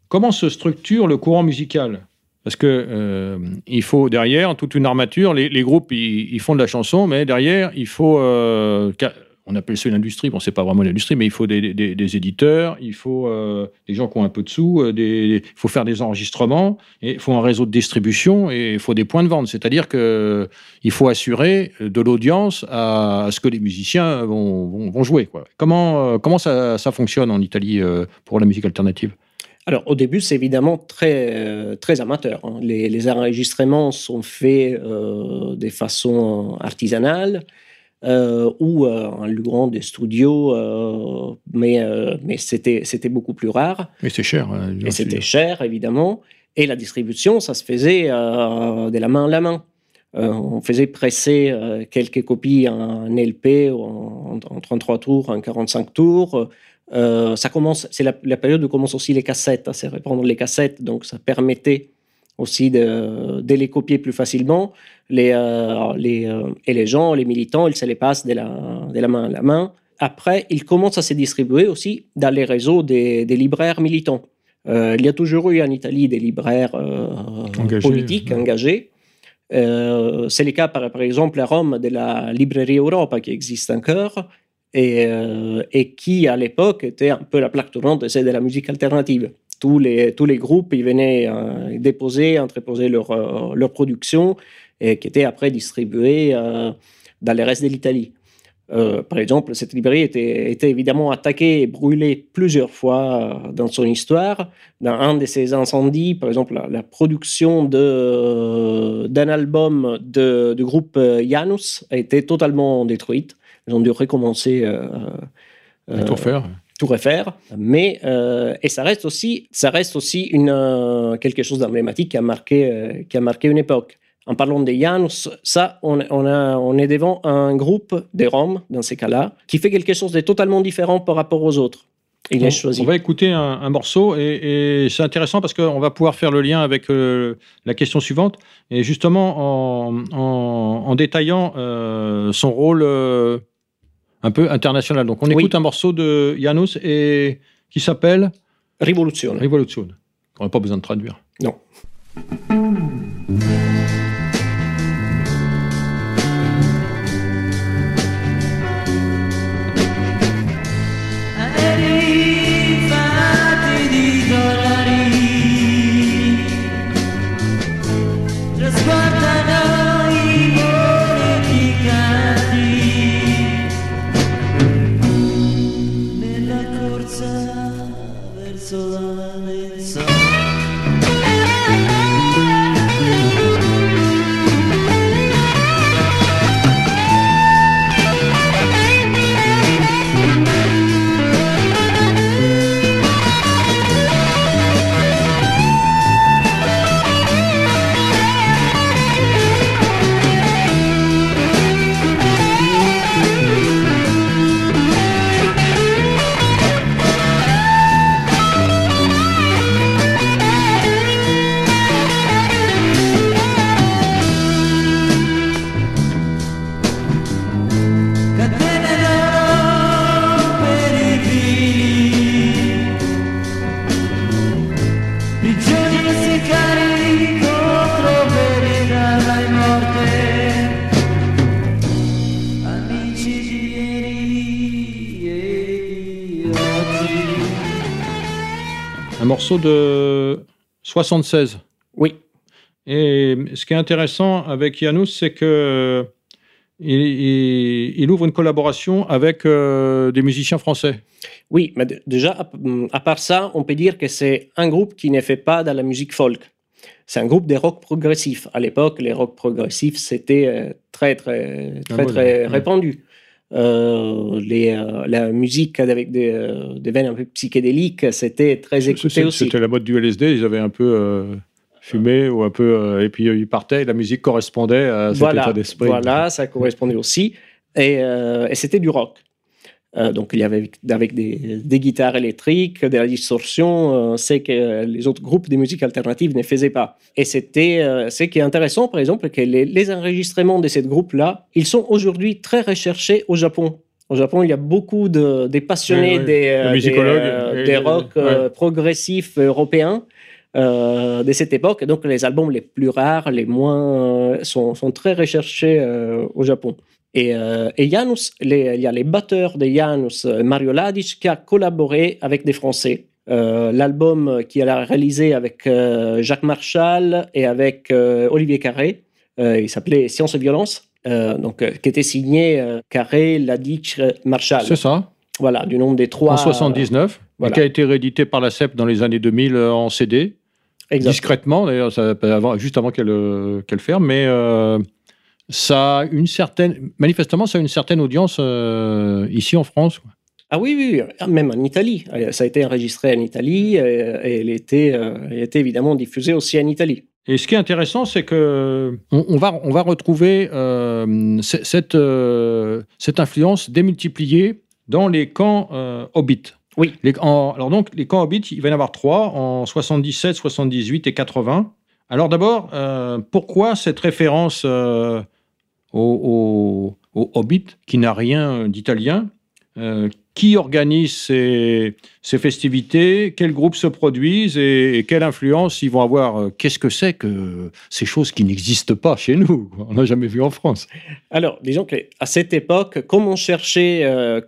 comment 0.08 0.32
se 0.32 0.48
structure 0.48 1.06
le 1.06 1.18
courant 1.18 1.42
musical? 1.42 2.06
Parce 2.44 2.56
que 2.56 2.66
euh, 2.66 3.38
il 3.66 3.82
faut 3.82 4.08
derrière 4.08 4.56
toute 4.56 4.74
une 4.74 4.86
armature. 4.86 5.32
Les, 5.34 5.62
groupes, 5.62 5.92
ils, 5.92 6.40
font 6.40 6.54
de 6.54 6.60
la 6.60 6.66
chanson, 6.66 7.06
mais 7.06 7.24
derrière, 7.24 7.70
il 7.76 7.86
faut. 7.86 8.18
euh, 8.18 8.92
on 9.46 9.56
appelle 9.56 9.76
ça 9.76 9.88
une 9.88 9.96
industrie. 9.96 10.30
Bon, 10.30 10.38
c'est 10.38 10.52
pas 10.52 10.62
vraiment 10.62 10.82
une 10.82 10.90
industrie, 10.90 11.16
mais 11.16 11.26
il 11.26 11.30
faut 11.30 11.48
des, 11.48 12.16
éditeurs, 12.16 12.76
il 12.80 12.94
faut 12.94 13.26
euh, 13.26 13.66
des 13.88 13.94
gens 13.94 14.06
qui 14.06 14.18
ont 14.18 14.24
un 14.24 14.28
peu 14.28 14.42
de 14.44 14.48
sous, 14.48 14.84
il 14.96 15.42
faut 15.56 15.66
faire 15.66 15.84
des 15.84 16.00
enregistrements, 16.00 16.78
il 17.00 17.18
faut 17.18 17.32
un 17.32 17.42
réseau 17.42 17.66
de 17.66 17.70
distribution 17.70 18.52
et 18.52 18.74
il 18.74 18.78
faut 18.78 18.94
des 18.94 19.04
points 19.04 19.24
de 19.24 19.28
vente. 19.28 19.48
C'est-à-dire 19.48 19.88
que 19.88 20.48
il 20.84 20.92
faut 20.92 21.08
assurer 21.08 21.72
de 21.80 22.00
l'audience 22.00 22.64
à, 22.70 23.28
ce 23.30 23.40
que 23.40 23.48
les 23.48 23.58
musiciens 23.60 24.24
vont, 24.24 25.02
jouer. 25.02 25.28
Comment, 25.56 26.18
comment 26.20 26.38
ça, 26.38 26.78
fonctionne 26.92 27.30
en 27.30 27.40
Italie 27.40 27.80
pour 28.24 28.38
la 28.38 28.46
musique 28.46 28.64
alternative? 28.64 29.12
Alors, 29.66 29.84
au 29.86 29.94
début, 29.94 30.20
c'est 30.20 30.34
évidemment 30.34 30.76
très, 30.76 31.28
euh, 31.34 31.76
très 31.76 32.00
amateur. 32.00 32.40
hein. 32.44 32.58
Les, 32.60 32.88
les 32.88 33.08
enregistrements 33.08 33.92
sont 33.92 34.22
faits 34.22 34.80
euh, 34.82 35.54
de 35.54 35.68
façon 35.68 36.56
artisanale 36.60 37.44
euh, 38.04 38.50
ou 38.58 38.86
euh, 38.86 39.06
en 39.06 39.26
lieu 39.26 39.42
des 39.70 39.80
studios, 39.82 40.52
mais, 41.52 41.80
mais 42.24 42.36
c'était 42.38 42.80
c'était 42.84 43.08
beaucoup 43.08 43.34
plus 43.34 43.48
rare. 43.50 43.90
Mais 44.02 44.08
c'est 44.10 44.24
cher. 44.24 44.50
hein, 44.50 44.74
Et 44.84 44.90
c'était 44.90 45.20
cher, 45.20 45.62
évidemment. 45.62 46.20
Et 46.56 46.66
la 46.66 46.74
distribution, 46.76 47.38
ça 47.38 47.54
se 47.54 47.62
faisait 47.64 48.08
de 48.08 48.98
la 48.98 49.08
main 49.08 49.26
à 49.26 49.28
la 49.28 49.40
main. 49.40 49.64
On 50.14 50.60
faisait 50.60 50.86
presser 50.88 51.54
quelques 51.90 52.22
copies 52.24 52.68
en 52.68 53.06
LP, 53.16 53.70
ou 53.72 53.82
en, 53.84 54.40
en 54.50 54.60
33 54.60 54.98
tours, 54.98 55.30
en 55.30 55.40
45 55.40 55.94
tours. 55.94 56.50
Euh, 56.94 57.36
ça 57.36 57.48
commence, 57.48 57.88
c'est 57.90 58.04
la, 58.04 58.14
la 58.22 58.36
période 58.36 58.62
où 58.64 58.68
commencent 58.68 58.94
aussi 58.94 59.12
les 59.14 59.22
cassettes, 59.22 59.66
à 59.68 59.72
se 59.72 59.86
répandre 59.86 60.22
les 60.22 60.36
cassettes, 60.36 60.82
donc 60.82 61.04
ça 61.04 61.18
permettait 61.18 61.88
aussi 62.38 62.70
de, 62.70 63.40
de 63.40 63.54
les 63.54 63.68
copier 63.68 63.98
plus 63.98 64.12
facilement. 64.12 64.72
Les, 65.08 65.30
euh, 65.32 65.92
les, 65.96 66.26
euh, 66.26 66.50
et 66.66 66.74
les 66.74 66.86
gens, 66.86 67.14
les 67.14 67.24
militants, 67.24 67.66
ils 67.68 67.76
se 67.76 67.84
les 67.84 67.94
passent 67.94 68.26
de 68.26 68.34
la, 68.34 68.88
de 68.92 69.00
la 69.00 69.08
main 69.08 69.24
à 69.24 69.28
la 69.28 69.42
main. 69.42 69.72
Après, 69.98 70.46
ils 70.50 70.64
commencent 70.64 70.98
à 70.98 71.02
se 71.02 71.14
distribuer 71.14 71.66
aussi 71.66 72.06
dans 72.16 72.34
les 72.34 72.44
réseaux 72.44 72.82
des, 72.82 73.24
des 73.24 73.36
libraires 73.36 73.80
militants. 73.80 74.22
Il 74.66 75.02
y 75.04 75.08
a 75.08 75.12
toujours 75.12 75.50
eu 75.50 75.60
en 75.60 75.70
Italie 75.70 76.08
des 76.08 76.20
libraires 76.20 76.74
Engagés, 76.74 77.80
politiques 77.80 78.30
ouais. 78.30 78.36
engagés. 78.36 78.90
C'est 79.50 80.44
le 80.44 80.50
cas, 80.52 80.68
par, 80.68 80.90
par 80.90 81.02
exemple, 81.02 81.40
à 81.40 81.46
Rome, 81.46 81.78
de 81.78 81.88
la 81.88 82.32
Librairie 82.32 82.78
Europa 82.78 83.20
qui 83.20 83.32
existe 83.32 83.70
encore 83.70 84.28
et, 84.74 85.06
euh, 85.06 85.62
et 85.72 85.92
qui, 85.92 86.28
à 86.28 86.36
l'époque, 86.36 86.84
était 86.84 87.10
un 87.10 87.18
peu 87.18 87.40
la 87.40 87.48
plaque 87.48 87.70
tournante 87.70 88.04
de 88.04 88.30
la 88.30 88.40
musique 88.40 88.68
alternative. 88.70 89.32
Tous 89.60 89.78
les, 89.78 90.14
tous 90.14 90.26
les 90.26 90.38
groupes, 90.38 90.72
ils 90.72 90.84
venaient 90.84 91.28
euh, 91.28 91.78
déposer, 91.78 92.38
entreposer 92.38 92.88
leur, 92.88 93.10
euh, 93.10 93.54
leur 93.54 93.72
production 93.72 94.36
et 94.80 94.98
qui 94.98 95.08
était 95.08 95.24
après 95.24 95.50
distribuée 95.50 96.32
dans 96.32 97.36
le 97.36 97.44
reste 97.44 97.62
de 97.62 97.68
l'Italie. 97.68 98.12
Par 98.68 99.18
exemple, 99.18 99.54
cette 99.54 99.74
librairie 99.74 100.00
était, 100.00 100.70
évidemment 100.70 101.12
attaquée 101.12 101.60
et 101.60 101.66
brûlée 101.68 102.26
plusieurs 102.32 102.70
fois 102.70 103.44
dans 103.52 103.68
son 103.68 103.84
histoire. 103.84 104.50
Dans 104.80 104.94
un 104.94 105.14
de 105.14 105.26
ces 105.26 105.52
incendies, 105.52 106.16
par 106.16 106.30
exemple, 106.30 106.60
la, 106.68 106.82
production 106.82 107.64
d'un 107.64 109.28
album 109.28 109.98
du 110.00 110.64
groupe 110.64 110.98
Janus 110.98 111.84
a 111.90 111.96
été 111.96 112.26
totalement 112.26 112.84
détruite. 112.84 113.36
Ils 113.68 113.74
ont 113.74 113.80
dû 113.80 113.90
recommencer. 113.90 114.64
tout 116.06 116.12
refaire. 116.12 116.44
tout 116.78 116.86
refaire. 116.86 117.32
Mais 117.56 118.00
euh, 118.04 118.54
et 118.62 118.68
ça 118.68 118.82
reste 118.82 119.04
aussi, 119.04 119.48
ça 119.50 119.70
reste 119.70 119.94
aussi 119.96 120.22
une, 120.24 120.50
euh, 120.50 121.16
quelque 121.16 121.42
chose 121.42 121.58
d'emblématique 121.58 122.10
qui 122.10 122.16
a 122.16 122.22
marqué, 122.22 122.70
euh, 122.70 123.02
qui 123.08 123.16
a 123.16 123.20
marqué 123.20 123.48
une 123.48 123.58
époque. 123.58 123.98
En 124.26 124.36
parlant 124.36 124.60
des 124.60 124.78
Janus, 124.80 125.28
ça, 125.42 125.78
on, 125.82 125.98
on, 126.10 126.26
a, 126.26 126.56
on 126.56 126.78
est 126.78 126.86
devant 126.86 127.20
un 127.24 127.56
groupe 127.56 128.04
de 128.14 128.26
Roms, 128.26 128.60
dans 128.70 128.82
ces 128.82 128.94
cas-là, 128.96 129.34
qui 129.48 129.58
fait 129.58 129.70
quelque 129.70 129.94
chose 129.94 130.12
de 130.12 130.20
totalement 130.20 130.60
différent 130.60 131.00
par 131.00 131.16
rapport 131.16 131.42
aux 131.42 131.58
autres. 131.58 131.86
Il 132.30 132.40
on, 132.44 132.46
est 132.46 132.50
choisi. 132.52 132.80
on 132.80 132.84
va 132.84 132.94
écouter 132.94 133.32
un, 133.32 133.40
un 133.40 133.68
morceau 133.70 134.14
et, 134.16 134.84
et 134.84 134.88
c'est 134.90 135.02
intéressant 135.02 135.40
parce 135.40 135.52
qu'on 135.54 135.80
va 135.80 135.90
pouvoir 135.90 136.14
faire 136.14 136.30
le 136.30 136.40
lien 136.40 136.60
avec 136.62 136.88
euh, 136.88 137.34
la 137.66 137.74
question 137.74 137.98
suivante 137.98 138.36
et 138.70 138.84
justement 138.84 139.88
en, 139.88 140.04
en- 140.12 140.84
en 140.86 140.94
détaillant 140.94 141.52
euh, 141.56 142.32
son 142.32 142.52
rôle 142.52 142.82
euh, 142.84 143.38
un 144.22 144.30
peu 144.30 144.50
international. 144.50 145.06
Donc 145.06 145.22
on 145.22 145.26
Oui. 145.26 145.34
écoute 145.38 145.54
un 145.54 145.60
morceau 145.60 145.92
de 145.92 146.36
Janus 146.38 146.78
et 146.82 147.40
qui 147.70 147.80
s'appelle 147.80 148.30
Révolution. 148.80 149.34
Revolution. 149.38 149.88
On 150.40 150.44
n'a 150.44 150.50
pas 150.50 150.58
besoin 150.58 150.76
de 150.78 150.82
traduire. 150.82 151.20
Non. 151.42 151.54
Morceau 239.52 239.58
de 239.68 240.44
76. 240.82 241.58
Oui. 241.96 242.14
Et 242.86 243.36
ce 243.54 243.64
qui 243.66 243.74
est 243.74 243.76
intéressant 243.76 244.42
avec 244.44 244.78
Janus, 244.78 245.16
c'est 245.18 245.32
que 245.32 246.06
il, 246.80 247.00
il- 247.00 247.94
il 248.00 248.10
ouvre 248.10 248.24
une 248.24 248.32
collaboration 248.32 249.08
avec 249.08 249.46
euh, 249.46 250.10
des 250.10 250.22
musiciens 250.22 250.58
français. 250.58 251.00
Oui, 251.50 251.72
mais 251.76 251.86
déjà, 252.06 252.32
à, 252.32 252.50
à 252.92 253.00
part 253.00 253.18
ça, 253.20 253.52
on 253.54 253.62
peut 253.62 253.76
dire 253.76 253.98
que 253.98 254.08
c'est 254.08 254.48
un 254.56 254.68
groupe 254.68 254.96
qui 254.96 255.10
ne 255.10 255.20
fait 255.20 255.36
pas 255.36 255.62
de 255.62 255.70
la 255.70 255.82
musique 255.84 256.12
folk. 256.12 256.40
C'est 257.06 257.20
un 257.20 257.26
groupe 257.26 257.46
de 257.46 257.54
rock 257.54 257.80
progressif. 257.80 258.48
À 258.52 258.58
l'époque, 258.58 259.00
les 259.00 259.12
rock 259.12 259.36
progressifs, 259.36 259.96
c'était 259.98 260.46
euh, 260.46 260.72
très, 260.90 261.14
très, 261.14 261.74
Ah, 261.90 261.94
très, 261.94 262.06
très 262.06 262.16
ouais. 262.40 262.46
répandu. 262.48 263.04
Euh, 263.54 264.40
les, 264.40 264.70
euh, 264.70 265.04
la 265.06 265.30
musique 265.30 265.78
avec 265.78 266.10
des, 266.10 266.32
euh, 266.32 266.78
des 266.78 266.90
veines 266.90 267.06
un 267.06 267.14
peu 267.14 267.26
psychédéliques, 267.26 268.10
c'était 268.10 268.56
très 268.56 268.88
écouté 268.88 269.24
aussi. 269.24 269.44
C'était 269.44 269.60
la 269.60 269.68
mode 269.68 269.84
du 269.84 269.98
LSD, 269.98 270.32
ils 270.32 270.44
avaient 270.44 270.58
un 270.58 270.70
peu 270.70 271.26
fumé 271.80 272.28
ou 272.28 272.44
un 272.44 272.50
peu 272.50 273.02
et 273.02 273.08
puis 273.10 273.24
ils 273.24 273.48
partaient 273.48 273.82
et 273.82 273.84
la 273.84 273.92
musique 273.92 274.22
correspondait 274.22 274.88
à 274.88 275.10
cet 275.10 275.18
voilà, 275.18 275.42
état 275.42 275.52
d'esprit. 275.52 275.88
Voilà, 275.88 276.30
ça 276.30 276.46
correspondait 276.46 276.94
aussi. 276.94 277.34
Et, 277.76 277.94
et 277.94 278.54
c'était 278.54 278.80
du 278.80 278.88
rock. 278.88 279.18
Euh, 279.96 280.10
donc 280.12 280.30
il 280.32 280.38
y 280.38 280.42
avait 280.42 280.56
avec, 280.56 280.78
avec 280.90 281.14
des, 281.14 281.60
des 281.62 281.80
guitares 281.80 282.16
électriques, 282.16 282.84
de 282.84 282.96
la 282.96 283.06
distorsion, 283.06 284.12
euh, 284.12 284.16
c'est 284.16 284.40
que 284.40 284.84
les 284.84 285.06
autres 285.06 285.20
groupes 285.22 285.48
de 285.50 285.56
musique 285.56 285.82
alternative 285.82 286.34
ne 286.34 286.42
faisaient 286.42 286.70
pas. 286.70 286.96
Et 287.16 287.24
c'était, 287.24 287.80
euh, 287.82 288.08
ce 288.08 288.24
qui 288.24 288.38
est 288.38 288.42
intéressant, 288.42 288.88
par 288.88 289.00
exemple, 289.00 289.28
que 289.28 289.42
les, 289.42 289.64
les 289.66 289.90
enregistrements 289.90 290.60
de 290.60 290.68
ce 290.68 290.80
groupe-là, 290.80 291.46
ils 291.54 291.66
sont 291.66 291.84
aujourd'hui 291.88 292.40
très 292.40 292.62
recherchés 292.62 293.24
au 293.28 293.36
Japon. 293.36 293.80
Au 294.08 294.16
Japon, 294.16 294.42
il 294.42 294.50
y 294.50 294.52
a 294.52 294.56
beaucoup 294.58 295.08
de, 295.08 295.46
des 295.46 295.60
passionnés 295.60 296.18
Oui, 296.18 296.24
oui. 296.24 296.82
des, 297.64 297.76
rock 297.76 298.10
euh, 298.16 298.48
progressifs 298.50 299.38
européens 299.38 300.04
euh, 300.54 301.22
de 301.22 301.32
cette 301.32 301.54
époque. 301.54 301.84
Donc, 301.84 302.04
les 302.04 302.26
albums 302.26 302.50
les 302.50 302.60
plus 302.60 302.90
rares, 302.90 303.30
les 303.30 303.46
moins, 303.46 304.34
euh, 304.34 304.38
sont, 304.44 304.74
sont 304.74 304.90
très 304.90 305.14
recherchés 305.14 305.78
euh, 305.80 306.26
au 306.34 306.42
Japon. 306.42 306.76
Et, 307.14 307.34
euh, 307.34 307.70
et 307.76 307.90
Janus, 307.90 308.32
les- 308.40 308.72
il 308.76 308.80
y 308.80 308.86
a 308.86 308.92
les 308.92 309.04
batteurs 309.04 309.58
de 309.58 309.66
Janus, 309.66 310.24
euh, 310.24 310.42
Mario 310.42 310.72
Ladic, 310.72 311.18
qui 311.20 311.28
a 311.28 311.36
collaboré 311.36 312.18
avec 312.22 312.44
des 312.44 312.52
Français. 312.54 313.06
Euh, 313.28 313.70
L'album 313.70 314.42
qu'il 314.48 314.68
a 314.68 314.84
réalisé 314.84 315.34
avec 315.34 315.66
euh, 315.66 316.22
Jacques 316.22 316.42
Marchal 316.42 317.28
et 317.34 317.44
avec 317.46 317.92
Olivier 317.92 318.58
Carré, 318.58 319.02
il 319.38 319.68
s'appelait 319.68 320.08
Science 320.08 320.34
et 320.34 320.38
Violence, 320.38 320.88
donc, 321.06 321.58
qui 321.82 321.88
était 321.88 322.02
signé 322.02 322.62
Carré, 322.90 323.38
Ladic, 323.38 324.00
Marchal. 324.24 324.62
C'est 324.66 324.76
ça, 324.76 325.10
Voilà, 325.40 325.64
du 325.66 325.78
nom 325.78 325.92
des 325.94 326.08
trois. 326.08 326.34
en 326.34 326.36
79, 326.36 327.20
voilà. 327.38 327.50
et 327.50 327.54
qui 327.54 327.60
a 327.60 327.64
été 327.64 327.84
réédité 327.84 328.24
par 328.24 328.40
la 328.40 328.50
CEP 328.50 328.74
dans 328.76 328.86
les 328.86 329.02
années 329.02 329.18
2000 329.18 329.54
euh, 329.56 329.72
en 329.72 329.88
CD, 329.88 330.36
Exact. 330.90 331.10
discrètement, 331.10 331.66
d'ailleurs, 331.66 331.90
juste 332.58 332.76
avant 332.78 332.90
qu'elle 332.90 333.62
qu'elle 333.66 333.80
ferme, 333.80 334.06
mais 334.06 334.26
ça 335.48 335.98
a 336.00 336.04
une 336.06 336.26
certaine, 336.26 336.90
manifestement, 336.98 337.46
ça 337.46 337.58
a 337.58 337.60
une 337.60 337.68
certaine 337.68 338.00
audience 338.00 338.36
euh, 338.40 339.26
ici 339.30 339.56
en 339.56 339.64
France. 339.64 339.98
quoi. 339.98 340.10
Ah 340.54 340.58
oui, 340.58 340.74
oui, 340.76 341.00
oui, 341.02 341.26
même 341.32 341.50
en 341.50 341.64
Italie. 341.64 342.04
Euh, 342.12 342.30
Ça 342.30 342.44
a 342.44 342.46
été 342.46 342.64
enregistré 342.64 343.16
en 343.16 343.20
Italie 343.20 343.78
euh, 343.78 344.20
et 344.22 344.40
elle 344.40 344.50
était, 344.50 344.92
euh, 344.92 345.14
elle 345.30 345.42
était 345.42 345.60
évidemment 345.60 345.94
diffusée 345.94 346.34
aussi 346.34 346.58
en 346.60 346.66
Italie. 346.68 347.04
Et 347.26 347.38
ce 347.38 347.46
qui 347.46 347.54
est 347.54 347.58
intéressant, 347.58 348.04
c'est 348.04 348.24
que 348.24 348.98
on, 349.12 349.24
on 349.28 349.36
va, 349.36 349.60
on 349.64 349.70
va 349.70 349.82
retrouver 349.82 350.50
euh, 350.52 351.40
cette, 351.40 351.96
cette 352.98 353.20
influence 353.20 353.70
démultipliée 353.70 354.62
dans 354.88 355.08
les 355.08 355.30
camps 355.30 355.68
hobbits. 356.14 356.52
Oui. 356.76 356.94
Les, 357.02 357.12
en- 357.20 357.52
alors 357.54 357.70
donc, 357.70 357.88
les 357.94 358.06
camps 358.06 358.22
hobbits, 358.22 358.48
il 358.50 358.60
va 358.60 358.68
y 358.68 358.72
en 358.72 358.74
avoir 358.74 358.92
trois 358.92 359.28
en 359.28 359.64
77, 359.66 360.34
78 360.36 361.06
et 361.06 361.14
80. 361.14 361.72
Alors 362.12 362.28
d'abord, 362.28 362.68
euh, 362.74 363.20
pourquoi 363.30 363.74
cette 363.74 363.98
référence 363.98 364.64
euh, 364.66 365.22
au, 365.94 366.98
hobbit 367.14 367.64
qui 367.86 367.96
n'a 367.96 368.12
rien 368.12 368.68
d'italien 368.68 369.30
Euh, 369.78 370.10
Qui 370.34 370.56
organise 370.56 371.14
ces, 371.14 371.94
ces 372.22 372.38
festivités? 372.38 373.34
Quels 373.36 373.52
groupes 373.52 373.74
se 373.74 373.86
produisent? 373.86 374.56
Et, 374.56 375.04
quelle 375.06 375.22
influence 375.22 375.82
ils 375.82 375.90
vont 375.90 376.00
avoir? 376.00 376.36
Euh, 376.36 376.50
Qu'est-ce 376.56 376.78
que 376.78 376.88
c'est 376.88 377.12
que 377.12 377.70
ces 377.90 378.06
choses 378.06 378.32
qui 378.32 378.44
n'existent 378.44 378.94
pas 378.94 379.16
chez 379.16 379.36
nous? 379.36 379.70
On 379.90 379.92
n'a 379.92 380.06
jamais 380.06 380.28
vu 380.28 380.40
en 380.40 380.50
France. 380.50 380.86
Alors, 381.30 381.58
disons 381.62 381.84
qu'à 381.84 382.26
cette 382.26 382.54
époque, 382.54 383.06
comme 383.06 383.26
on 383.26 383.36
cherchait, 383.36 384.04
euh, 384.04 384.40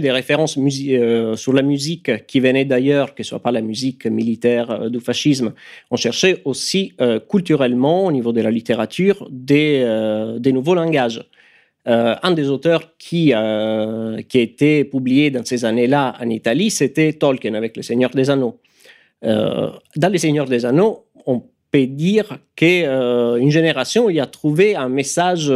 des 0.00 0.10
références 0.10 0.58
euh, 0.58 1.36
sur 1.36 1.52
la 1.52 1.62
musique 1.62 2.26
qui 2.26 2.40
venaient 2.40 2.64
d'ailleurs, 2.66 3.14
que 3.14 3.22
ce 3.22 3.30
soit 3.30 3.42
pas 3.42 3.52
la 3.52 3.62
musique 3.62 4.06
militaire 4.06 4.70
euh, 4.70 4.88
du 4.90 5.00
fascisme, 5.00 5.54
on 5.90 5.96
cherchait 5.96 6.42
aussi 6.44 6.92
culturellement, 7.30 8.06
au 8.06 8.12
niveau 8.12 8.32
de 8.32 8.40
la 8.40 8.50
littérature, 8.50 9.26
des, 9.30 9.84
des 10.38 10.52
nouveaux 10.52 10.74
langages. 10.74 11.22
Euh, 11.86 12.14
un 12.22 12.32
des 12.32 12.48
auteurs 12.50 12.96
qui, 12.98 13.32
euh, 13.34 14.20
qui 14.28 14.38
a 14.38 14.40
été 14.42 14.84
publié 14.84 15.30
dans 15.30 15.44
ces 15.44 15.64
années-là 15.64 16.14
en 16.20 16.28
Italie, 16.28 16.70
c'était 16.70 17.12
Tolkien 17.14 17.54
avec 17.54 17.76
Les 17.76 17.82
Seigneurs 17.82 18.10
des 18.10 18.28
Anneaux. 18.30 18.58
Euh, 19.24 19.70
dans 19.96 20.08
Les 20.12 20.18
Seigneurs 20.18 20.46
des 20.46 20.66
Anneaux, 20.66 21.06
on 21.24 21.42
peut 21.70 21.86
dire 21.86 22.38
qu'une 22.56 23.50
génération 23.50 24.10
y 24.10 24.20
a 24.20 24.26
trouvé 24.26 24.74
un 24.74 24.88
message 24.88 25.52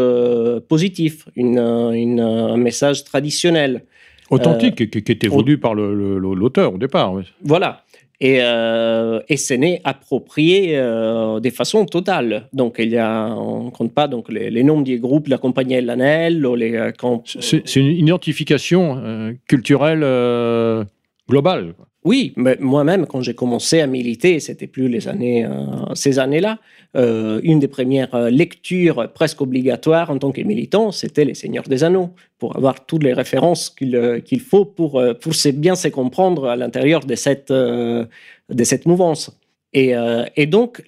positif, 0.69 1.27
une, 1.37 1.59
une, 1.59 2.21
un 2.21 2.57
message 2.57 3.05
traditionnel. 3.05 3.85
Authentique, 4.31 4.77
qui, 4.91 5.03
qui 5.03 5.13
était 5.13 5.29
voulu 5.29 5.59
par 5.59 5.75
le- 5.75 5.95
le- 5.95 6.19
le- 6.19 6.35
l'auteur 6.35 6.75
au 6.75 6.79
départ. 6.79 7.13
oui. 7.13 7.25
Voilà. 7.45 7.82
Et, 8.25 8.39
euh, 8.41 9.19
et 9.29 9.37
ce 9.37 9.53
n'est 9.53 9.81
approprié 9.83 10.79
euh, 10.79 11.41
de 11.41 11.51
façon 11.51 11.85
totale. 11.87 12.49
Donc, 12.53 12.77
il 12.79 12.91
y 12.91 12.97
a, 12.97 13.35
on 13.35 13.65
ne 13.65 13.71
compte 13.71 13.93
pas 13.93 14.07
donc, 14.07 14.31
les, 14.31 14.49
les 14.49 14.63
noms 14.63 14.81
des 14.81 15.01
groupes, 15.01 15.27
la 15.27 15.39
compagnie 15.39 15.81
Lanel, 15.81 16.41
les 16.57 16.77
euh, 16.77 16.93
c'est 17.25 17.77
une 17.77 17.87
identification 17.87 19.03
euh, 19.03 19.33
culturelle 19.49 20.03
euh, 20.05 20.85
globale. 21.29 21.75
Oui, 22.05 22.33
mais 22.37 22.57
moi-même, 22.59 23.07
quand 23.07 23.23
j'ai 23.23 23.35
commencé 23.35 23.81
à 23.81 23.87
militer, 23.87 24.41
c'était 24.41 24.67
plus 24.67 24.89
les 24.89 25.07
années, 25.07 25.45
euh, 25.45 25.95
ces 25.95 26.19
années-là, 26.19 26.59
euh, 26.97 27.41
une 27.45 27.61
des 27.61 27.69
premières 27.69 28.13
euh, 28.17 28.29
lectures 28.29 29.13
presque 29.13 29.41
obligatoires 29.41 30.11
en 30.11 30.19
tant 30.19 30.33
que 30.33 30.41
militant, 30.41 30.91
c'était 30.91 31.25
Les 31.25 31.35
Seigneurs 31.35 31.69
des 31.69 31.85
Anneaux, 31.85 32.11
pour 32.41 32.57
avoir 32.57 32.87
toutes 32.87 33.05
les 33.05 33.13
références 33.13 33.71
qu'il 33.71 34.41
faut 34.41 34.65
pour, 34.65 35.01
pour 35.21 35.33
bien 35.55 35.77
se 35.77 35.87
comprendre 35.89 36.49
à 36.49 36.57
l'intérieur 36.57 37.05
de 37.05 37.15
cette, 37.15 37.53
de 37.53 38.09
cette 38.65 38.85
mouvance. 38.87 39.31
Et, 39.73 39.95
donc, 40.49 40.83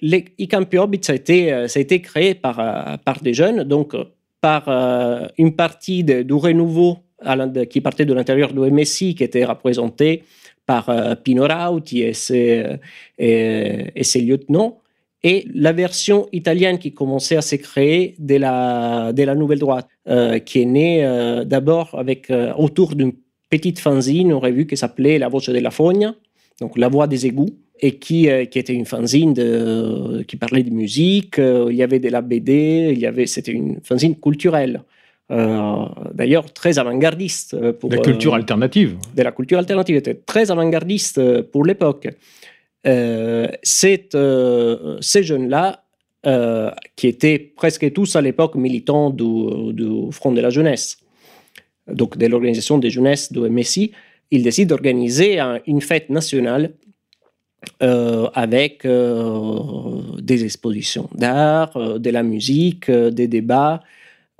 Campi 0.51 0.77
Hobbit, 0.77 0.99
ça 1.01 1.13
a 1.13 1.15
été, 1.15 1.67
ça 1.69 1.79
a 1.79 1.81
été 1.81 2.01
créé 2.01 2.35
par, 2.35 2.57
par 3.05 3.21
des 3.21 3.33
jeunes, 3.33 3.63
donc 3.63 3.95
par 4.41 4.67
une 5.37 5.55
partie 5.55 6.03
de- 6.03 6.23
du 6.23 6.33
renouveau 6.33 6.97
de- 7.25 7.63
qui 7.63 7.79
partait 7.79 8.03
de 8.05 8.13
l'intérieur 8.13 8.51
du 8.51 8.59
MSI, 8.59 9.15
qui 9.15 9.23
était 9.23 9.45
représenté 9.45 10.23
par 10.65 10.89
euh, 10.89 11.15
Pino 11.15 11.47
Rauti 11.47 12.01
et 12.01 12.13
ses, 12.13 12.63
euh, 12.63 12.77
et, 13.17 14.03
ses 14.03 14.21
lieutenants, 14.21 14.79
et 15.23 15.47
la 15.53 15.73
version 15.73 16.27
italienne 16.31 16.77
qui 16.77 16.93
commençait 16.93 17.35
à 17.35 17.41
se 17.41 17.55
créer 17.55 18.15
de 18.19 18.35
la, 18.35 19.11
de 19.13 19.23
la 19.23 19.35
Nouvelle 19.35 19.59
Droite, 19.59 19.87
euh, 20.07 20.39
qui 20.39 20.61
est 20.61 20.65
née 20.65 21.05
euh, 21.05 21.43
d'abord 21.43 21.95
avec, 21.97 22.29
euh, 22.29 22.53
autour 22.53 22.95
d'une 22.95 23.13
petite 23.49 23.79
fanzine, 23.79 24.29
une 24.29 24.33
revue 24.33 24.67
qui 24.67 24.77
s'appelait 24.77 25.17
La 25.17 25.27
Voce 25.27 25.49
della 25.49 25.71
Fogna, 25.71 26.15
donc 26.61 26.77
La 26.77 26.89
Voix 26.89 27.07
des 27.07 27.25
égouts, 27.25 27.57
et 27.79 27.97
qui, 27.97 28.29
euh, 28.29 28.41
était 28.41 28.73
une 28.73 28.85
fanzine 28.85 29.33
de, 29.33 30.23
qui 30.27 30.37
parlait 30.37 30.63
de 30.63 30.69
musique, 30.69 31.39
euh, 31.39 31.67
il 31.69 31.75
y 31.75 31.83
avait 31.83 31.99
de 31.99 32.09
la 32.09 32.21
BD, 32.21 32.91
il 32.93 32.99
y 32.99 33.05
avait, 33.05 33.25
c'était 33.25 33.51
une 33.51 33.79
fanzine 33.83 34.15
culturelle. 34.15 34.83
Euh, 35.31 35.85
D'ailleurs, 36.13 36.53
très 36.53 36.77
avant-gardiste. 36.77 37.53
euh, 37.55 37.73
pour, 37.73 37.89
La 37.91 37.97
culture 37.97 38.33
euh, 38.33 38.37
alternative. 38.37 38.95
de 39.15 39.23
la 39.23 39.31
culture 39.31 39.57
alternative 39.57 39.95
était 39.95 40.13
très 40.13 40.51
avant-gardiste 40.51 41.41
pour 41.51 41.65
l'époque. 41.65 42.07
Euh, 42.85 43.47
ces 43.63 45.23
jeunes-là, 45.23 45.81
qui 46.95 47.07
étaient 47.07 47.37
presque 47.37 47.91
tous 47.93 48.15
à 48.15 48.21
l'époque 48.21 48.55
militants 48.55 49.11
du, 49.11 49.73
du 49.73 50.11
Front 50.11 50.31
de 50.31 50.41
la 50.41 50.49
Jeunesse, 50.49 50.97
donc 51.87 52.17
de 52.17 52.25
l'organisation 52.25 52.79
des 52.79 52.89
jeunesses 52.89 53.31
de 53.31 53.47
MSI, 53.47 53.91
ils 54.31 54.41
décident 54.41 54.69
d'organiser 54.69 55.39
un- 55.39 55.59
une 55.67 55.81
fête 55.81 56.09
nationale 56.09 56.71
euh, 57.83 58.27
avec 58.33 58.85
euh, 58.85 60.01
des 60.19 60.43
expositions 60.43 61.07
d'art, 61.13 61.77
euh, 61.77 61.99
de 61.99 62.09
la 62.09 62.23
musique, 62.23 62.89
des 62.89 63.27
débats, 63.27 63.81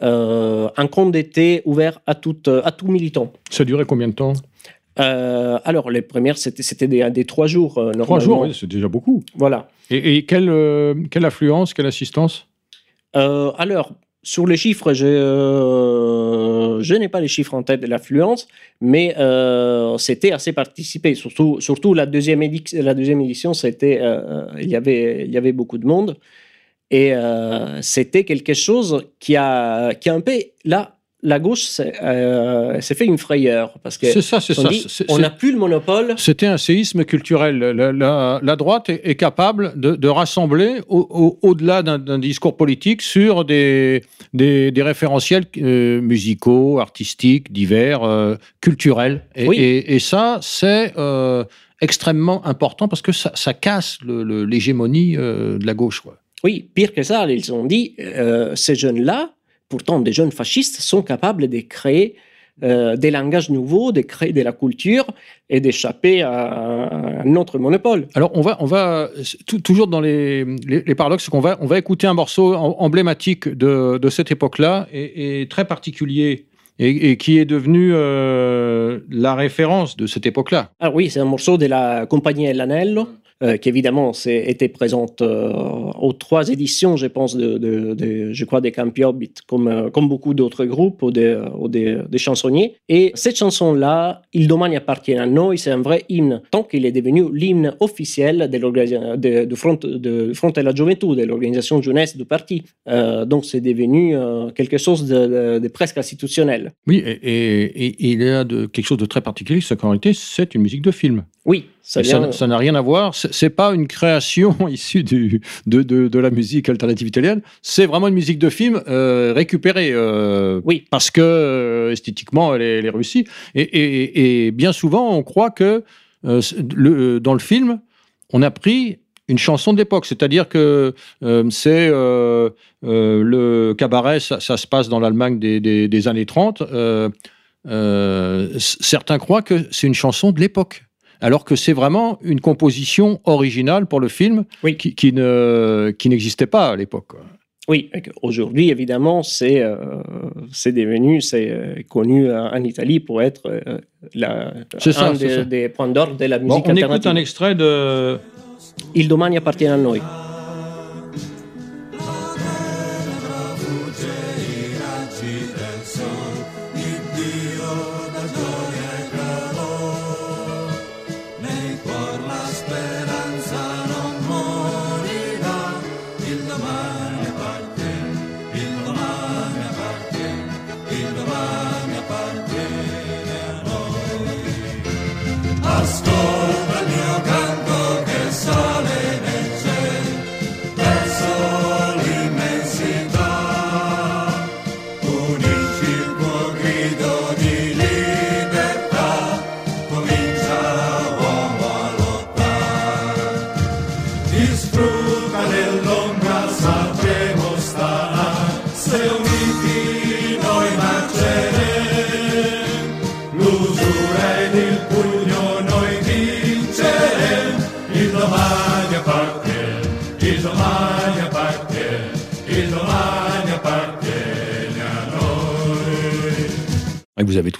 euh, 0.03 0.67
un 0.77 0.87
compte 0.87 1.11
d'été 1.11 1.61
ouvert 1.65 2.01
à 2.05 2.15
tout, 2.15 2.37
à 2.47 2.71
tout 2.71 2.87
militant. 2.87 3.31
Ça 3.49 3.63
durait 3.65 3.85
combien 3.85 4.07
de 4.09 4.13
temps 4.13 4.33
Euh, 4.99 5.59
alors, 5.65 5.89
les 5.91 6.01
premières, 6.01 6.37
c'était, 6.37 6.87
des, 6.87 7.09
des 7.11 7.25
trois 7.25 7.47
jours, 7.47 7.77
euh, 7.77 7.91
Trois 7.91 8.19
jours, 8.19 8.41
oui, 8.41 8.53
c'est 8.57 8.67
déjà 8.67 8.87
beaucoup. 8.87 9.23
Voilà. 9.35 9.67
Et, 9.89 10.15
et 10.17 10.25
quelle, 10.25 10.49
euh, 10.49 10.93
quelle 11.11 11.25
affluence, 11.25 11.73
quelle 11.73 11.85
assistance 11.87 12.47
alors, 13.13 13.93
sur 14.23 14.45
les 14.47 14.57
chiffres, 14.57 14.91
je, 14.93 15.05
je 16.81 16.93
n'ai 16.95 17.07
pas 17.07 17.21
les 17.21 17.27
chiffres 17.27 17.53
en 17.53 17.63
tête 17.63 17.79
de 17.81 17.87
l'affluence, 17.87 18.47
mais 18.81 19.15
c'était 19.97 20.31
assez 20.33 20.51
participé. 20.51 21.15
Surtout, 21.15 21.61
surtout 21.61 21.93
la, 21.93 22.05
deuxième 22.05 22.41
édic- 22.41 22.75
la 22.81 22.93
deuxième 22.93 23.21
édition, 23.21 23.53
c'était, 23.53 24.01
il, 24.59 24.67
y 24.69 24.75
avait, 24.75 25.23
il 25.25 25.31
y 25.31 25.37
avait 25.37 25.53
beaucoup 25.53 25.77
de 25.77 25.85
monde. 25.85 26.17
Et 26.91 27.13
euh, 27.13 27.81
c'était 27.81 28.23
quelque 28.23 28.53
chose 28.53 29.05
qui 29.19 29.35
a, 29.35 29.93
qui 29.95 30.09
a 30.09 30.13
un 30.13 30.21
peu. 30.21 30.33
Là, 30.65 30.91
la 31.23 31.39
gauche 31.39 31.61
s'est 31.63 31.93
euh, 32.03 32.79
fait 32.81 33.05
une 33.05 33.17
frayeur. 33.17 33.73
Parce 33.81 33.97
que 33.97 34.05
C'est 34.05 34.21
ça, 34.21 34.39
c'est 34.39 34.57
on 34.59 34.61
ça. 34.61 34.69
dit, 34.69 34.85
on 35.09 35.17
n'a 35.17 35.31
plus 35.31 35.51
le 35.51 35.57
monopole. 35.57 36.13
C'était 36.17 36.45
un 36.45 36.59
séisme 36.59 37.03
culturel. 37.03 37.57
La, 37.57 37.91
la- 37.91 38.39
la 38.43 38.55
droite 38.55 38.89
est, 38.89 39.01
est 39.03 39.15
capable 39.15 39.73
de, 39.75 39.95
de 39.95 40.07
rassembler 40.07 40.81
au- 40.87 41.07
au- 41.09 41.39
au-delà 41.41 41.81
d'un 41.81 42.19
discours 42.19 42.55
politique 42.55 43.01
sur 43.01 43.43
des, 43.45 44.03
des, 44.35 44.69
des 44.69 44.83
référentiels 44.83 45.45
euh, 45.57 45.99
musicaux, 46.01 46.79
artistiques, 46.79 47.51
divers, 47.51 48.03
euh, 48.03 48.35
culturels. 48.61 49.25
Et, 49.35 49.47
Oui. 49.47 49.57
et- 49.57 49.95
et 49.95 49.99
ça, 49.99 50.37
c'est 50.43 50.93
extrêmement 51.81 52.45
important 52.45 52.87
parce 52.87 53.01
que 53.01 53.11
ça, 53.11 53.31
ça 53.35 53.53
casse 53.55 53.97
le- 54.05 54.23
le- 54.23 54.45
l'hégémonie 54.45 55.17
euh, 55.17 55.57
de 55.57 55.65
la 55.65 55.73
gauche. 55.73 56.01
Quoi. 56.01 56.17
Oui, 56.43 56.69
pire 56.73 56.93
que 56.93 57.03
ça, 57.03 57.25
ils 57.29 57.51
ont 57.53 57.65
dit, 57.65 57.95
euh, 57.99 58.55
ces 58.55 58.75
jeunes-là, 58.75 59.31
pourtant 59.69 59.99
des 59.99 60.13
jeunes 60.13 60.31
fascistes, 60.31 60.79
sont 60.81 61.01
capables 61.01 61.47
de 61.47 61.59
créer 61.61 62.15
euh, 62.63 62.95
des 62.95 63.11
langages 63.11 63.49
nouveaux, 63.49 63.91
de 63.91 64.01
créer 64.01 64.31
de 64.31 64.41
la 64.41 64.51
culture 64.51 65.07
et 65.49 65.59
d'échapper 65.59 66.21
à 66.21 67.21
un 67.25 67.35
autre 67.35 67.57
monopole. 67.59 68.07
Alors, 68.13 68.31
on 68.33 68.41
va, 68.41 68.57
on 68.59 68.65
va 68.65 69.09
tou- 69.45 69.59
toujours 69.59 69.87
dans 69.87 70.01
les, 70.01 70.45
les, 70.45 70.81
les 70.83 70.95
paradoxes, 70.95 71.27
qu'on 71.29 71.41
va, 71.41 71.57
on 71.61 71.65
va 71.65 71.77
écouter 71.79 72.07
un 72.07 72.13
morceau 72.13 72.53
em- 72.53 72.75
emblématique 72.77 73.49
de, 73.49 73.97
de 73.97 74.09
cette 74.09 74.31
époque-là 74.31 74.87
et, 74.93 75.41
et 75.41 75.47
très 75.47 75.65
particulier 75.65 76.45
et, 76.79 77.11
et 77.11 77.17
qui 77.17 77.39
est 77.39 77.45
devenu 77.45 77.91
euh, 77.93 78.99
la 79.09 79.35
référence 79.35 79.97
de 79.97 80.07
cette 80.07 80.25
époque-là. 80.25 80.71
Ah 80.79 80.91
oui, 80.93 81.09
c'est 81.09 81.19
un 81.19 81.25
morceau 81.25 81.57
de 81.57 81.65
la 81.65 82.05
compagnie 82.05 82.51
L'Anello, 82.53 83.09
euh, 83.43 83.57
qui 83.57 83.69
évidemment 83.69 84.13
c'est- 84.13 84.45
était 84.49 84.69
présente 84.69 85.21
euh, 85.21 85.51
aux 85.99 86.13
trois 86.13 86.49
éditions, 86.49 86.95
je 86.97 87.07
pense, 87.07 87.35
de, 87.35 87.57
de- 87.57 87.93
de- 87.93 88.31
je 88.33 88.45
crois, 88.45 88.61
des 88.61 88.71
Campi 88.71 89.03
Hobbit, 89.03 89.33
comme, 89.47 89.67
euh, 89.67 89.89
comme 89.89 90.07
beaucoup 90.07 90.33
d'autres 90.33 90.65
groupes 90.65 91.01
ou 91.03 91.11
des, 91.11 91.37
ou 91.57 91.67
des- 91.67 91.97
des 92.09 92.17
chansonniers. 92.17 92.75
Et 92.89 93.11
cette 93.15 93.37
chanson-là, 93.37 94.21
Il 94.33 94.47
domani 94.47 94.75
appartient 94.75 95.13
a 95.15 95.25
noi, 95.25 95.55
c'est 95.57 95.71
un 95.71 95.81
vrai 95.81 96.03
hymne, 96.09 96.41
tant 96.51 96.63
qu'il 96.63 96.85
est 96.85 96.91
devenu 96.91 97.23
l'hymne 97.33 97.73
officiel 97.79 98.49
de 99.15 99.45
de- 99.45 99.55
front, 99.55 99.79
de, 99.83 100.33
Front 100.33 100.51
de 100.51 100.61
la 100.61 100.73
Gioventù, 100.73 101.15
de 101.15 101.23
l'organisation 101.23 101.81
jeunesse 101.81 102.15
du 102.17 102.25
parti. 102.25 102.63
Euh, 102.89 103.25
donc 103.25 103.45
c'est 103.45 103.61
devenu 103.61 104.15
euh, 104.15 104.49
quelque 104.51 104.77
chose 104.77 105.05
de, 105.07 105.59
presque 105.69 105.97
institutionnel. 105.97 106.73
Oui, 106.87 106.97
et, 107.05 107.11
et- 107.21 107.87
et 107.87 108.11
il 108.13 108.21
y 108.21 108.29
a 108.29 108.43
de, 108.43 108.65
quelque 108.65 108.85
chose 108.85 108.97
de 108.97 109.05
très 109.05 109.21
particulier, 109.21 109.61
c'est 109.61 109.77
qu'en 109.79 109.89
réalité, 109.89 110.13
c'est 110.13 110.53
une 110.55 110.61
musique 110.61 110.81
de 110.81 110.91
film. 110.91 111.23
Oui, 111.45 111.65
ça 111.87 112.01
vient... 112.01 112.47
n'a 112.47 112.57
rien 112.57 112.75
à 112.75 112.81
voir. 112.81 113.13
C'est 113.15 113.49
pas 113.49 113.73
une 113.73 113.87
création 113.87 114.55
issue 114.67 115.03
du, 115.03 115.41
de, 115.67 115.81
de, 115.83 116.07
de 116.07 116.19
la 116.19 116.29
musique 116.31 116.67
alternative 116.69 117.07
italienne. 117.07 117.41
C'est 117.61 117.85
vraiment 117.85 118.07
une 118.07 118.15
musique 118.15 118.39
de 118.39 118.49
film 118.49 118.81
euh, 118.87 119.33
récupérée. 119.35 119.91
euh, 119.93 120.59
Oui. 120.65 120.85
Parce 120.89 121.11
que 121.11 121.21
euh, 121.21 121.91
esthétiquement, 121.91 122.55
elle 122.55 122.61
est, 122.61 122.79
elle 122.79 122.85
est 122.85 122.89
réussie. 122.89 123.25
Et, 123.53 123.61
et- 123.61 124.45
et 124.47 124.51
bien 124.51 124.73
souvent, 124.73 125.15
on 125.15 125.23
croit 125.23 125.51
que 125.51 125.83
le, 126.23 127.19
dans 127.19 127.33
le 127.33 127.39
film, 127.39 127.79
on 128.33 128.41
a 128.41 128.49
pris 128.51 128.97
une 129.27 129.37
chanson 129.37 129.73
de 129.73 129.77
l'époque. 129.77 130.05
C'est-à-dire 130.05 130.47
que 130.49 130.93
euh, 131.23 131.49
c'est 131.49 131.87
euh, 131.91 132.49
euh, 132.83 133.21
le 133.23 133.73
cabaret, 133.75 134.19
ça, 134.19 134.39
ça 134.39 134.57
se 134.57 134.65
passe 134.67 134.89
dans 134.89 134.99
l'Allemagne 134.99 135.39
des, 135.39 135.59
des- 135.59 135.87
des 135.87 136.07
années 136.07 136.25
30. 136.25 136.61
Euh, 136.61 137.09
euh, 137.67 138.57
c- 138.59 138.77
certains 138.81 139.17
croient 139.17 139.41
que 139.41 139.65
c'est 139.71 139.87
une 139.87 139.93
chanson 139.95 140.31
de 140.31 140.39
l'époque 140.39 140.84
alors 141.21 141.43
que 141.45 141.55
c'est 141.55 141.73
vraiment 141.73 142.19
une 142.21 142.41
composition 142.41 143.19
originale 143.25 143.85
pour 143.85 143.99
le 143.99 144.07
film 144.07 144.45
Oui. 144.63 144.77
qui, 144.77 144.95
qui 144.95 145.13
ne, 145.13 145.93
qui 145.97 146.09
n'existait 146.09 146.47
pas 146.47 146.69
à 146.71 146.75
l'époque. 146.75 147.13
Oui, 147.67 147.89
aujourd'hui, 148.21 148.69
évidemment, 148.69 149.23
c'est 149.23 149.59
euh, 149.61 149.75
c'est 150.51 150.71
devenu, 150.71 151.19
c'est 151.19 151.49
euh, 151.49 151.75
connu 151.89 152.31
en 152.31 152.63
Italie 152.63 152.99
pour 152.99 153.23
être 153.23 153.41
euh, 153.47 153.79
la, 154.13 154.53
C'est 154.77 154.91
ça, 154.91 155.07
un 155.09 155.15
c'est 155.15 155.27
des, 155.27 155.35
ça. 155.35 155.43
des 155.45 155.69
points 155.69 155.87
d'ordre 155.87 156.15
de 156.15 156.25
la 156.25 156.37
Bon, 156.37 156.45
musique 156.59 156.65
on 156.67 156.75
écoute 156.75 157.07
un 157.07 157.15
extrait 157.15 157.55
de. 157.55 158.19
Il 158.93 159.07
domani 159.07 159.37
appartient 159.37 159.65
a 159.65 159.77
noi. 159.77 159.97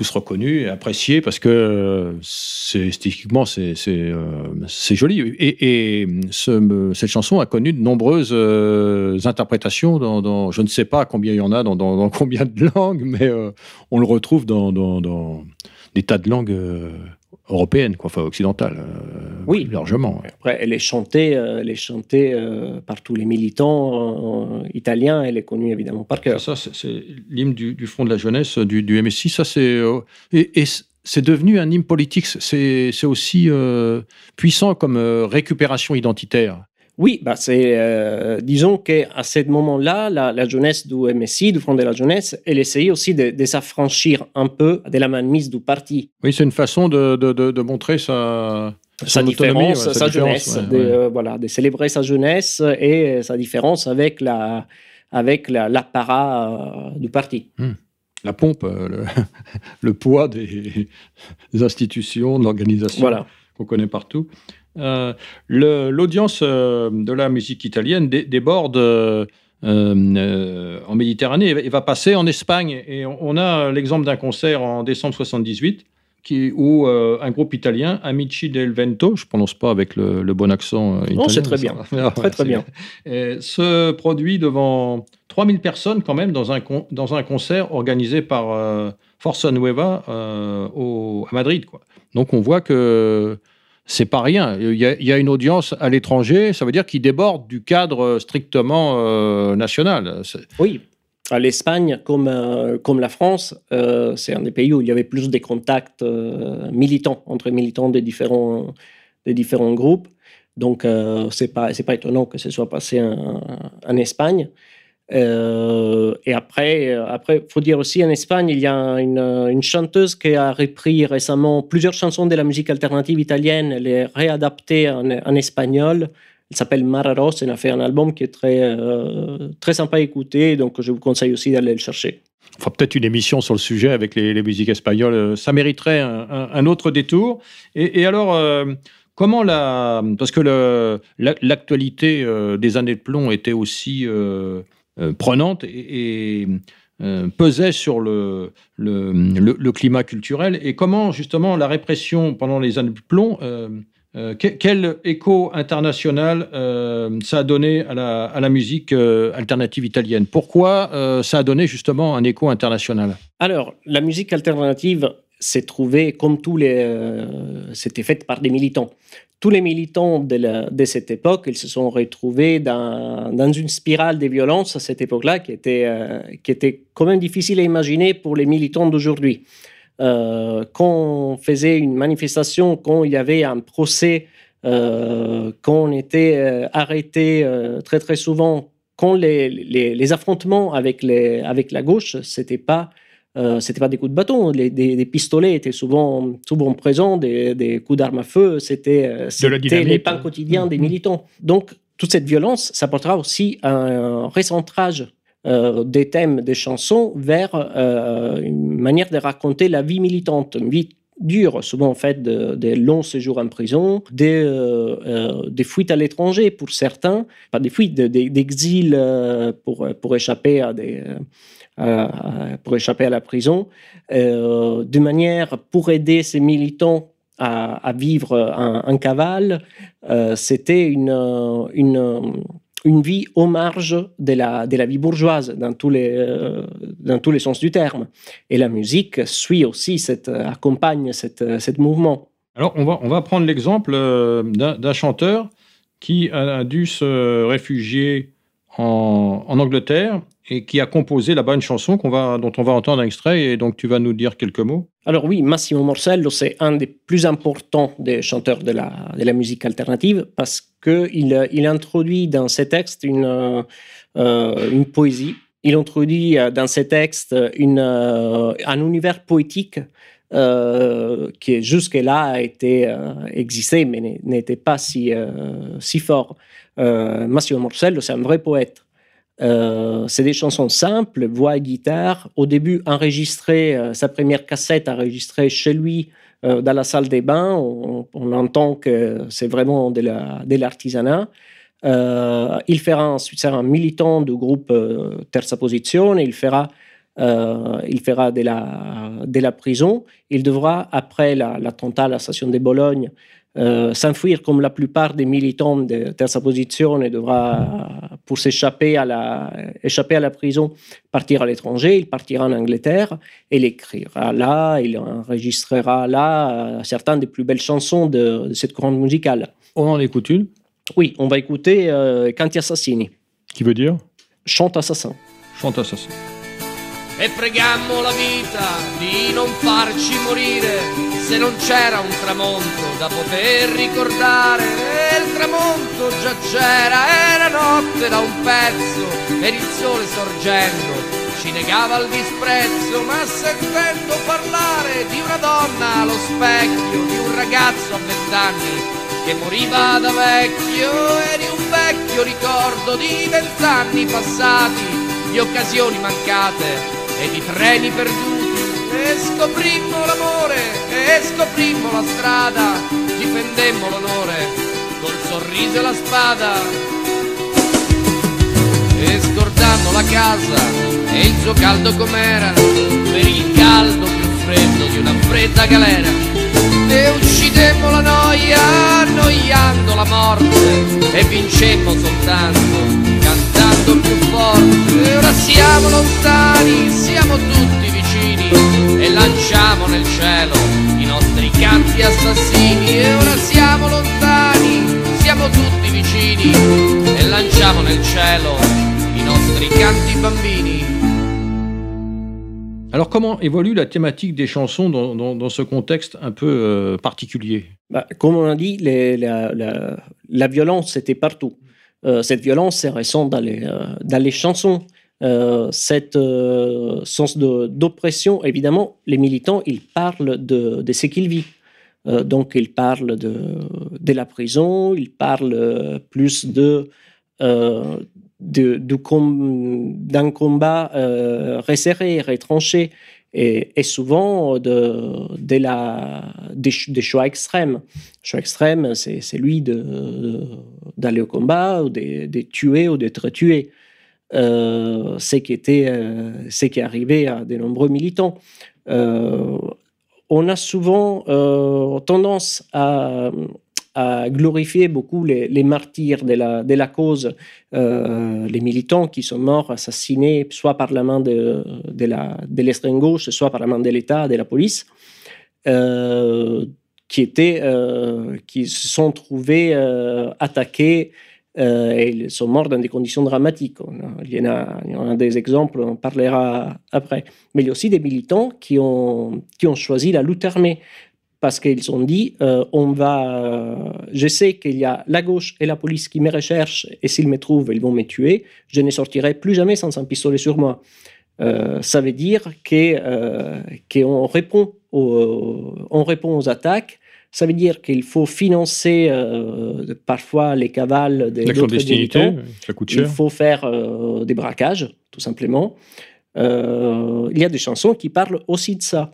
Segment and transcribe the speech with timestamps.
[0.05, 4.23] Tous reconnu et apprécié parce que euh, c'est esthétiquement c'est c'est euh,
[4.95, 5.19] joli.
[5.19, 10.85] Et, et ce- cette chanson a connu de nombreuses euh, interprétations dans, je ne sais
[10.85, 13.29] pas combien il y en a dans, dans- combien de langues mais
[13.91, 15.43] on le retrouve dans, dans- dans
[15.95, 16.55] des tas de langues
[17.49, 19.67] européennes quoi enfin occidentales euh, Oui.
[19.71, 20.29] largement ouais.
[20.33, 25.23] Après, elle est chantée, euh, elle est chantée euh, par tous les militants euh, italiens.
[25.23, 26.39] Elle est connue évidemment par cœur.
[26.39, 29.29] Ça, c'est l'hymne du, du Front de la Jeunesse du, du MSI.
[29.29, 30.01] Ça, c'est euh,
[30.33, 30.63] et,
[31.07, 32.25] c'est devenu un hymne politique.
[32.25, 34.01] C'est c'est aussi euh,
[34.35, 36.63] puissant comme euh, récupération identitaire.
[36.97, 41.75] Oui, bah c'est, euh, disons qu'à ce moment-là, la, la jeunesse du MSI, du Front
[41.75, 45.59] de la Jeunesse, elle essayait aussi de, de s'affranchir un peu de la mainmise du
[45.59, 46.09] parti.
[46.23, 48.73] Oui, c'est une façon de, de, de- de montrer sa,
[49.05, 50.11] sa différence, ouais, sa, différence,
[50.45, 54.65] jeunesse, ouais, de, euh, voilà, de célébrer sa jeunesse et sa différence avec la
[55.11, 57.51] avec la- l'apparat euh, du parti.
[58.23, 59.03] La pompe, euh, le,
[59.81, 60.87] le poids des,
[61.53, 63.25] des institutions, de l'organisation Voilà.
[63.57, 64.27] qu'on connaît partout.
[64.77, 65.13] Euh,
[65.47, 69.25] L'audience euh, de la musique italienne dé- déborde euh,
[69.63, 72.83] euh, en Méditerranée et va- passer en Espagne.
[72.87, 75.85] Et on, a l'exemple d'un concert en décembre 78
[76.23, 80.33] qui, où euh, un groupe italien, Amici del Vento, je prononce pas avec le, le
[80.33, 81.21] bon accent italien.
[81.21, 81.75] Non, c'est très bien.
[82.31, 82.65] Très, bien.
[83.41, 88.93] se produit devant 3000 personnes quand même dans un, con- dans un concert organisé par
[89.19, 90.03] Forza Nueva
[90.75, 91.65] au- à Madrid.
[91.65, 91.81] Quoi.
[92.15, 93.37] Donc on voit que
[93.85, 94.57] c'est pas rien.
[94.59, 98.95] Il y, a, une audience à l'étranger, ça veut dire qu'il déborde du cadre strictement
[98.97, 100.23] euh, national.
[100.59, 100.81] Oui.
[101.31, 105.03] L'Espagne, comme, euh, comme la France, euh, c'est un des pays où il y avait
[105.03, 108.73] plus de contacts euh, militants entre militants des différents,
[109.25, 110.07] des différents groupes.
[110.55, 114.49] Donc, euh, c'est pas c'est pas étonnant que ce soit passé en Espagne.
[115.13, 120.15] Euh, et après, euh, après, faut dire aussi en Espagne, il y a une, chanteuse
[120.15, 125.35] qui a repris récemment plusieurs chansons de la musique alternative italienne, elle est réadaptée en,
[125.35, 126.09] espagnol.
[126.51, 129.97] Elle s'appelle Mara Ross, elle a fait un album qui est très, euh, très sympa
[129.97, 132.21] à écouter, donc je vous conseille aussi d'aller le chercher.
[132.59, 135.35] Fera peut-être une émission sur le sujet avec les, les musiques espagnoles.
[135.35, 137.41] Ça mériterait un, autre détour.
[137.73, 138.39] Et, alors,
[139.13, 140.01] comment la.
[140.17, 142.25] Parce que l'actualité
[142.57, 144.07] des années de plomb était aussi
[145.17, 145.63] prenante.
[145.63, 146.47] Et,
[147.01, 152.79] euh, pesait sur le, le, le- climat culturel et comment justement la répression pendant les
[152.79, 153.67] années de plomb, euh,
[154.15, 159.33] euh, que- quel écho international euh, ça a donné à la, à la musique euh,
[159.35, 160.25] alternative italienne?
[160.25, 163.17] Pourquoi euh, ça a donné justement un écho international?
[163.39, 166.77] Alors, la musique alternative s'est trouvée, comme tous les.
[166.77, 168.89] euh, c'était faite par des militants.
[169.39, 174.75] Tous les militants de, cette époque, ils se sont retrouvés dans, une spirale de violence
[174.75, 178.45] à cette époque-là qui était, euh, qui était quand même difficile à imaginer pour les
[178.45, 179.43] militants d'aujourd'hui.
[180.01, 184.27] Euh, quand on faisait une manifestation, quand il y avait un procès,
[184.65, 190.73] euh, quand on était euh, arrêté euh, très très souvent, quand les, les, les affrontements
[190.73, 192.89] avec, les, avec la gauche, c'était pas
[193.37, 197.17] euh, c'était pas des coups de bâton, les, des, des pistolets étaient souvent, souvent présents,
[197.17, 199.29] des, des coups d'armes à feu, c'était
[199.83, 201.25] les pains quotidiens des militants.
[201.41, 205.07] Donc, toute cette violence, ça portera aussi un recentrage
[205.47, 210.69] euh, des thèmes des chansons vers euh, une manière de raconter la vie militante, une
[210.69, 215.91] vie dure, souvent en fait de- des longs séjours en prison, des, euh, des fuites
[215.91, 218.99] à l'étranger pour certains, pas des fuites, de- de- d'exil
[219.63, 221.01] pour, pour échapper à des...
[221.77, 223.67] pour échapper à la prison,
[224.11, 228.53] euh, de manière pour aider ces militants à, vivre
[228.85, 229.61] en cavale,
[230.09, 231.09] euh, c'était une,
[231.73, 236.61] une, vie aux marges de la, de la vie bourgeoise dans tous, les, euh,
[236.99, 238.07] dans tous les sens du terme.
[238.49, 242.29] Et la musique suit aussi, cette, accompagne cette, cet mouvement.
[242.55, 243.91] Alors, on va, on va prendre l'exemple
[244.53, 245.49] d'un chanteur
[245.99, 248.31] qui a dû se réfugier
[248.77, 253.05] en, en Angleterre et qui a composé là-bas une chanson dont on va entendre un
[253.05, 253.41] extrait.
[253.41, 254.89] Et donc, tu vas nous dire quelques mots.
[255.05, 260.27] Alors oui, Massimo Morsello, c'est un des plus importants des chanteurs de la, musique alternative
[260.35, 263.63] parce qu'il il introduit dans ses textes une, euh,
[264.17, 265.35] euh, une poésie.
[265.63, 269.79] Il introduit euh, dans ses textes une, euh, un univers poétique
[270.33, 276.35] euh, qui jusque-là a euh, existé, mais n'était pas si, euh, si fort.
[276.79, 278.84] Euh, Massimo Morsello, c'est un vrai poète.
[279.41, 282.29] Euh, c'est des chansons simples, voix et guitare.
[282.35, 286.09] Au début, enregistré, euh, sa première cassette enregistrée chez lui
[286.45, 287.53] euh, dans la salle des bains.
[287.55, 291.27] On, entend que c'est vraiment de la- l'artisanat.
[291.83, 294.73] Il fera ensuite, sera un militant du groupe
[295.31, 296.19] Terza Posizione.
[296.19, 296.69] Il fera,
[297.17, 300.03] il fera de, la, la prison.
[300.29, 303.11] Il devra, après la- l'attentat à la station de Bologne,
[303.57, 307.89] euh, s'enfuir comme la plupart des militants de Terza Posizione devra,
[308.25, 309.53] pour s'échapper à, la,
[309.83, 310.73] échapper à la prison,
[311.11, 311.97] partir à l'étranger.
[311.97, 313.17] Il partira en Angleterre
[313.51, 318.53] et il écrira là, il enregistrera là euh, certaines des plus belles chansons de, de
[318.53, 319.53] cette grande musicale.
[319.75, 320.47] On en écoute une,
[320.97, 323.09] Oui, on va écouter euh, Canti Assassini,
[323.53, 323.97] qui veut dire?
[324.45, 325.15] Chante assassin.
[325.59, 326.09] Chante assassin.
[327.17, 330.81] E pregammo la vita di non farci morire
[331.25, 334.63] se non c'era un tramonto da poter ricordare.
[334.63, 339.07] E il tramonto già c'era era notte da un pezzo
[339.41, 346.17] ed il sole sorgendo ci negava il disprezzo ma sentendo parlare di una donna allo
[346.17, 348.81] specchio di un ragazzo a vent'anni
[349.25, 357.04] che moriva da vecchio e di un vecchio ricordo di vent'anni passati di occasioni mancate
[357.19, 358.43] e di treni perduti.
[358.91, 360.55] E scoprimmo l'amore
[360.89, 362.79] e scoprimmo la strada.
[363.17, 364.47] Difendemmo l'onore
[365.01, 366.53] col sorriso e la spada.
[368.97, 370.63] E scordammo la casa
[371.11, 376.09] e il suo caldo com'era per il caldo più freddo di una fredda galera.
[376.87, 378.59] E uccidemmo la noia
[379.01, 383.14] annoiando la morte e vincemmo soltanto
[384.01, 385.09] più forte.
[385.11, 388.49] E ora siamo lontani siamo tutti vicini
[389.03, 390.53] e lanciamo nel cielo
[390.97, 392.87] i nostri canti assassini.
[392.97, 394.83] E ora siamo lontani
[395.19, 396.51] siamo tutti vicini
[397.17, 398.55] e lanciamo nel cielo
[399.15, 400.83] i nostri canti bambini.
[402.91, 406.97] Alors, comment évolue la thématique des chansons dans, dans- dans ce contexte un peu euh,
[406.97, 407.65] particulier?
[407.89, 409.97] Bah, comme on a dit, les- la, la-
[410.29, 411.57] la violence c'était partout.
[412.05, 414.83] Euh, cette violence est récente dans les, euh, dans les chansons.
[415.23, 421.53] Euh, cette euh, sens d'oppression, évidemment, les militants, ils parlent de, de ce qu'ils vivent.
[422.05, 423.33] Donc, ils parlent de,
[423.99, 426.87] de la prison, ils parlent plus de,
[427.39, 427.99] de-
[430.11, 430.91] d'un combat
[431.67, 432.91] resserré, retranché,
[433.33, 435.35] et, souvent de,
[436.53, 437.81] des, ch- des choix extrêmes.
[438.23, 439.61] Choix extrême, c'est celui
[440.97, 443.71] d'aller au combat, ou de, de tuer ou d'être tué.
[444.33, 448.37] euh, ce, qui était, euh, qui arrivé à de nombreux militants.
[448.89, 449.57] Euh,
[450.29, 453.31] on a souvent euh, tendance à,
[454.27, 457.33] glorifier beaucoup les, martyrs de la, cause,
[457.73, 461.63] euh, les militants qui sont morts, assassinés, soit par la main de,
[462.57, 464.85] l'extrême gauche, soit par la main de l'État, de la police,
[465.65, 466.65] euh,
[467.07, 467.63] qui, étaient,
[468.45, 469.73] qui se sont trouvés
[470.41, 471.13] attaqués
[471.57, 473.77] et ils sont morts dans des conditions dramatiques.
[474.23, 477.23] Il, y en a, il y en a des exemples, on parlera après.
[477.53, 480.79] Mais il y a aussi des militants qui ont, qui ont choisi la lutte armée
[481.45, 483.75] parce qu'ils ont dit euh, on va, euh,
[484.11, 487.27] je sais qu'il y a la gauche et la police qui me recherchent et s'ils
[487.27, 488.45] me trouvent, ils vont me tuer.
[488.67, 490.81] Je ne sortirai plus jamais sans un pistolet sur moi.
[491.41, 496.99] Euh, ça veut dire qu'on répond aux, on répond aux attaques.
[497.37, 502.43] Ça veut dire qu'il faut financer euh, parfois les cavales des La clandestinité, militants.
[502.65, 505.75] ça coûte Il faut faire euh, des braquages, tout simplement.
[506.37, 509.11] Euh, il y a des chansons qui parlent aussi de ça.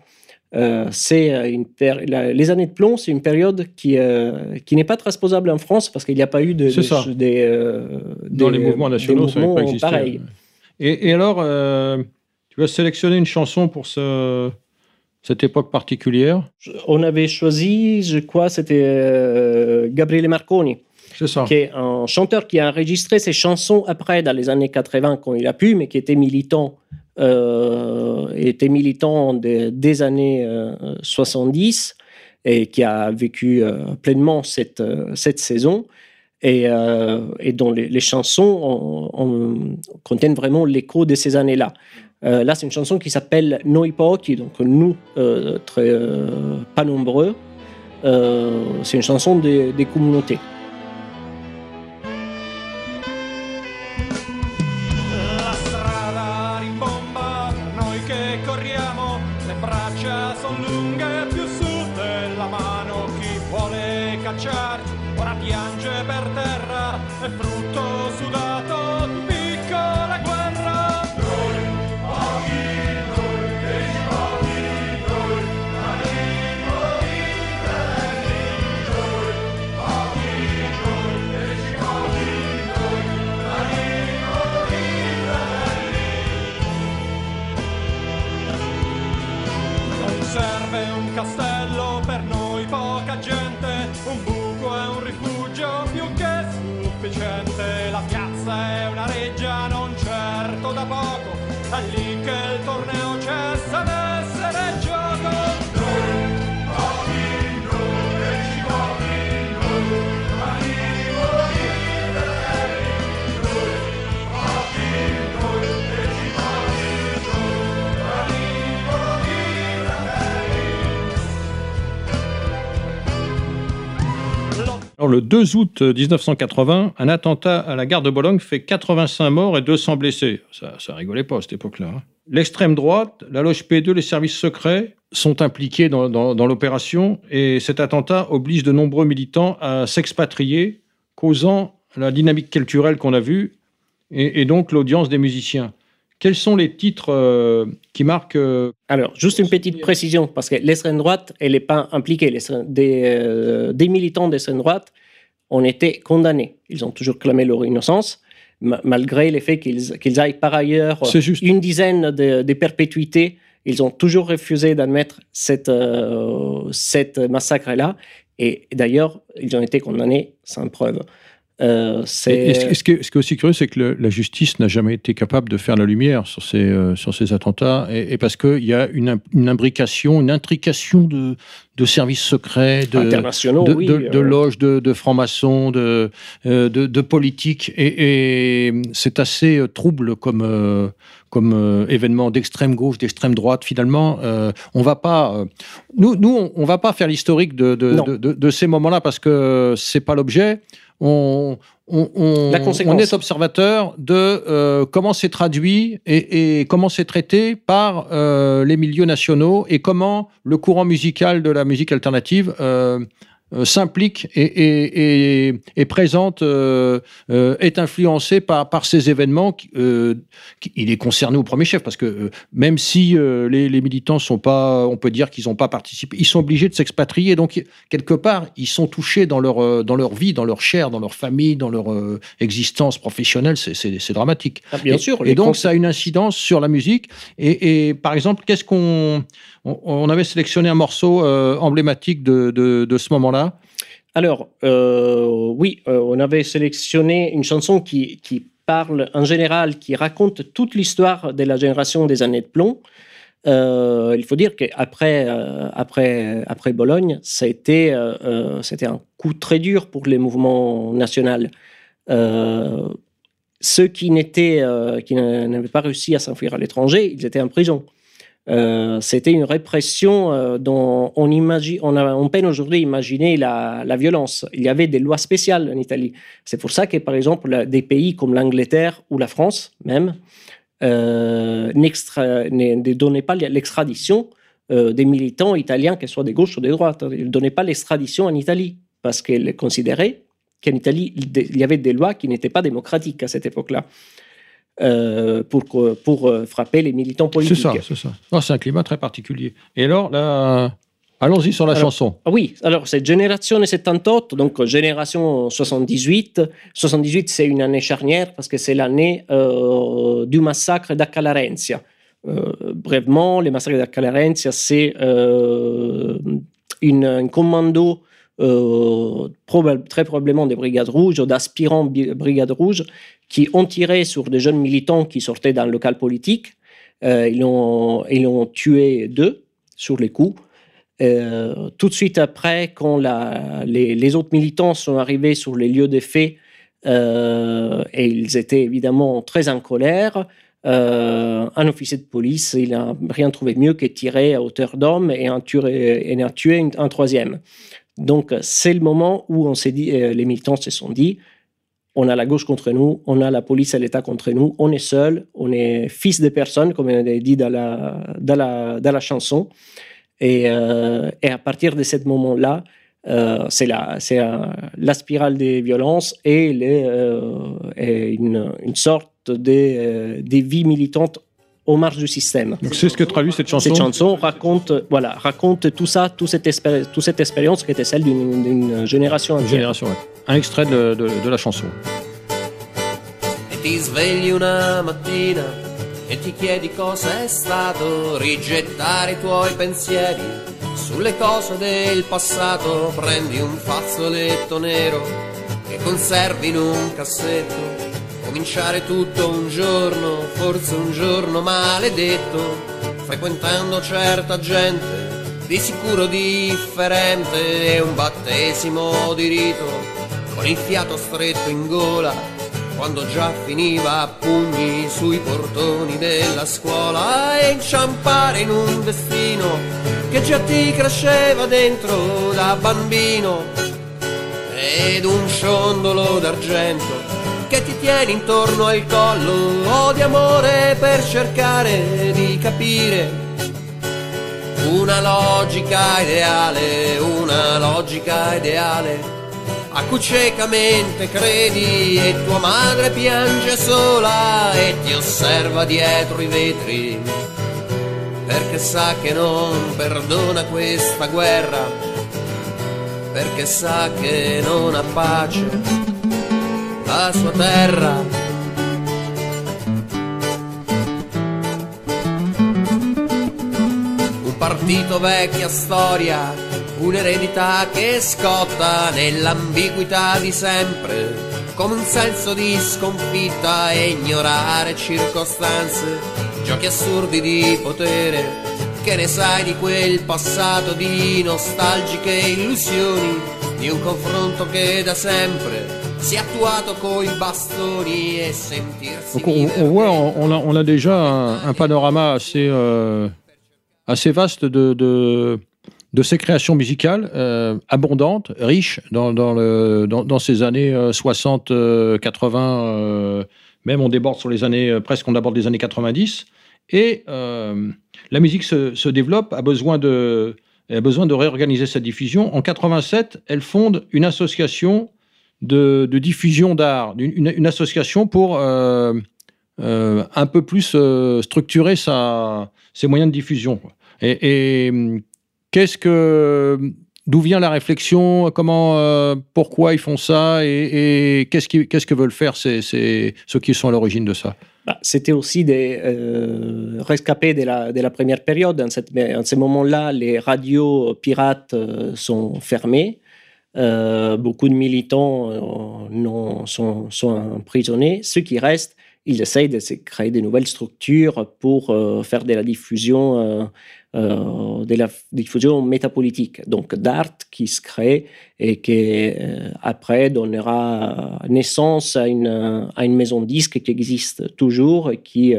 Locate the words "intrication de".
180.31-181.35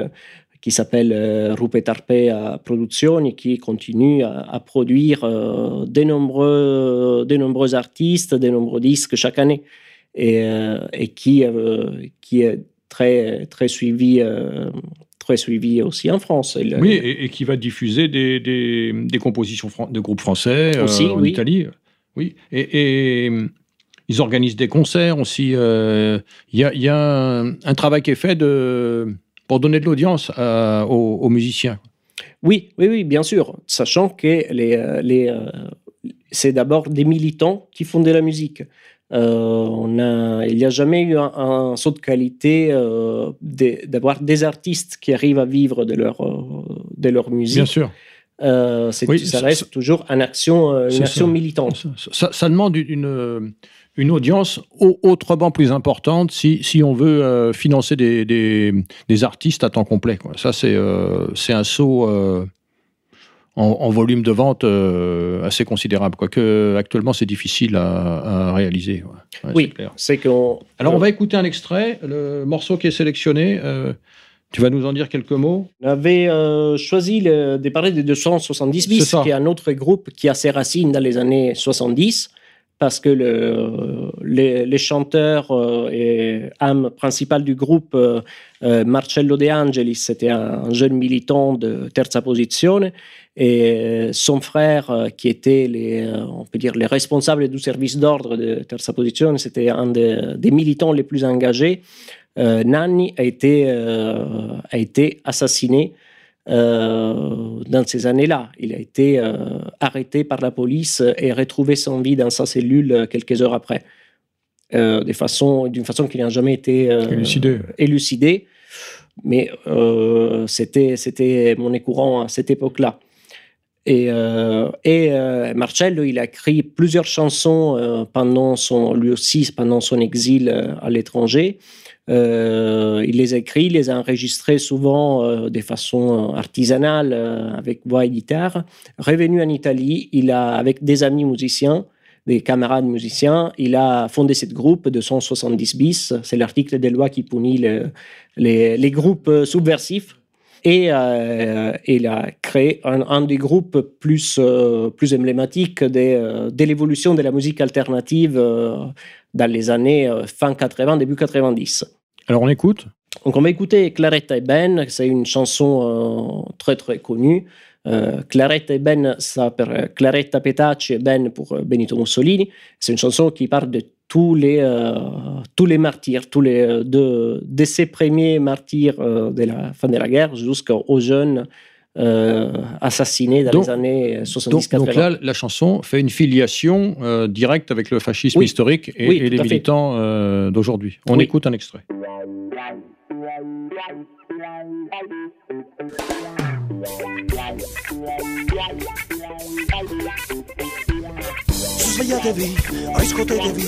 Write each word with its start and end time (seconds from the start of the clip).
qui 0.62 0.70
s'appelle 0.70 1.12
euh, 1.12 1.54
Rupe 1.54 1.82
Tarpea 1.84 2.58
Produzioni, 2.64 3.34
qui 3.36 3.58
continue 3.58 4.22
à, 4.22 4.40
à 4.48 4.60
produire 4.60 5.24
euh, 5.24 5.84
de, 5.86 6.02
nombreux, 6.04 7.26
de 7.28 7.36
nombreux 7.36 7.74
artistes, 7.74 8.34
de 8.34 8.48
nombreux 8.48 8.80
disques 8.80 9.16
chaque 9.16 9.38
année 9.38 9.62
et, 10.14 10.40
euh, 10.42 10.78
et 10.94 11.08
qui, 11.08 11.44
euh, 11.44 11.90
qui 12.20 12.42
est 12.42 12.60
très, 12.88 13.46
très, 13.46 13.66
suivi, 13.68 14.22
très 15.18 15.36
suivi 15.36 15.82
aussi 15.82 16.10
en 16.10 16.20
France. 16.20 16.56
Le- 16.56 16.78
Oui, 16.78 16.92
et, 16.92 17.24
et 17.24 17.28
qui 17.28 17.44
va 17.44 17.56
diffuser 17.56 18.06
des, 18.08 18.38
des, 18.38 18.92
des 18.94 19.18
compositions 19.18 19.68
de 19.90 20.00
groupes 20.00 20.20
français 20.20 20.76
euh, 20.76 20.84
Aussi, 20.84 21.04
en 21.06 21.18
oui. 21.20 21.30
Italie. 21.30 21.66
Oui, 22.14 22.34
et, 22.52 23.24
et, 23.26 23.30
ils 24.08 24.20
organisent 24.20 24.56
des 24.56 24.68
concerts 24.68 25.18
aussi. 25.18 25.52
euh, 25.54 26.18
Il 26.52 26.60
y, 26.60 26.64
a, 26.64 26.74
il 26.74 26.82
y 26.82 26.88
a 26.88 26.96
un, 27.40 27.54
un 27.64 27.74
travail 27.74 28.02
qui 28.02 28.10
est 28.10 28.14
fait 28.26 28.34
de, 28.36 29.16
pour 29.52 29.60
donner 29.60 29.80
de 29.80 29.84
l'audience 29.84 30.24
à- 30.34 30.86
aux, 30.88 31.16
aux 31.24 31.28
musiciens. 31.38 31.78
Oui, 32.48 32.70
oui, 32.78 32.86
oui, 32.92 33.04
bien 33.04 33.22
sûr, 33.32 33.44
sachant 33.78 34.08
que 34.20 34.32
les, 34.58 34.72
euh, 34.76 35.02
les, 35.02 35.24
euh, 35.28 35.40
c'est 36.38 36.52
d'abord 36.58 36.84
des 36.98 37.04
militants 37.04 37.56
qui 37.74 37.84
font 37.84 38.00
de 38.00 38.10
la 38.18 38.22
musique. 38.22 38.60
Euh, 39.12 39.84
on 39.84 39.98
a, 39.98 40.46
il 40.46 40.56
n'y 40.56 40.64
a 40.64 40.70
jamais 40.70 41.02
eu 41.02 41.18
un, 41.18 41.30
un 41.50 41.76
saut 41.82 41.90
de 41.90 41.98
qualité 42.10 42.56
euh, 42.72 43.30
de- 43.42 43.78
d'avoir 43.92 44.16
des 44.30 44.42
artistes 44.52 44.92
qui 45.02 45.10
arrivent 45.12 45.38
à 45.46 45.48
vivre 45.58 45.84
de 45.84 45.94
leur, 46.02 46.16
euh, 46.22 46.64
de 47.04 47.08
leur 47.10 47.30
musique. 47.30 47.56
Bien 47.56 47.66
sûr. 47.78 47.90
Euh, 48.40 48.90
Oui, 49.06 49.18
ça 49.18 49.40
ça- 49.40 49.46
reste 49.50 49.70
toujours 49.70 50.00
une 50.08 50.22
action, 50.22 50.58
euh, 50.72 50.88
C'est 50.88 50.96
une 50.96 51.02
action 51.10 51.26
ça. 51.26 51.32
militante. 51.38 51.78
Ça 52.40 52.48
demande 52.48 52.74
une, 52.94 53.52
une 53.96 54.10
audience 54.10 54.60
au- 54.80 54.98
autrement 55.02 55.50
plus 55.50 55.70
importante 55.72 56.30
si, 56.30 56.62
si 56.64 56.82
on 56.82 56.94
veut 56.94 57.22
euh, 57.22 57.52
financer 57.52 57.94
des, 57.96 58.24
des, 58.24 58.72
des 59.08 59.24
artistes 59.24 59.64
à 59.64 59.70
temps 59.70 59.84
complet. 59.84 60.16
quoi. 60.16 60.32
Ça, 60.36 60.52
c'est 60.52 60.74
euh, 60.74 61.26
c'est 61.34 61.52
un 61.52 61.64
saut 61.64 62.08
euh, 62.08 62.46
en, 63.54 63.64
en 63.80 63.90
volume 63.90 64.22
de 64.22 64.30
vente 64.30 64.64
euh, 64.64 65.44
assez 65.44 65.64
considérable. 65.66 66.16
Quoique, 66.16 66.74
actuellement, 66.78 67.12
c'est 67.12 67.26
difficile 67.26 67.76
à, 67.76 68.48
à 68.48 68.54
réaliser. 68.54 69.02
ouais. 69.04 69.48
Ouais, 69.48 69.52
Oui, 69.54 69.74
c'est 69.96 70.16
qu'on. 70.16 70.60
Alors, 70.78 70.94
on 70.94 70.98
va 70.98 71.08
écouter 71.10 71.36
un 71.36 71.44
extrait. 71.44 71.98
Le 72.02 72.44
morceau 72.46 72.78
qui 72.78 72.86
est 72.86 72.90
sélectionné, 72.92 73.60
euh, 73.62 73.92
tu 74.52 74.62
vas 74.62 74.70
nous 74.70 74.86
en 74.86 74.92
dire 74.94 75.08
quelques 75.10 75.32
mots? 75.32 75.68
On 75.82 75.88
avait 75.88 76.28
euh, 76.28 76.78
choisi 76.78 77.20
le- 77.20 77.58
de 77.58 77.68
parler 77.68 77.90
de 77.92 78.00
270 78.00 78.82
C'est 78.82 78.88
bis, 78.88 79.14
qui 79.22 79.28
est 79.28 79.32
un 79.32 79.44
autre 79.46 79.70
groupe 79.72 80.08
qui 80.16 80.30
a 80.30 80.34
ses 80.34 80.50
racines 80.50 80.92
dans 80.92 81.00
les 81.00 81.18
années 81.18 81.54
70, 81.54 82.30
parce 82.82 82.98
que 82.98 83.10
le, 83.10 84.10
les, 84.24 84.76
chanteurs 84.76 85.52
euh, 85.52 85.88
et 85.92 86.50
âme 86.58 86.90
principale 86.90 87.44
du 87.44 87.54
groupe, 87.54 87.94
euh, 87.94 88.22
euh, 88.64 88.84
Marcello 88.84 89.36
De 89.36 89.46
Angelis, 89.46 89.94
c'était 89.94 90.30
un, 90.30 90.64
un 90.64 90.72
jeune 90.72 90.94
militant 90.94 91.52
de 91.52 91.88
Terza 91.94 92.20
Posizione, 92.22 92.90
et 93.36 94.10
son 94.10 94.40
frère, 94.40 95.06
qui 95.16 95.28
était 95.28 95.68
les, 95.68 96.04
on 96.40 96.44
peut 96.44 96.58
dire 96.58 96.74
les 96.74 96.86
responsables 96.86 97.46
du 97.46 97.60
service 97.60 97.98
d'ordre 97.98 98.36
de 98.36 98.64
Terza 98.64 98.92
Posizione, 98.92 99.38
c'était 99.38 99.68
un 99.68 99.86
des- 99.86 100.50
militants 100.50 100.92
les 100.92 101.04
plus 101.04 101.24
engagés. 101.24 101.82
Nanni 102.36 103.14
a 103.16 103.22
été, 103.22 103.70
a 103.70 104.76
été 104.76 105.20
assassiné 105.24 105.92
euh, 106.48 107.60
dans 107.68 107.86
ces 107.86 108.06
années-là. 108.06 108.50
Il 108.58 108.74
a 108.74 108.78
été 108.78 109.18
euh, 109.18 109.58
arrêté 109.80 110.24
par 110.24 110.40
la 110.40 110.50
police 110.50 111.02
et 111.18 111.32
retrouvé 111.32 111.76
sans 111.76 112.00
vie 112.00 112.16
dans 112.16 112.30
sa 112.30 112.46
cellule 112.46 113.06
quelques 113.10 113.40
heures 113.42 113.54
après, 113.54 113.82
euh, 114.74 115.04
façon- 115.12 115.68
d'une 115.68 115.84
façon, 115.84 116.08
qui 116.08 116.18
n'a 116.18 116.28
jamais 116.28 116.54
été 116.54 116.90
euh, 116.90 117.08
Élucidé. 117.10 117.58
élucidée. 117.78 118.46
Mais 119.24 119.50
euh, 119.66 120.46
c'était 120.46 120.96
c'était 120.96 121.54
monnaie 121.58 121.80
courant 121.80 122.22
à 122.22 122.28
cette 122.28 122.50
époque-là. 122.50 122.98
Et, 123.84 124.06
euh, 124.10 124.70
et 124.84 125.12
euh, 125.12 125.52
Marcello, 125.54 126.04
il 126.04 126.18
a 126.18 126.24
écrit 126.24 126.62
plusieurs 126.62 127.04
chansons 127.04 127.76
euh, 127.76 128.04
pendant 128.10 128.54
son, 128.56 128.94
lui 128.94 129.10
aussi 129.10 129.50
pendant 129.54 129.80
son 129.80 129.98
exil 130.00 130.48
euh, 130.48 130.74
à 130.80 130.88
l'étranger. 130.88 131.58
Euh, 132.10 133.04
il 133.06 133.16
les 133.16 133.34
a 133.34 133.36
écrits, 133.36 133.66
il 133.66 133.74
les 133.74 133.88
a 133.88 133.98
enregistrés 133.98 134.58
souvent 134.58 135.24
euh, 135.24 135.50
de 135.50 135.60
façon 135.60 136.34
artisanale 136.34 137.12
euh, 137.12 137.52
avec 137.54 137.80
voix 137.86 138.04
et 138.04 138.10
guitare. 138.10 138.64
Revenu 138.98 139.40
en 139.40 139.48
Italie, 139.48 140.08
il 140.12 140.30
a 140.32 140.54
avec 140.54 140.82
des 140.82 141.04
amis 141.04 141.24
musiciens, 141.24 141.86
des 142.26 142.40
camarades 142.40 142.84
musiciens, 142.84 143.52
il 143.56 143.76
a 143.76 144.08
fondé 144.08 144.34
ce 144.34 144.46
groupe 144.46 144.88
de 144.88 145.00
170 145.00 145.76
bis. 145.76 146.12
C'est 146.24 146.36
l'article 146.36 146.78
des 146.80 146.90
lois 146.90 147.08
qui 147.08 147.22
punit 147.22 147.58
le- 147.58 147.90
les, 148.36 148.90
groupes 148.90 149.30
subversifs. 149.44 150.16
Et 150.64 150.84
il 150.86 152.06
a 152.06 152.30
créé 152.40 152.80
un, 152.84 153.22
des 153.22 153.36
groupes 153.36 153.80
plus, 153.98 154.38
emblématiques 154.38 155.82
de, 155.82 156.64
l'évolution 156.64 157.16
de 157.16 157.22
la 157.22 157.32
musique 157.32 157.60
alternative 157.60 158.40
dans 159.34 159.50
les 159.50 159.70
années 159.70 160.08
euh, 160.08 160.26
fin 160.26 160.54
80, 160.54 160.96
début 160.98 161.16
90. 161.16 161.84
Alors, 162.28 162.42
on 162.42 162.48
écoute 162.48 162.86
Donc 163.24 163.36
on 163.36 163.40
va 163.40 163.50
écouter 163.50 163.92
Claretta 163.92 164.36
et 164.36 164.40
Ben, 164.40 164.84
c'est 164.88 165.06
une 165.06 165.26
chanson 165.26 166.46
euh, 166.48 166.52
très 166.58 166.76
très 166.76 166.98
connue. 166.98 167.46
Euh, 167.86 168.22
Claretta 168.28 168.74
et 168.74 168.78
Ben, 168.78 169.16
ça 169.18 169.50
per 169.50 169.88
Claretta 169.94 170.40
Petacci 170.40 170.94
et 170.94 170.98
Ben 170.98 171.30
pour 171.30 171.56
Benito 171.62 171.96
Mussolini. 171.96 172.50
C'est 172.78 172.92
une 172.92 172.98
chanson 172.98 173.30
qui 173.30 173.48
parle 173.48 173.70
de 173.70 173.82
tous 174.08 174.34
les, 174.34 174.58
euh, 174.60 174.94
tous 175.56 175.66
les 175.66 175.78
martyrs, 175.78 176.28
tous 176.28 176.42
les, 176.42 176.84
de, 176.84 177.40
de 177.42 177.64
ces 177.64 177.86
premiers 177.86 178.38
martyrs 178.38 178.98
de 178.98 179.44
la 179.44 179.72
fin 179.72 179.88
de 179.88 179.96
la 179.96 180.08
guerre 180.08 180.36
jusqu'aux 180.36 181.00
jeunes 181.00 181.46
assassinés 182.80 183.44
dans 183.44 183.50
Donc- 183.50 183.66
les 183.66 183.70
années 183.70 184.16
donc, 184.18 184.26
70-80. 184.26 184.78
donc 184.78 184.94
là, 184.94 185.10
la 185.20 185.32
chanson 185.34 185.82
fait 185.82 186.00
une 186.00 186.08
filiation 186.10 186.96
euh, 187.02 187.28
directe 187.28 187.70
avec 187.70 187.90
le 187.90 187.98
fascisme 187.98 188.38
Oui. 188.38 188.46
historique 188.46 188.90
et, 188.96 189.08
Oui, 189.08 189.16
et 189.18 189.28
les 189.28 189.38
militants 189.42 189.94
euh, 189.96 190.50
d'aujourd'hui. 190.50 190.98
On 191.08 191.16
Oui. 191.18 191.24
écoute 191.24 191.46
un 191.46 191.52
extrait. 191.52 191.84
Svegliatevi, 201.48 202.54
riscuotetevi, 202.96 203.64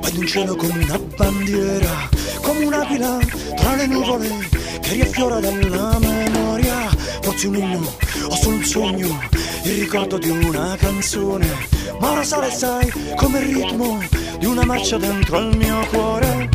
vai 0.00 0.16
in 0.16 0.26
cielo 0.26 0.56
come 0.56 0.82
una 0.82 0.98
bandiera, 1.16 2.08
come 2.42 2.64
un'aquila 2.64 3.18
tra 3.54 3.76
le 3.76 3.86
nuvole 3.86 4.28
che 4.80 4.92
riaffiora 4.94 5.38
dalla 5.40 5.98
memoria. 6.00 6.95
Forse 7.22 7.46
un 7.48 7.56
inno 7.56 7.96
o 8.28 8.36
solo 8.36 8.56
un 8.56 8.64
sogno, 8.64 9.28
il 9.64 9.78
ricordo 9.80 10.18
di 10.18 10.30
una 10.30 10.76
canzone, 10.78 11.46
ma 12.00 12.12
ora 12.12 12.22
sale 12.22 12.50
sai 12.50 12.88
come 13.16 13.40
il 13.40 13.54
ritmo 13.54 13.98
di 14.38 14.46
una 14.46 14.64
marcia 14.64 14.96
dentro 14.96 15.38
al 15.38 15.56
mio 15.56 15.86
cuore. 15.90 16.48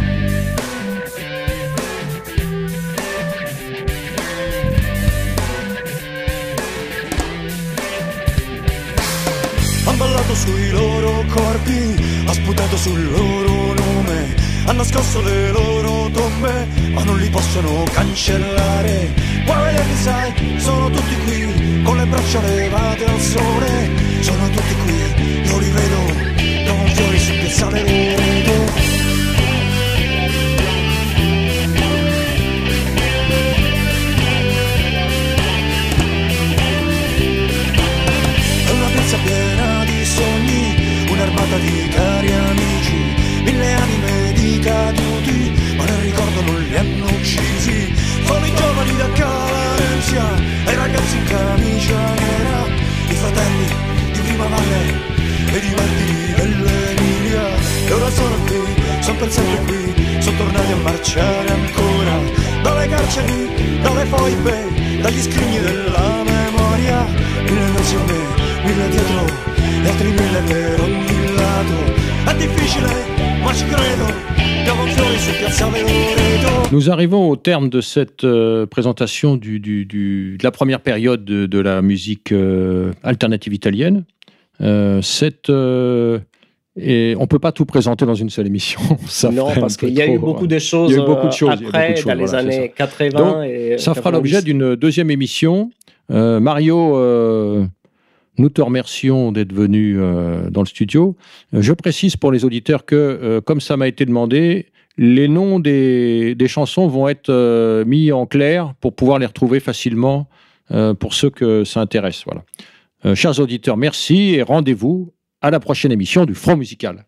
Han 9.86 9.98
ballato 9.98 10.36
sui 10.36 10.70
loro 10.70 11.26
corpi, 11.34 12.24
ha 12.26 12.34
sputato 12.34 12.78
sul 12.78 13.12
loro 13.12 13.74
nome, 13.74 14.36
hanno 14.66 14.84
scosso 14.84 15.22
le 15.22 15.52
loro 15.52 16.10
tombe, 16.12 16.68
ma 16.94 17.04
non 17.04 17.18
li 17.18 17.30
possono 17.30 17.84
cancellare. 17.92 19.14
Guarda 19.46 19.84
sai, 20.02 20.60
sono 20.60 20.90
tutti 20.90 21.16
qui, 21.26 21.82
con 21.84 21.98
le 21.98 22.06
braccia 22.06 22.42
levate 22.42 23.06
al 23.06 23.20
sole, 23.20 23.90
sono 24.22 24.50
tutti 24.50 24.76
qui, 24.84 25.50
io 25.50 25.58
li 25.58 25.70
vedo, 25.70 26.66
dopo 26.66 26.86
fiori 26.94 27.20
sul 27.20 27.38
piazzale 27.40 27.82
loro. 27.82 28.21
camicia 50.12 50.70
e 50.70 50.76
ragazzi 50.76 51.18
in 51.18 51.24
camicia 51.24 51.96
nera, 51.96 52.66
i 53.08 53.14
fratelli 53.14 53.68
di 54.12 54.20
Primavalle 54.20 54.84
e 55.46 55.60
di 55.60 55.74
Valdi 55.74 56.34
dell'Emilia. 56.36 57.48
E 57.88 57.94
ora 57.94 58.10
sono 58.10 58.36
qui, 58.46 58.62
sono 59.00 59.18
per 59.18 59.32
sempre 59.32 59.64
qui, 59.66 60.22
sono 60.22 60.38
tornati 60.38 60.72
a 60.72 60.76
marciare 60.78 61.50
ancora, 61.50 62.20
dalle 62.62 62.88
carceri, 62.88 63.80
dalle 63.82 64.06
foibe, 64.06 65.00
dagli 65.02 65.22
scrigni 65.22 65.60
della 65.60 66.24
memoria, 66.24 67.06
mille 67.44 67.66
innanzi 67.68 67.96
me, 67.96 68.66
mille 68.66 68.90
dietro, 68.90 69.26
e 69.84 69.88
altri 69.88 70.10
mille 70.10 70.42
per 70.42 70.82
ogni 70.82 71.36
lato. 71.36 72.00
È 72.26 72.36
difficile, 72.36 73.06
ma 73.44 73.54
ci 73.54 73.66
credo. 73.66 74.51
Nous 76.72 76.90
arrivons 76.90 77.30
au 77.30 77.36
terme 77.36 77.70
de 77.70 77.82
cette 77.82 78.24
euh, 78.24 78.66
présentation 78.66 79.36
du, 79.36 79.60
du- 79.60 79.86
du- 79.86 80.38
de 80.38 80.44
la 80.44 80.52
première 80.52 80.80
période 80.80 81.26
de, 81.26 81.46
de 81.46 81.60
la 81.60 81.82
musique 81.82 82.32
euh, 82.32 82.94
alternative 83.04 83.54
italienne. 83.54 84.06
Euh, 84.62 85.02
cette, 85.02 85.50
euh, 85.50 86.20
et 86.80 87.16
on 87.20 87.28
peut 87.28 87.40
pas 87.40 87.52
tout 87.52 87.66
présenter 87.66 88.06
dans 88.06 88.16
une 88.16 88.30
seule 88.30 88.48
émission. 88.48 88.80
Ça 89.08 89.30
non, 89.32 89.50
parce 89.60 89.76
qu'il 89.76 89.90
y 89.90 90.02
a 90.02 90.08
eu 90.08 90.18
beaucoup 90.18 90.48
de 90.48 90.60
choses, 90.60 90.92
Il 90.92 90.96
y 90.98 91.00
a 91.00 91.04
eu 91.04 91.06
beaucoup 91.06 91.28
de 91.28 91.34
choses, 91.34 91.56
il 91.60 91.64
y 91.64 91.66
a 91.66 91.66
eu 91.66 91.68
après, 91.70 92.04
dans 92.06 92.14
les 92.14 92.26
voilà, 92.26 92.38
années 92.40 92.72
80 92.76 93.10
Donc, 93.18 93.46
et 93.46 93.78
Ça 93.78 93.94
fera 93.94 94.12
90. 94.12 94.14
l'objet 94.14 94.42
d'une 94.42 94.76
deuxième 94.76 95.12
émission. 95.12 95.72
Mario, 96.10 96.96
nous 98.38 98.50
te 98.50 98.62
remercions 98.62 99.32
d'être 99.32 99.54
venu 99.54 99.98
euh, 100.00 100.50
dans 100.50 100.62
le 100.62 100.68
studio. 100.68 101.16
Je 101.54 101.74
précise 101.74 102.16
pour 102.16 102.32
les 102.32 102.46
auditeurs 102.46 102.86
que, 102.86 102.96
euh, 102.96 103.42
comme 103.42 103.62
ça 103.62 103.78
m'a 103.78 103.88
été 103.88 104.06
demandé, 104.06 104.68
les 104.98 105.28
noms 105.28 105.60
des, 105.60 106.36
chansons 106.48 106.88
vont 106.88 107.08
être 107.08 107.30
euh, 107.30 107.86
mis 107.86 108.12
en 108.12 108.26
clair 108.26 108.74
pour 108.82 108.96
pouvoir 108.96 109.20
les 109.20 109.26
retrouver 109.26 109.60
facilement 109.60 110.28
pour 111.00 111.14
ceux 111.14 111.30
que 111.30 111.66
ça 111.66 111.82
intéresse. 111.82 112.24
Voilà. 112.24 113.14
Chers 113.14 113.42
auditeurs, 113.42 113.76
merci 113.76 114.36
et 114.36 114.42
rendez-vous 114.42 115.12
à 115.42 115.52
la 115.52 115.60
prochaine 115.60 115.92
émission 115.92 116.24
du 116.24 116.34
Front 116.34 116.56
Musical. 116.56 117.04